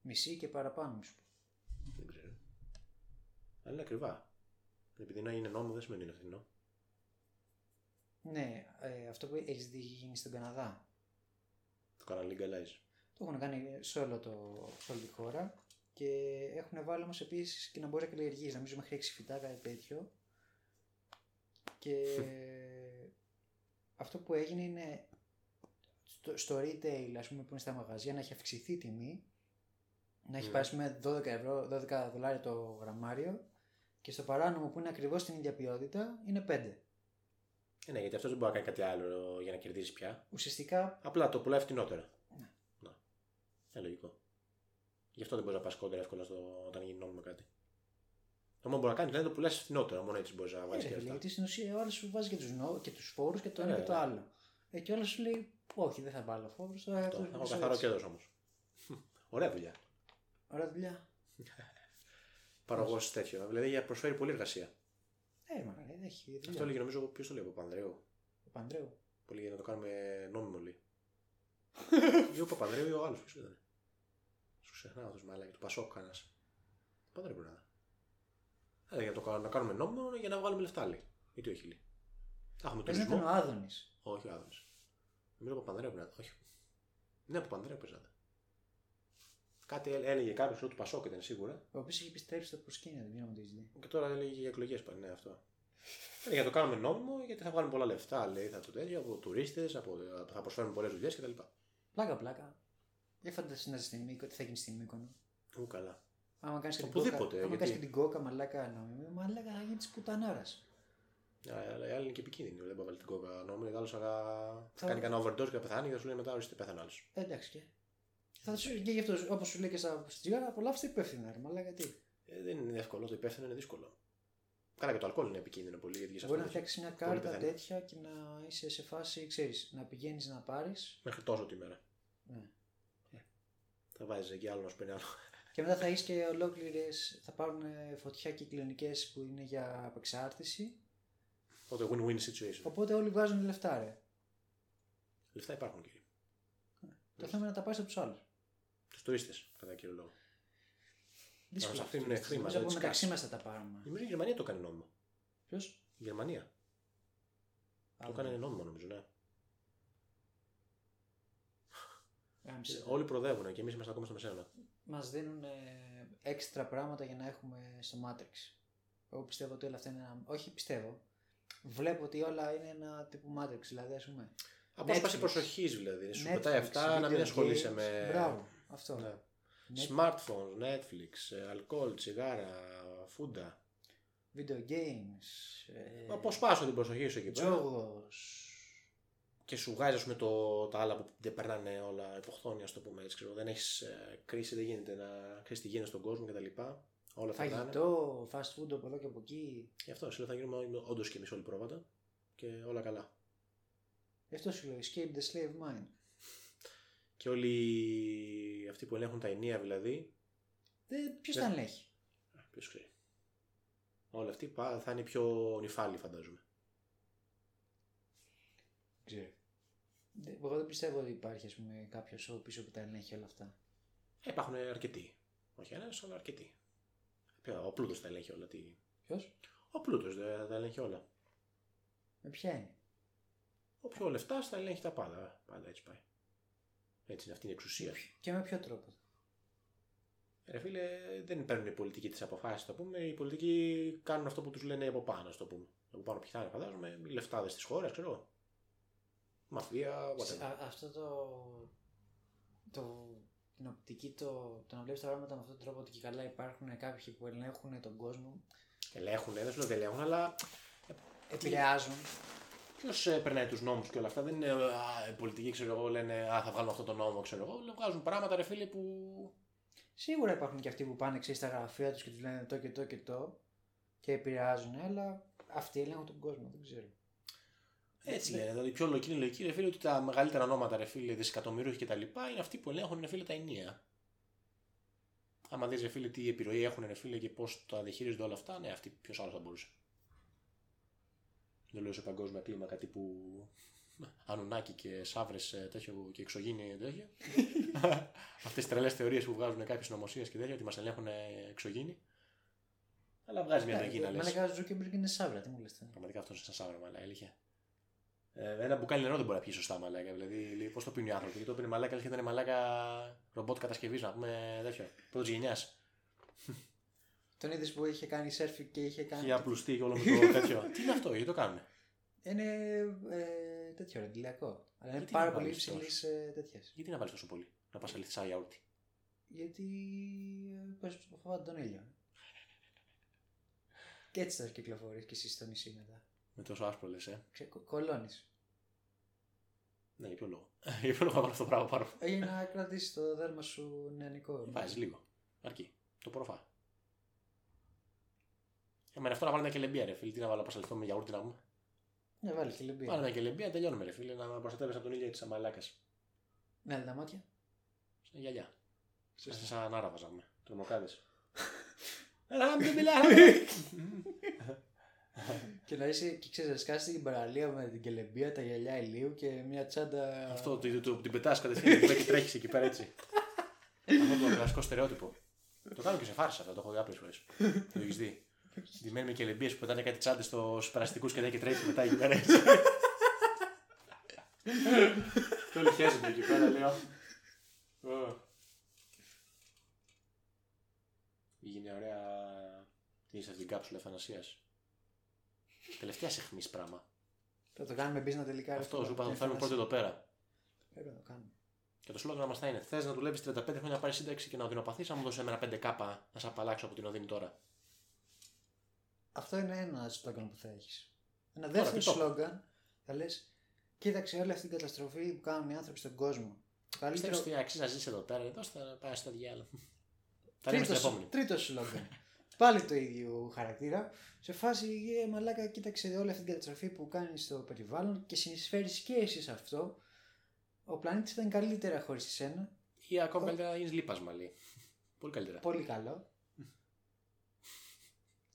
[0.00, 1.22] Μισή και παραπάνω μου σου πω.
[1.96, 2.32] Δεν ξέρω.
[3.62, 4.28] Αλλά είναι ακριβά.
[4.96, 6.46] Επειδή να είναι νόμο δεν σημαίνει είναι φθηνό.
[8.22, 10.86] Ναι, ε, αυτό που έχεις δει έχει γίνει στον Καναδά.
[11.96, 12.78] Το κάναν legalize.
[13.18, 14.30] Το έχουν κάνει σε, όλο το,
[14.80, 15.54] σε όλη τη χώρα
[16.00, 18.54] και έχουν βάλει όμως επίσης και να μπορεί να καλλιεργήσει.
[18.54, 20.12] Νομίζω μέχρι 6 φυτά κάτι τέτοιο.
[21.78, 22.04] Και
[23.96, 25.08] αυτό που έγινε είναι
[26.04, 29.24] στο, στο retail, ας πούμε, που είναι στα μαγαζιά, να έχει αυξηθεί η τιμή.
[30.22, 30.52] Να έχει Ναι.
[30.52, 33.50] πάει με 12, ευρώ, 12 δολάρια το γραμμάριο
[34.00, 36.82] και στο παράνομο που είναι ακριβώς την ίδια ποιότητα είναι 5.
[37.86, 40.26] Ε, ναι, γιατί αυτός δεν μπορεί να κάνει κάτι άλλο για να κερδίσει πια.
[40.30, 42.10] Ουσιαστικά Απλά το πουλάει φτηνότερα.
[42.38, 42.50] Ναι.
[42.78, 42.96] Να.
[43.72, 44.19] Ε, λογικό.
[45.14, 47.42] Γι' αυτό δεν μπορείς να πας κόντρα εύκολα στο, όταν γίνει νόμιμο κάτι.
[48.62, 50.02] Το μόνο που μπορεί να κάνεις είναι να το πουλάει φτηνότερα.
[50.02, 51.10] Μόνο έτσι μπορείς να Ε, βάλει ρε και φίλε, αυτά.
[51.10, 52.80] γιατί στην ουσία ο άλλος σου βάζει και τους νο...
[52.80, 53.98] και τους φόρους και το Ε, ένα και το ναι.
[53.98, 54.26] άλλο.
[54.70, 56.82] Ε, και ο άλλος σου λέει, Όχι, δεν θα βάλω φόρους.
[56.84, 57.16] Θα Αυτό.
[57.16, 57.86] το Έχω ρωτήσω καθαρό έτσι».
[57.86, 58.30] κέρδο όμως.
[59.28, 59.74] Ωραία δουλειά.
[60.48, 61.08] Ωραία δουλειά.
[62.66, 63.46] Παραγωγός τέτοιο.
[63.46, 64.72] Δηλαδή προσφέρει πολλή εργασία.
[65.44, 66.50] Ε, μα ε, έχει δουλειά.
[66.50, 68.04] Αυτό έλεγε νομίζω ποιος το λέει από Πανδρέου.
[68.46, 68.98] Ο Παντρέου.
[69.24, 70.80] Πολύ για να το κάνουμε νόμιμο λέει.
[72.36, 73.20] ή ο Παπανδρέου ή ο άλλος.
[73.24, 73.58] Ποιο ήταν.
[74.80, 75.52] Σου ξεχνάω αυτό μαλάκι.
[75.52, 76.12] Του Πασόκ κανένα.
[77.12, 77.64] Παπανδρέου πρέπει να είναι.
[78.90, 81.04] Ε, για να το κάνουμε, να κάνουμε νόμιμο για να βγάλουμε λεφτά λέει.
[81.34, 81.80] Γιατί όχι λέει.
[82.56, 83.38] Θα έχουμε Πες να ήταν ο τουρισμό.
[83.38, 83.98] Άδωνης.
[84.02, 84.66] Όχι ο Άδωνης.
[85.38, 86.22] Νομίζω ο Παπανδρέου πρέπει να είναι.
[86.28, 86.32] Όχι.
[87.26, 88.08] Ναι, ο Παπανδρέου πρέπει να είναι.
[89.66, 91.62] Κάτι έ- έλεγε κάποιος του Πασόκ ήταν σίγουρα.
[91.72, 93.70] Ο οποίος έχει επιστρέψει στο προσκήνιο, δεν ξέρω αν το έχεις δει.
[93.80, 95.42] Και τώρα έλεγε για εκλογές πάλι, ναι, αυτό.
[96.24, 98.98] Ε, για να το κάνουμε νόμιμο, γιατί θα βγάλουμε πολλά λεφτά, λέει, θα το τέτοιο,
[98.98, 101.30] από τουρίστες, από, θα προσφέρουμε πολλές δουλειές κτλ.
[101.92, 102.59] Πλάκα, πλάκα.
[103.20, 105.08] Για φανταστείτε να ζεις στην Μύκο, τι θα γίνεις στην Μύκονο.
[105.58, 106.02] Ού, καλά.
[106.40, 109.52] Άμα κάνεις και, την Οπουδήποτε, κόκα- άμα γιατί- κάνεις και την κόκα, μαλάκα νόμιμη, μαλάκα
[109.52, 110.64] θα γίνει της πουτανάρας.
[111.50, 113.76] Α, Αλλά η άλλη είναι και επικίνδυνη, δεν μπορεί να βάλει την κόκα νόμιμο, γιατί
[113.76, 116.54] άλλο θα Θα- κάνει κανένα overdose και θα πεθάνει και θα σου λέει μετά ορίστε
[116.54, 117.10] πέθανε άλλος.
[117.14, 117.62] Ε, εντάξει και.
[118.42, 121.38] Θα σου και γι' αυτό, όπως σου λέει και στα στη τσιγάρα, απολαύστε υπεύθυνα, ρε,
[121.38, 121.84] μαλάκα τι.
[122.26, 123.94] Ε, δεν είναι εύκολο, το υπεύθυνο είναι δύσκολο.
[124.78, 126.92] Καλά και το αλκοόλ είναι επικίνδυνο πολύ, γιατί και σε Μπορεί να αυτό φτιάξεις μια
[126.92, 127.52] πολύ κάρτα πεθαίνει.
[127.52, 131.00] τέτοια και να είσαι σε φάση, ξέρεις, να πηγαίνεις να πάρεις.
[131.04, 131.80] Μέχρι τόσο τη μέρα.
[132.24, 132.42] Ναι.
[134.00, 135.02] Θα βάζεις εκεί άλλο να σου παίρνει άλλο.
[135.52, 137.20] Και μετά θα έχεις και ολόκληρες.
[137.22, 140.76] Θα πάρουν ε, φωτιά και κλινικέ που είναι για απεξάρτηση.
[141.68, 142.60] Οπότε win-win situation.
[142.62, 144.02] Οπότε όλοι βγάζουν λεφτά, ρε.
[145.32, 146.00] Λεφτά υπάρχουν κύριε.
[147.16, 148.18] Το θέμα είναι να τα πάρεις από τους άλλους.
[148.88, 150.12] Τους τουρίστες, κατά κύριο λόγο.
[151.48, 151.78] Δύσκολο.
[151.78, 151.98] μας αυτό.
[151.98, 153.06] αφήνουν χρήματα, Νομίζω από έτσι μεταξύ κάτσε.
[153.06, 153.80] μας θα τα πάρουμε.
[153.84, 154.88] Νομίζω η Γερμανία το κάνει νόμιμο.
[155.48, 156.52] Ποιος; Η Γερμανία.
[157.96, 159.04] Το έκανε νόμιμο νομίζω, ναι.
[162.86, 164.46] Όλοι προοδεύουν και εμείς είμαστε ακόμα στο μεσαίωνα.
[164.84, 165.48] Μας δίνουν ε,
[166.22, 168.54] έξτρα πράγματα για να έχουμε στο Matrix.
[169.10, 170.20] Εγώ πιστεύω ότι όλα αυτά είναι ένα.
[170.24, 171.00] Όχι πιστεύω.
[171.62, 173.60] Βλέπω ότι όλα είναι ένα τύπου Matrix.
[173.68, 174.30] Δηλαδή, ας πούμε.
[174.74, 175.20] Απόσπαση Netflix.
[175.20, 176.12] προσοχή δηλαδή.
[176.12, 177.74] Σου Netflix, πετάει αυτά να μην video ασχολείσαι games.
[177.74, 178.08] με.
[178.12, 178.96] Μπράβο, αυτό.
[178.96, 179.14] Ναι.
[179.74, 182.48] Net- Smartphones, Netflix, ε, αλκοόλ, τσιγάρα,
[183.06, 183.60] φούντα.
[184.36, 185.26] Video games.
[185.74, 187.48] Ε, Αποσπάσω την προσοχή σου εκεί πέρα.
[187.48, 188.44] Τζόγος.
[189.50, 192.80] Και σου βγάζει ας πούμε, το, τα άλλα που δεν περνάνε όλα υποχθόνια, ας το
[192.80, 193.16] πούμε έτσι.
[193.16, 193.32] Ξέρω.
[193.32, 193.84] Δεν έχεις
[194.24, 196.44] κρίση, δεν γίνεται να ξέρεις τι γίνεται στον κόσμο κτλ.
[197.14, 197.62] Όλα θα περνάνε.
[197.62, 199.70] Φαγητό, fast food από εδώ και από εκεί.
[199.84, 201.84] Γι' αυτό σου λέω θα γίνουμε όντως και εμείς όλοι πρόβατα
[202.34, 203.14] και όλα καλά.
[204.28, 205.86] Γι' αυτό σου λέω, escape the slave mind.
[207.16, 210.14] Και όλοι αυτοί που ελέγχουν τα ενία δηλαδή.
[211.20, 211.84] Ποιος Δεν- τα ελέγχει;
[212.50, 212.90] Ποιος ξέρει.
[214.10, 216.42] Όλοι αυτοί πα- θα είναι πιο νυφάλοι, φαντάζομαι.
[219.04, 219.38] Ξέρω.
[220.12, 223.24] Δεν- Εγώ δεν πιστεύω ότι υπάρχει ας πούμε, κάποιος ο πίσω που τα ελέγχει όλα
[223.24, 223.54] αυτά.
[224.20, 225.14] Ε, υπάρχουν αρκετοί.
[225.54, 226.54] Όχι ένας, αλλά αρκετοί.
[227.42, 228.46] Ποιο, Ο πλούτος τα ελέγχει όλα.
[228.46, 228.64] Τι...
[229.06, 229.32] Ποιος;
[229.70, 231.08] Ο πλούτος δεν τα ελέγχει όλα.
[232.20, 232.74] Με ποια είναι;
[233.80, 235.42] Όποιο λεφτά τα ελέγχει τα πάντα.
[235.46, 235.98] Πάντα έτσι πάει.
[237.06, 237.94] Έτσι είναι αυτή η εξουσία.
[238.20, 238.94] Και με ποιο τρόπο;
[240.46, 240.88] Ρε φίλε,
[241.24, 242.98] δεν παίρνουν οι πολιτικοί τις αποφάσεις, το πούμε.
[242.98, 245.66] Οι πολιτικοί κάνουν αυτό που τους λένε από πάνω, το πούμε.
[245.92, 248.29] Από πάνω ποιοι θα είναι, φαντάζομαι, οι λεφτάδες της χώρας, ξέρω εγώ.
[249.52, 250.42] Μαφία, Σε- whatever.
[250.44, 251.06] α- αυτό το,
[252.70, 253.06] το,
[253.56, 254.26] την οπτική, το,
[254.66, 257.26] το να βλέπεις τα πράγματα με αυτόν τον τρόπο ότι και καλά υπάρχουν κάποιοι που
[257.26, 258.42] ελέγχουν τον κόσμο,
[258.92, 260.34] Ελέγχουν, δεν σου λέω ότι ελέγχουν, αλλά
[261.30, 261.94] επηρεάζουν.
[262.76, 264.22] ποιος περνάει τους νόμους και όλα αυτά.
[264.22, 267.44] Δεν είναι α, οι πολιτικοί, ξέρω εγώ, λένε Α, θα βγάλουμε αυτό το νόμο, ξέρω
[267.44, 267.58] εγώ.
[267.58, 268.80] Λέ, Βγάζουν πράγματα, ρε φίλε, που.
[269.94, 272.70] Σίγουρα υπάρχουν και αυτοί που πάνε ξέρεις, στα γραφεία τους και τους λένε το και
[272.70, 273.40] το και το
[274.00, 276.86] και επηρεάζουν, αλλά αυτοί ελέγχουν τον κόσμο, δεν ξέρω.
[278.04, 278.38] Έτσι Ναι.
[278.38, 278.50] λένε.
[278.50, 281.86] Δηλαδή, πιο λογική είναι λογική, ρε φίλε, ότι τα μεγαλύτερα ονόματα, ρε φίλε, δισεκατομμύρου και
[281.86, 283.82] τα λοιπά, είναι αυτοί που ελέγχουν, ρε φίλε, τα ενία.
[285.48, 288.58] Άμα δεις, ρε φίλε, τι επιρροή έχουν, ρε φίλε, και πώς τα διαχειρίζονται όλα αυτά,
[288.58, 289.66] ναι, αυτοί ποιος άλλος θα μπορούσε.
[291.72, 293.22] Δεν λέω σε παγκόσμια κλίμακα τύπου
[294.24, 297.04] Ανουνάκι και Σαύρες τέτοιο και εξωγήινοι τέτοιο.
[298.46, 301.12] Αυτές τις τρελές θεωρίες που βγάζουν κάποιες συνωμοσίες και τέτοια, ότι μας ελέγχουν ε,
[301.50, 301.98] εξωγήινοι.
[303.24, 304.24] Αλλά βγάζει μια λογική να λες.
[304.24, 305.78] Με λέγα Ζούκερμπεργκ είναι σαύρα, τι μου λες.
[305.78, 305.90] τώρα.
[305.90, 307.34] Πραγματικά αυτός είναι σαν σαύρα, μαλάκα, αλήθεια.
[308.34, 310.12] Ε, ένα μπουκάλι νερό δεν μπορεί να πιει σωστά, μαλάκα.
[310.12, 311.32] Δηλαδή, πώς το πίνει οι άνθρωποι.
[311.32, 312.56] Γιατί το πίνει μαλάκα, αλλά ήταν μαλάκα
[313.34, 314.90] ρομπότ κατασκευής, να πούμε τέτοιο.
[315.10, 315.80] Πρώτη γενιάς.
[317.38, 319.22] Τον είδες που είχε κάνει σερφι και είχε κάνει.
[319.22, 320.70] Είχε απλουστεί και όλο με το τέτοιο.
[320.72, 321.60] Τι είναι αυτό, γιατί το κάνουν.
[322.22, 322.42] Είναι
[323.10, 324.66] ε, τέτοιο ρεντιλιακό.
[324.78, 326.72] Αλλά είναι Γιατί πάρα να πολύ βάλεις υψηλής ε, τέτοιας.
[326.74, 327.48] Γιατί να βάλεις τόσο πολύ.
[327.72, 328.60] Να πας αλήθεια σαν γιαούρτι.
[329.28, 329.64] Γιατί
[330.68, 331.84] ε, πες, φοβάται τον ήλιο.
[334.12, 336.02] Και έτσι θα κυκλοφορείς και εσύ στο νησί μετά.
[336.40, 337.24] Με τόσο άσπρο λες, ε.
[337.32, 338.30] Ξε, κο, κολώνεις.
[339.96, 340.50] Ναι, για ποιο λόγο.
[340.82, 341.88] για ποιο λόγο να βάλω αυτό το πράγμα πάνω.
[341.98, 344.44] Ε, Για να κρατήσεις το δέρμα σου νεανικό.
[344.48, 345.02] Βάζεις λίγο.
[345.42, 345.72] Αρκεί.
[346.04, 346.46] Το προφά.
[348.92, 350.12] Εμένα αυτό να βάλω μια κελεμπία, ρε φίλε.
[350.12, 351.34] Τι να βάλω, πασαλιθώ με γιαούρτι να πούμε;
[352.20, 352.88] Ναι, βάλει και λεμπία.
[352.88, 354.14] Βάλω μια κελεμπία, τελειώνουμε, ρε φίλε.
[354.14, 355.60] Να προστατεύει από τον ήλιο τη αμαλάκα.
[356.62, 357.24] Ναι, αλλά τα μάτια.
[358.02, 358.54] Σαν γυαλιά.
[359.16, 359.46] Σωστά.
[359.46, 360.28] Σαν σαν άραβα, ζάμε.
[360.44, 361.00] Τρομοκράτες.
[362.32, 363.02] Αλhamdulillah.
[365.66, 369.14] Και να είσαι και ξέρεις, να σκάσεις την παραλία με την κελεμπία, τα γυαλιά ηλίου
[369.14, 370.28] και μια τσάντα.
[370.32, 372.94] Αυτό το, το, την πετάς κατευθείαν και τρέχει εκεί πέρα έτσι.
[374.02, 375.12] Αυτό το κλασικό στερεότυπο.
[375.74, 377.10] Το κάνω και σε φάρσα αυτό, το έχω δει άπειρε φορέ.
[377.72, 378.24] Το έχεις δει.
[378.82, 381.96] Ντυμένοι με κελεμπίες που πετάνε κάτι τσάντες στους περαστικούς και δεν και τρέχει μετά εκεί
[381.96, 382.32] πέρα έτσι.
[385.52, 386.74] Και όλοι χέζονται εκεί πέρα, λέω.
[387.80, 388.28] Ω.
[391.42, 391.98] Έγινε ωραία.
[393.10, 394.22] Τι είσαι αυτή την κάψουλα ευθανασία.
[395.78, 396.84] Τελευταίας αιχμής πράγμα.
[397.52, 398.54] Θα το κάνουμε business τελικά.
[398.54, 398.86] ρε Αυτό φίλε.
[398.86, 400.06] σου είπα, θα το Και φέρουμε πρώτο εδώ πέρα.
[400.74, 401.30] Πρέπει να το κάνουμε.
[401.80, 404.36] Και το σλόγγαν μας θα είναι: Θες να δουλεύεις 35 χρόνια να πάρεις σύνταξη και
[404.36, 407.38] να οδυνοπαθείς, να μου δώσεις εμένα 5 κάπα να σε απαλλάξω από την οδύνη τώρα.
[409.12, 410.90] Αυτό είναι ένα σλόγγαν που θα έχεις.
[411.34, 412.00] Ένα Τώρα, δεύτερο τι το έχω.
[412.00, 412.44] σλόγγαν
[412.86, 413.32] θα λες:
[413.78, 416.36] Κοίταξε όλη αυτή την καταστροφή που κάνουν οι άνθρωποι στον κόσμο.
[416.68, 417.10] Το καλύτερο.
[417.12, 419.48] Πιστεύεις ότι αξίζει να ζήσει εδώ πέρα, εδώ θα πάει στο διάολο.
[420.40, 421.08] Θα λέμε στην Τρίτο, επόμενη.
[421.10, 421.88] τρίτος σλόγγαν.
[422.40, 423.90] Πάλι το ίδιο χαρακτήρα.
[424.20, 428.78] Σε φάση, ε, μαλάκα, κοίταξε όλη αυτή την καταστροφή που κάνεις στο περιβάλλον και συνεισφέρεις
[428.80, 429.76] και εσύ σε αυτό.
[430.64, 432.52] Ο πλανήτης θα είναι καλύτερα χωρίς εσένα.
[432.88, 434.34] Ή ακόμα καλύτερα να γίνεις λίπασμα, λέει.
[434.98, 435.38] Πολύ καλύτερα.
[435.38, 436.10] Πολύ καλό.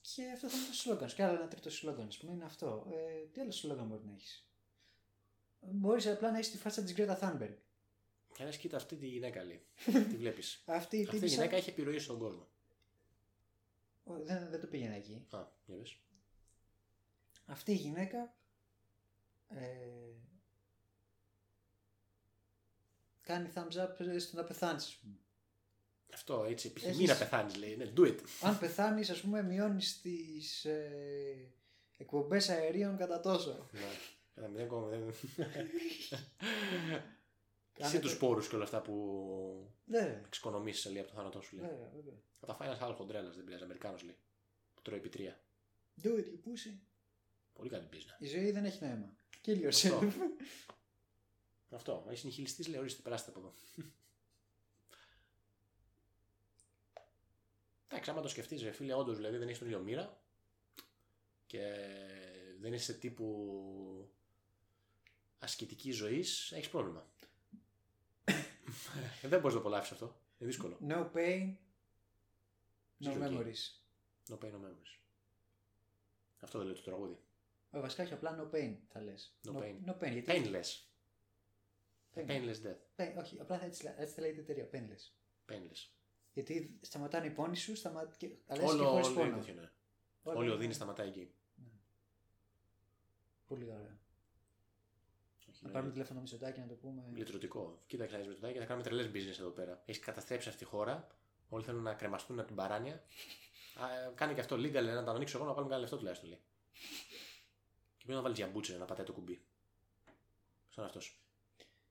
[0.01, 1.10] και αυτό θα είναι το σλόγγαν.
[1.10, 1.16] σου.
[1.16, 2.88] Και άλλο ένα τρίτο σλόγγαν, ας πούμε, είναι αυτό.
[2.91, 4.49] Ε, τι άλλο σλόγγαν μπορεί να έχεις;
[5.60, 7.53] Μπορείς απλά να έχεις τη φάτσα της Γκρέτα Θάνμπεργκ.
[8.38, 9.66] Και λε, κοίτα αυτή τη γυναίκα, λέει.
[10.12, 10.64] τη βλέπεις.
[10.66, 12.47] Αυτή η Αυτή η τύπησα- γυναίκα έχει επιρροή στον κόσμο.
[14.08, 15.26] Ω, Δεν, δεν το πήγαινα εκεί.
[15.30, 15.97] Α, για πες.
[17.45, 18.36] Αυτή η γυναίκα
[19.49, 20.14] ε,
[23.22, 25.16] κάνει thumbs up στο να πεθάνεις, ας πούμε.
[26.14, 27.76] Αυτό έτσι, επιθυμεί Έχεις- να πεθάνεις, λέει.
[27.76, 28.18] Ναι, do it.
[28.41, 31.51] Αν πεθάνεις, ας πούμε, μειώνεις τις ε,
[31.97, 33.68] εκπομπές αερίων κατά τόσο.
[33.72, 33.80] Ναι.
[34.36, 35.10] Κατά μηδέν κόμμα μηδέν.
[37.78, 41.56] Εσύ Κάνετε- τους σπόρου και όλα αυτά που Ναι, εξοικονομήσεις λέει από το θάνατό σου,
[41.56, 41.66] λέει.
[41.68, 42.14] βέβαια, βέβαια.
[42.40, 43.64] Θα τα φάει ένα άλλο χοντρέλας, δεν πειράζει.
[43.64, 44.18] Αμερικάνος λέει.
[44.74, 45.40] Που τρώει επί τρία.
[46.02, 46.78] Do it, you pussy.
[47.54, 48.16] Πολύ καλή πίσνα.
[48.20, 49.16] Η ζωή δεν έχει νόημα.
[49.46, 50.00] Kill Αυτό.
[50.00, 50.12] yourself.
[51.70, 52.08] Αυτό.
[52.12, 53.54] Είσαι νυχιλιστή, λέει, ορίστε, περάστε από εδώ.
[57.88, 60.22] Εντάξει, άμα το σκεφτείς, ρε φίλε, όντως δηλαδή δεν έχεις τον ίδιο μοίρα
[61.46, 61.62] και
[62.60, 64.10] δεν είσαι τύπου
[65.40, 67.10] ασκητική ζωής, έχεις πρόβλημα.
[69.21, 70.05] Ε, δεν μπορείς να το απολαύσεις αυτό.
[70.38, 70.78] Είναι δύσκολο.
[70.88, 71.55] No pain,
[73.03, 73.30] no Zero gain.
[73.30, 73.61] memories.
[74.30, 74.99] No pain, no memories.
[76.39, 77.19] Αυτό δεν λέει το τραγούδι.
[77.71, 79.38] Ε, βασικά όχι απλά no pain θα λες.
[79.47, 79.76] No pain.
[79.86, 80.11] No pain.
[80.11, 80.26] Γιατί...
[80.28, 80.84] Painless.
[82.15, 82.28] Pain.
[82.28, 82.80] Painless death.
[83.01, 84.69] Pain, όχι, απλά θα έτσι, έτσι θα λέγεται η εταιρεία.
[84.71, 85.11] Painless.
[85.53, 85.89] Painless.
[86.34, 88.11] Γιατί σταματάνε οι πόνοι σου, σταμα...
[88.17, 88.30] και...
[88.47, 89.38] αλλά είσαι και Όλο, χωρίς όλο πόνο.
[89.38, 89.71] τέτοιο, ναι.
[90.23, 91.34] Όλο- Όλη η οδύνη σταματάει εκεί.
[93.47, 93.99] Πολύ ωραία.
[95.66, 95.74] Όχι, Να ναι.
[95.74, 97.03] πάρουμε τηλέφωνο Μητσοτάκη να το πούμε.
[97.13, 97.82] Λυτρωτικό.
[97.88, 99.82] Κοίταξε να δεις με το τάκι, θα κάνουμε τρελές business εδώ πέρα.
[99.86, 101.07] Έχεις καταστρέψει αυτή τη χώρα.
[101.49, 102.93] Όλοι θέλουν να κρεμαστούν από την παράνοια.
[103.76, 106.30] Α, ε, κάνει και αυτό legal, να τα ανοίξω εγώ να βάλουμε κανένα λεφτό τουλάχιστον.
[106.30, 106.39] Λέει.
[107.97, 109.41] Και πρέπει να βάλεις τζαμπούτσε να πατάει το κουμπί.
[110.70, 111.20] Σαν αυτός.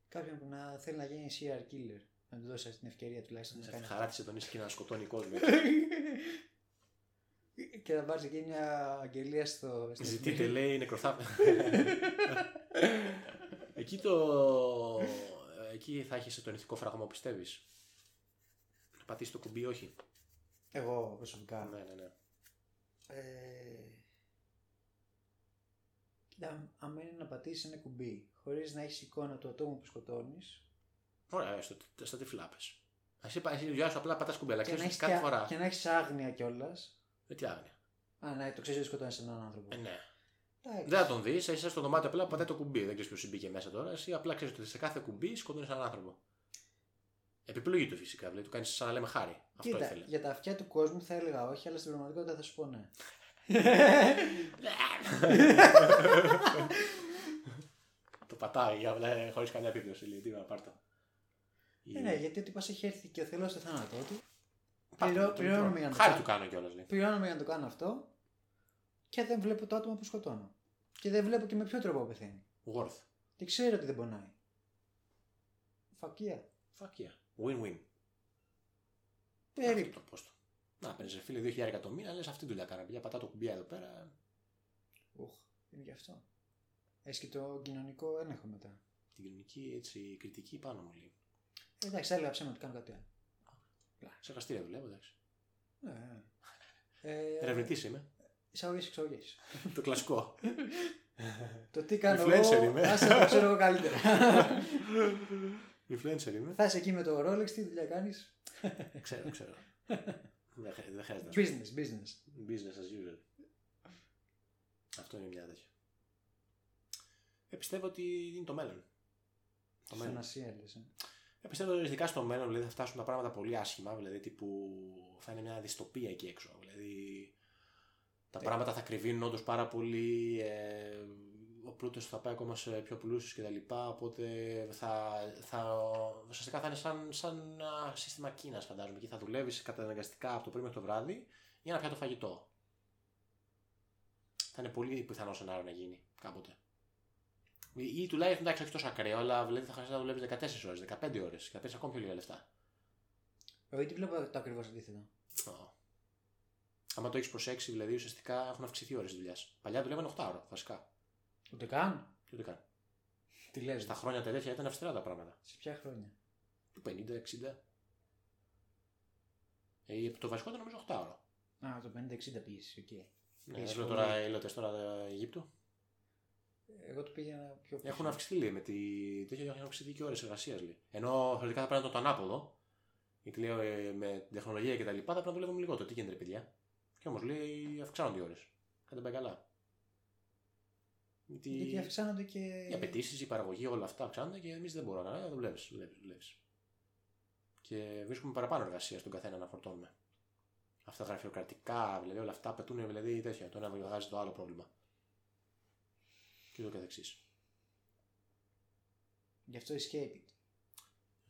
[0.08, 2.00] Κάποιον που να θέλει να γίνει serial killer.
[2.28, 3.84] Να του δώσει την ευκαιρία τουλάχιστον να Σε κάνει.
[3.84, 5.38] χαράτησε τον ίσχυ να σκοτώνει κόσμο.
[7.82, 9.90] και να πάρει εκεί μια αγγελία στο.
[9.94, 11.16] στην Ζητείτε, λέει, νεκροθά...
[13.84, 15.00] Εκεί το...
[15.72, 17.68] Εκεί θα έχεις τον ηθικό φραγμό, πιστεύεις;
[18.98, 19.94] Να πατήσεις το κουμπί, όχι;
[20.70, 21.64] Εγώ προσωπικά.
[21.64, 22.10] Ναι, ναι, ναι.
[23.08, 23.84] Ε...
[26.28, 30.62] Κοίτα, άμα είναι να πατήσεις ένα κουμπί χωρίς να έχεις εικόνα του ατόμου που σκοτώνεις.
[31.30, 32.78] Ωραία, στο, στα τυφλά πες.
[33.22, 35.14] Εσύ, πα- εσύ η δουλειά σου απλά πατάς κουμπί, αλλά Και, να ξέρεις έχεις κάθε
[35.14, 35.46] και- φορά.
[35.48, 36.98] και να έχεις άγνοια κιόλας.
[37.26, 37.76] Με τι άγνοια;
[38.18, 39.68] Α, ναι, το ξέρεις ότι σκοτώνεις έναν άνθρωπο.
[39.74, 39.98] Ε, ναι.
[40.66, 40.88] Εντάξει.
[40.88, 42.84] Δεν θα τον δεις, είσαι στο δωμάτιο απλά πατάει το κουμπί.
[42.84, 43.90] Δεν ξέρεις ποιος μπήκε μέσα τώρα.
[43.90, 46.16] Εσύ απλά ξέρεις ότι σε κάθε κουμπί σκοτώνεις έναν άνθρωπο.
[47.44, 49.42] Επιλογή του φυσικά, δηλαδή του κάνεις σαν να λέμε χάρη.
[49.56, 50.04] Αυτό Κοίτα, ήθελε.
[50.06, 52.88] για τα αυτιά του κόσμου θα έλεγα όχι, αλλά στην πραγματικότητα θα σου πω ναι.
[58.26, 60.06] το πατάει για απλά χωρίς καμιά επίπτωση.
[60.06, 60.72] Λέει, τι να πάρ' το.
[61.94, 64.20] Ε, ναι, γιατί ο τύπος έχει έρθει και ο Θεός στο θάνατό του.
[64.98, 65.78] Πάρ' το, πληρώ- το πληρώνουμε μικρό.
[65.80, 66.22] για να το Χάρη κάνω.
[66.22, 66.74] του κάνω κιόλας.
[66.74, 66.84] Λέει.
[66.84, 68.08] Πληρώνομαι για να το κάνω αυτό
[69.08, 70.53] και δεν βλέπω το άτομο που σκοτώνω.
[71.04, 72.44] Και δεν βλέπω και με ποιο τρόπο πεθαίνει.
[72.64, 72.98] Worth.
[73.36, 74.32] Και ξέρω ότι δεν πονάει.
[75.98, 76.48] Φακία.
[76.78, 77.12] Fuck yeah.
[77.36, 77.78] Win-win.
[79.54, 79.88] Περίπου.
[79.88, 80.30] Αυτό το πώς το.
[80.78, 82.82] Να παίρνει φίλε 2.000 εκατομμύρια, λες αυτή τη δουλειά κάνα.
[82.82, 84.12] Για πατά το κουμπί εδώ πέρα.
[85.12, 85.34] Ουχ,
[85.70, 86.22] είναι γι' αυτό.
[87.02, 88.80] Έχεις και το κοινωνικό έλεγχο μετά.
[89.14, 91.12] Την κοινωνική έτσι, κριτική πάνω μου λέει.
[91.84, 93.04] Ε, εντάξει, θα έλεγα ψέμα ότι κάνω κάτι άλλο.
[94.20, 95.14] Σε εργαστήρια δουλεύω, εντάξει.
[95.80, 96.22] Ναι, ναι.
[97.00, 98.04] Ε, Ερευνητής είμαι.
[98.54, 99.36] Εισαγωγές, εξαγωγές.
[99.74, 100.34] το κλασικό.
[101.70, 102.80] το τι κάνω Influencer εγώ, είμαι.
[102.80, 103.96] άσε να το ξέρω εγώ καλύτερα.
[105.88, 106.52] Influencer είμαι.
[106.56, 108.34] θα είσαι εκεί με το Rolex, τι δουλειά κάνεις;
[109.02, 109.54] ξέρω, ξέρω.
[110.54, 111.28] δεν, χρ- δεν χρειάζεται.
[111.28, 112.10] να Business, business.
[112.50, 113.18] Business as usual.
[114.98, 115.64] Αυτό είναι μια τέτοια.
[117.50, 118.84] Ε, πιστεύω ότι είναι το μέλλον.
[119.88, 120.12] Το μέλλον.
[120.12, 120.74] Φανασία λες.
[120.74, 120.78] ε.
[121.42, 123.96] Ε, πιστεύω ότι ειδικά στο μέλλον δηλαδή, θα φτάσουν τα πράγματα πολύ άσχημα.
[123.96, 124.70] Δηλαδή τύπου
[125.18, 126.50] θα είναι μια δυστοπία εκεί έξω.
[126.60, 127.13] Δηλαδή
[128.34, 128.44] τα Τι.
[128.44, 130.40] πράγματα θα κρυβίνουν όντως πάρα πολύ.
[130.40, 130.96] Ε,
[131.64, 133.74] ο πλούτος θα πάει ακόμα σε πιο πλούσιους κτλ.
[133.74, 134.24] Οπότε
[134.70, 135.80] θα, θα,
[136.28, 138.96] ουσιαστικά θα είναι σαν, σαν ένα σύστημα Κίνας, φαντάζομαι.
[138.96, 141.26] Εκεί θα δουλεύεις καταναγκαστικά από το πρωί μέχρι το βράδυ
[141.62, 142.48] για να πιάσει το φαγητό.
[144.52, 146.56] Θα είναι πολύ πιθανό σενάριο να γίνει κάποτε.
[147.72, 150.22] Ή, ή τουλάχιστον εντάξει, όχι τόσο ακραίο, αλλά δηλαδή θα χρειάζεται να δουλεύεις
[150.64, 152.48] 14 ώρες, 15 ώρες και θα παίρνει ακόμη πιο λίγα λεφτά.
[153.68, 155.06] Εγώ γιατί βλέπω το ακριβώς αντίθετο.
[155.44, 155.83] Oh.
[156.94, 159.52] Άμα το έχεις προσέξει, δηλαδή ουσιαστικά έχουν αυξηθεί οι ώρες δουλειάς.
[159.62, 160.88] Παλιά δουλεύανε 8ωρα, βασικά.
[161.52, 162.64] Ούτε καν; Τι ούτε καν.
[163.50, 163.82] Τι λες.
[163.82, 165.38] Στα χρόνια τα τέτοια ήταν αυστηρά τα πράγματα.
[165.42, 166.10] Σε ποια χρόνια;
[166.74, 166.90] Του 50,
[167.20, 167.54] 60.
[169.86, 171.22] Ε, το βασικό ήταν νομίζω 8ωρο.
[171.74, 171.90] Α, το
[172.38, 172.90] 50-60 πήγες, οκ.
[172.90, 174.00] Ναι, Πήγες έβλεπα πολύ.
[174.00, 175.50] τώρα οι είλωτες τώρα ε, Αιγύπτου.
[176.86, 177.88] Εγώ το πήγαινα πιο πίσω.
[177.88, 178.72] Έχουν αυξηθεί λέει, με τη
[179.28, 180.60] τέτοια έχουν αυξηθεί και ώρες εργασίας.
[180.90, 182.56] Ενώ θεωρητικά θα πρέπει να το, το ανάποδο.
[183.22, 185.88] Γιατί λέω ε, με την τεχνολογία και τα λοιπά θα πρέπει να δουλεύουμε λιγότερο.
[185.88, 186.52] Τι γίνεται, ρε παιδιά;
[187.04, 188.48] Και όμως λέει αυξάνονται οι ώρες.
[188.84, 189.48] Κάτι πάει καλά.
[191.26, 192.38] Γιατί, Γιατί αυξάνονται και.
[192.38, 195.68] οι απαιτήσεις, η παραγωγή, όλα αυτά αυξάνονται και εμείς δεν μπορούμε να δουλεύεις.
[195.70, 196.38] Δουλεύεις, δουλεύεις.
[197.60, 199.94] Και βρίσκουμε παραπάνω εργασία στον καθένα να φορτώνουμε.
[200.84, 203.48] Αυτά τα γραφειοκρατικά, δηλαδή όλα αυτά απαιτούν δηλαδή τέτοια.
[203.48, 204.70] Το ένα βγάζει το άλλο πρόβλημα.
[206.52, 207.18] Και το καθεξής.
[209.44, 210.28] Γι' αυτό escape it.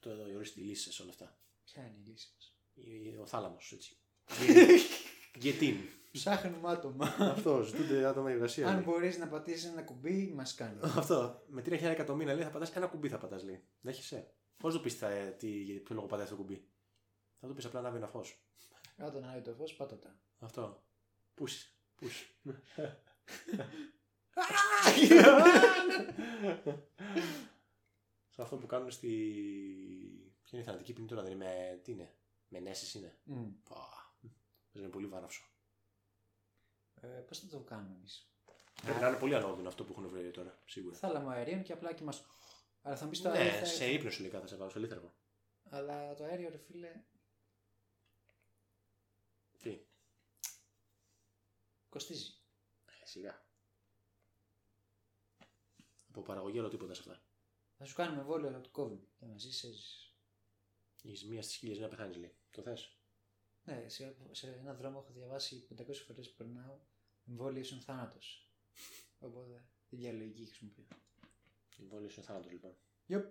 [0.00, 1.38] Το εδώ η οριστική λύσης σε όλα αυτά.
[1.64, 3.96] Ποια είναι η λύση μας; Η- Ο θάλαμος, έτσι.
[5.34, 5.76] Γετίν.
[6.10, 7.14] Ψάχνουμε άτομα.
[7.18, 8.68] Αυτό, ζητούνται άτομα εργασία.
[8.68, 10.78] Αν μπορείς να πατήσεις ένα κουμπί, μας κάνει.
[10.82, 11.44] Αυτό.
[11.48, 13.64] Με 3.000 εκατομμύρια λέει θα πατάς ένα κουμπί θα πατάς λέει.
[13.80, 14.98] Δέχεσαι; Πώς το πεις
[15.38, 16.68] τι, για ποιο λόγο πατάει αυτό το κουμπί;
[17.40, 18.44] Θα το πεις απλά ανάβει ένα φως.
[18.98, 20.18] Όταν να το φως, πάτα τα.
[20.38, 20.84] Αυτό.
[21.34, 21.72] Πούσι.
[21.94, 22.26] Πούσι.
[28.28, 29.08] Σε αυτό που κάνουν στη.
[30.42, 31.80] Ποια είναι η θανατική ποινή τώρα, δεν είναι με.
[31.82, 32.14] Τι είναι;
[32.48, 33.18] Με νέσει είναι.
[34.74, 34.76] Mm.
[34.76, 34.80] Πα.
[34.80, 35.44] Είναι πολύ βάναυσο.
[36.94, 38.28] Ε, Πώς θα το κάνουμε εμείς;
[38.82, 40.96] Πρέπει να είναι πολύ ανώδυνο αυτό που έχουν βρει τώρα, σίγουρα.
[40.96, 42.12] Θάλαμο αερίων και απλά και μα.
[42.82, 43.58] Αλλά θα μπει στο Ναι, αέριο.
[43.58, 45.14] θα- σε ύπνο σου λέει θα σε βάλω, σε λίθαργο.
[45.70, 47.04] Αλλά το αέριο, ρε φίλε,
[49.62, 49.86] Τι;
[51.88, 52.38] κοστίζει.
[53.04, 53.46] σιγά.
[56.08, 57.22] Από παραγωγή όλο τίποτα σε αυτά.
[57.76, 58.98] Θα σου κάνουμε βόλιο του COVID.
[59.18, 59.68] Θα μαζί έζησε.
[61.04, 62.36] Έχει μία στις χίλιες να πεθάνεις, λέει.
[62.50, 62.98] Το θες;
[63.64, 66.78] Ναι, σε, σε ένα δρόμο έχω διαβάσει 500 φορές που περνάω.
[67.28, 68.52] Εμβόλιο ίσον θάνατος.
[69.18, 70.84] Οπότε την διαλογική χρησιμοποιώ.
[71.80, 72.76] Εμβόλιο είναι θάνατο λοιπόν.
[73.08, 73.24] Yep.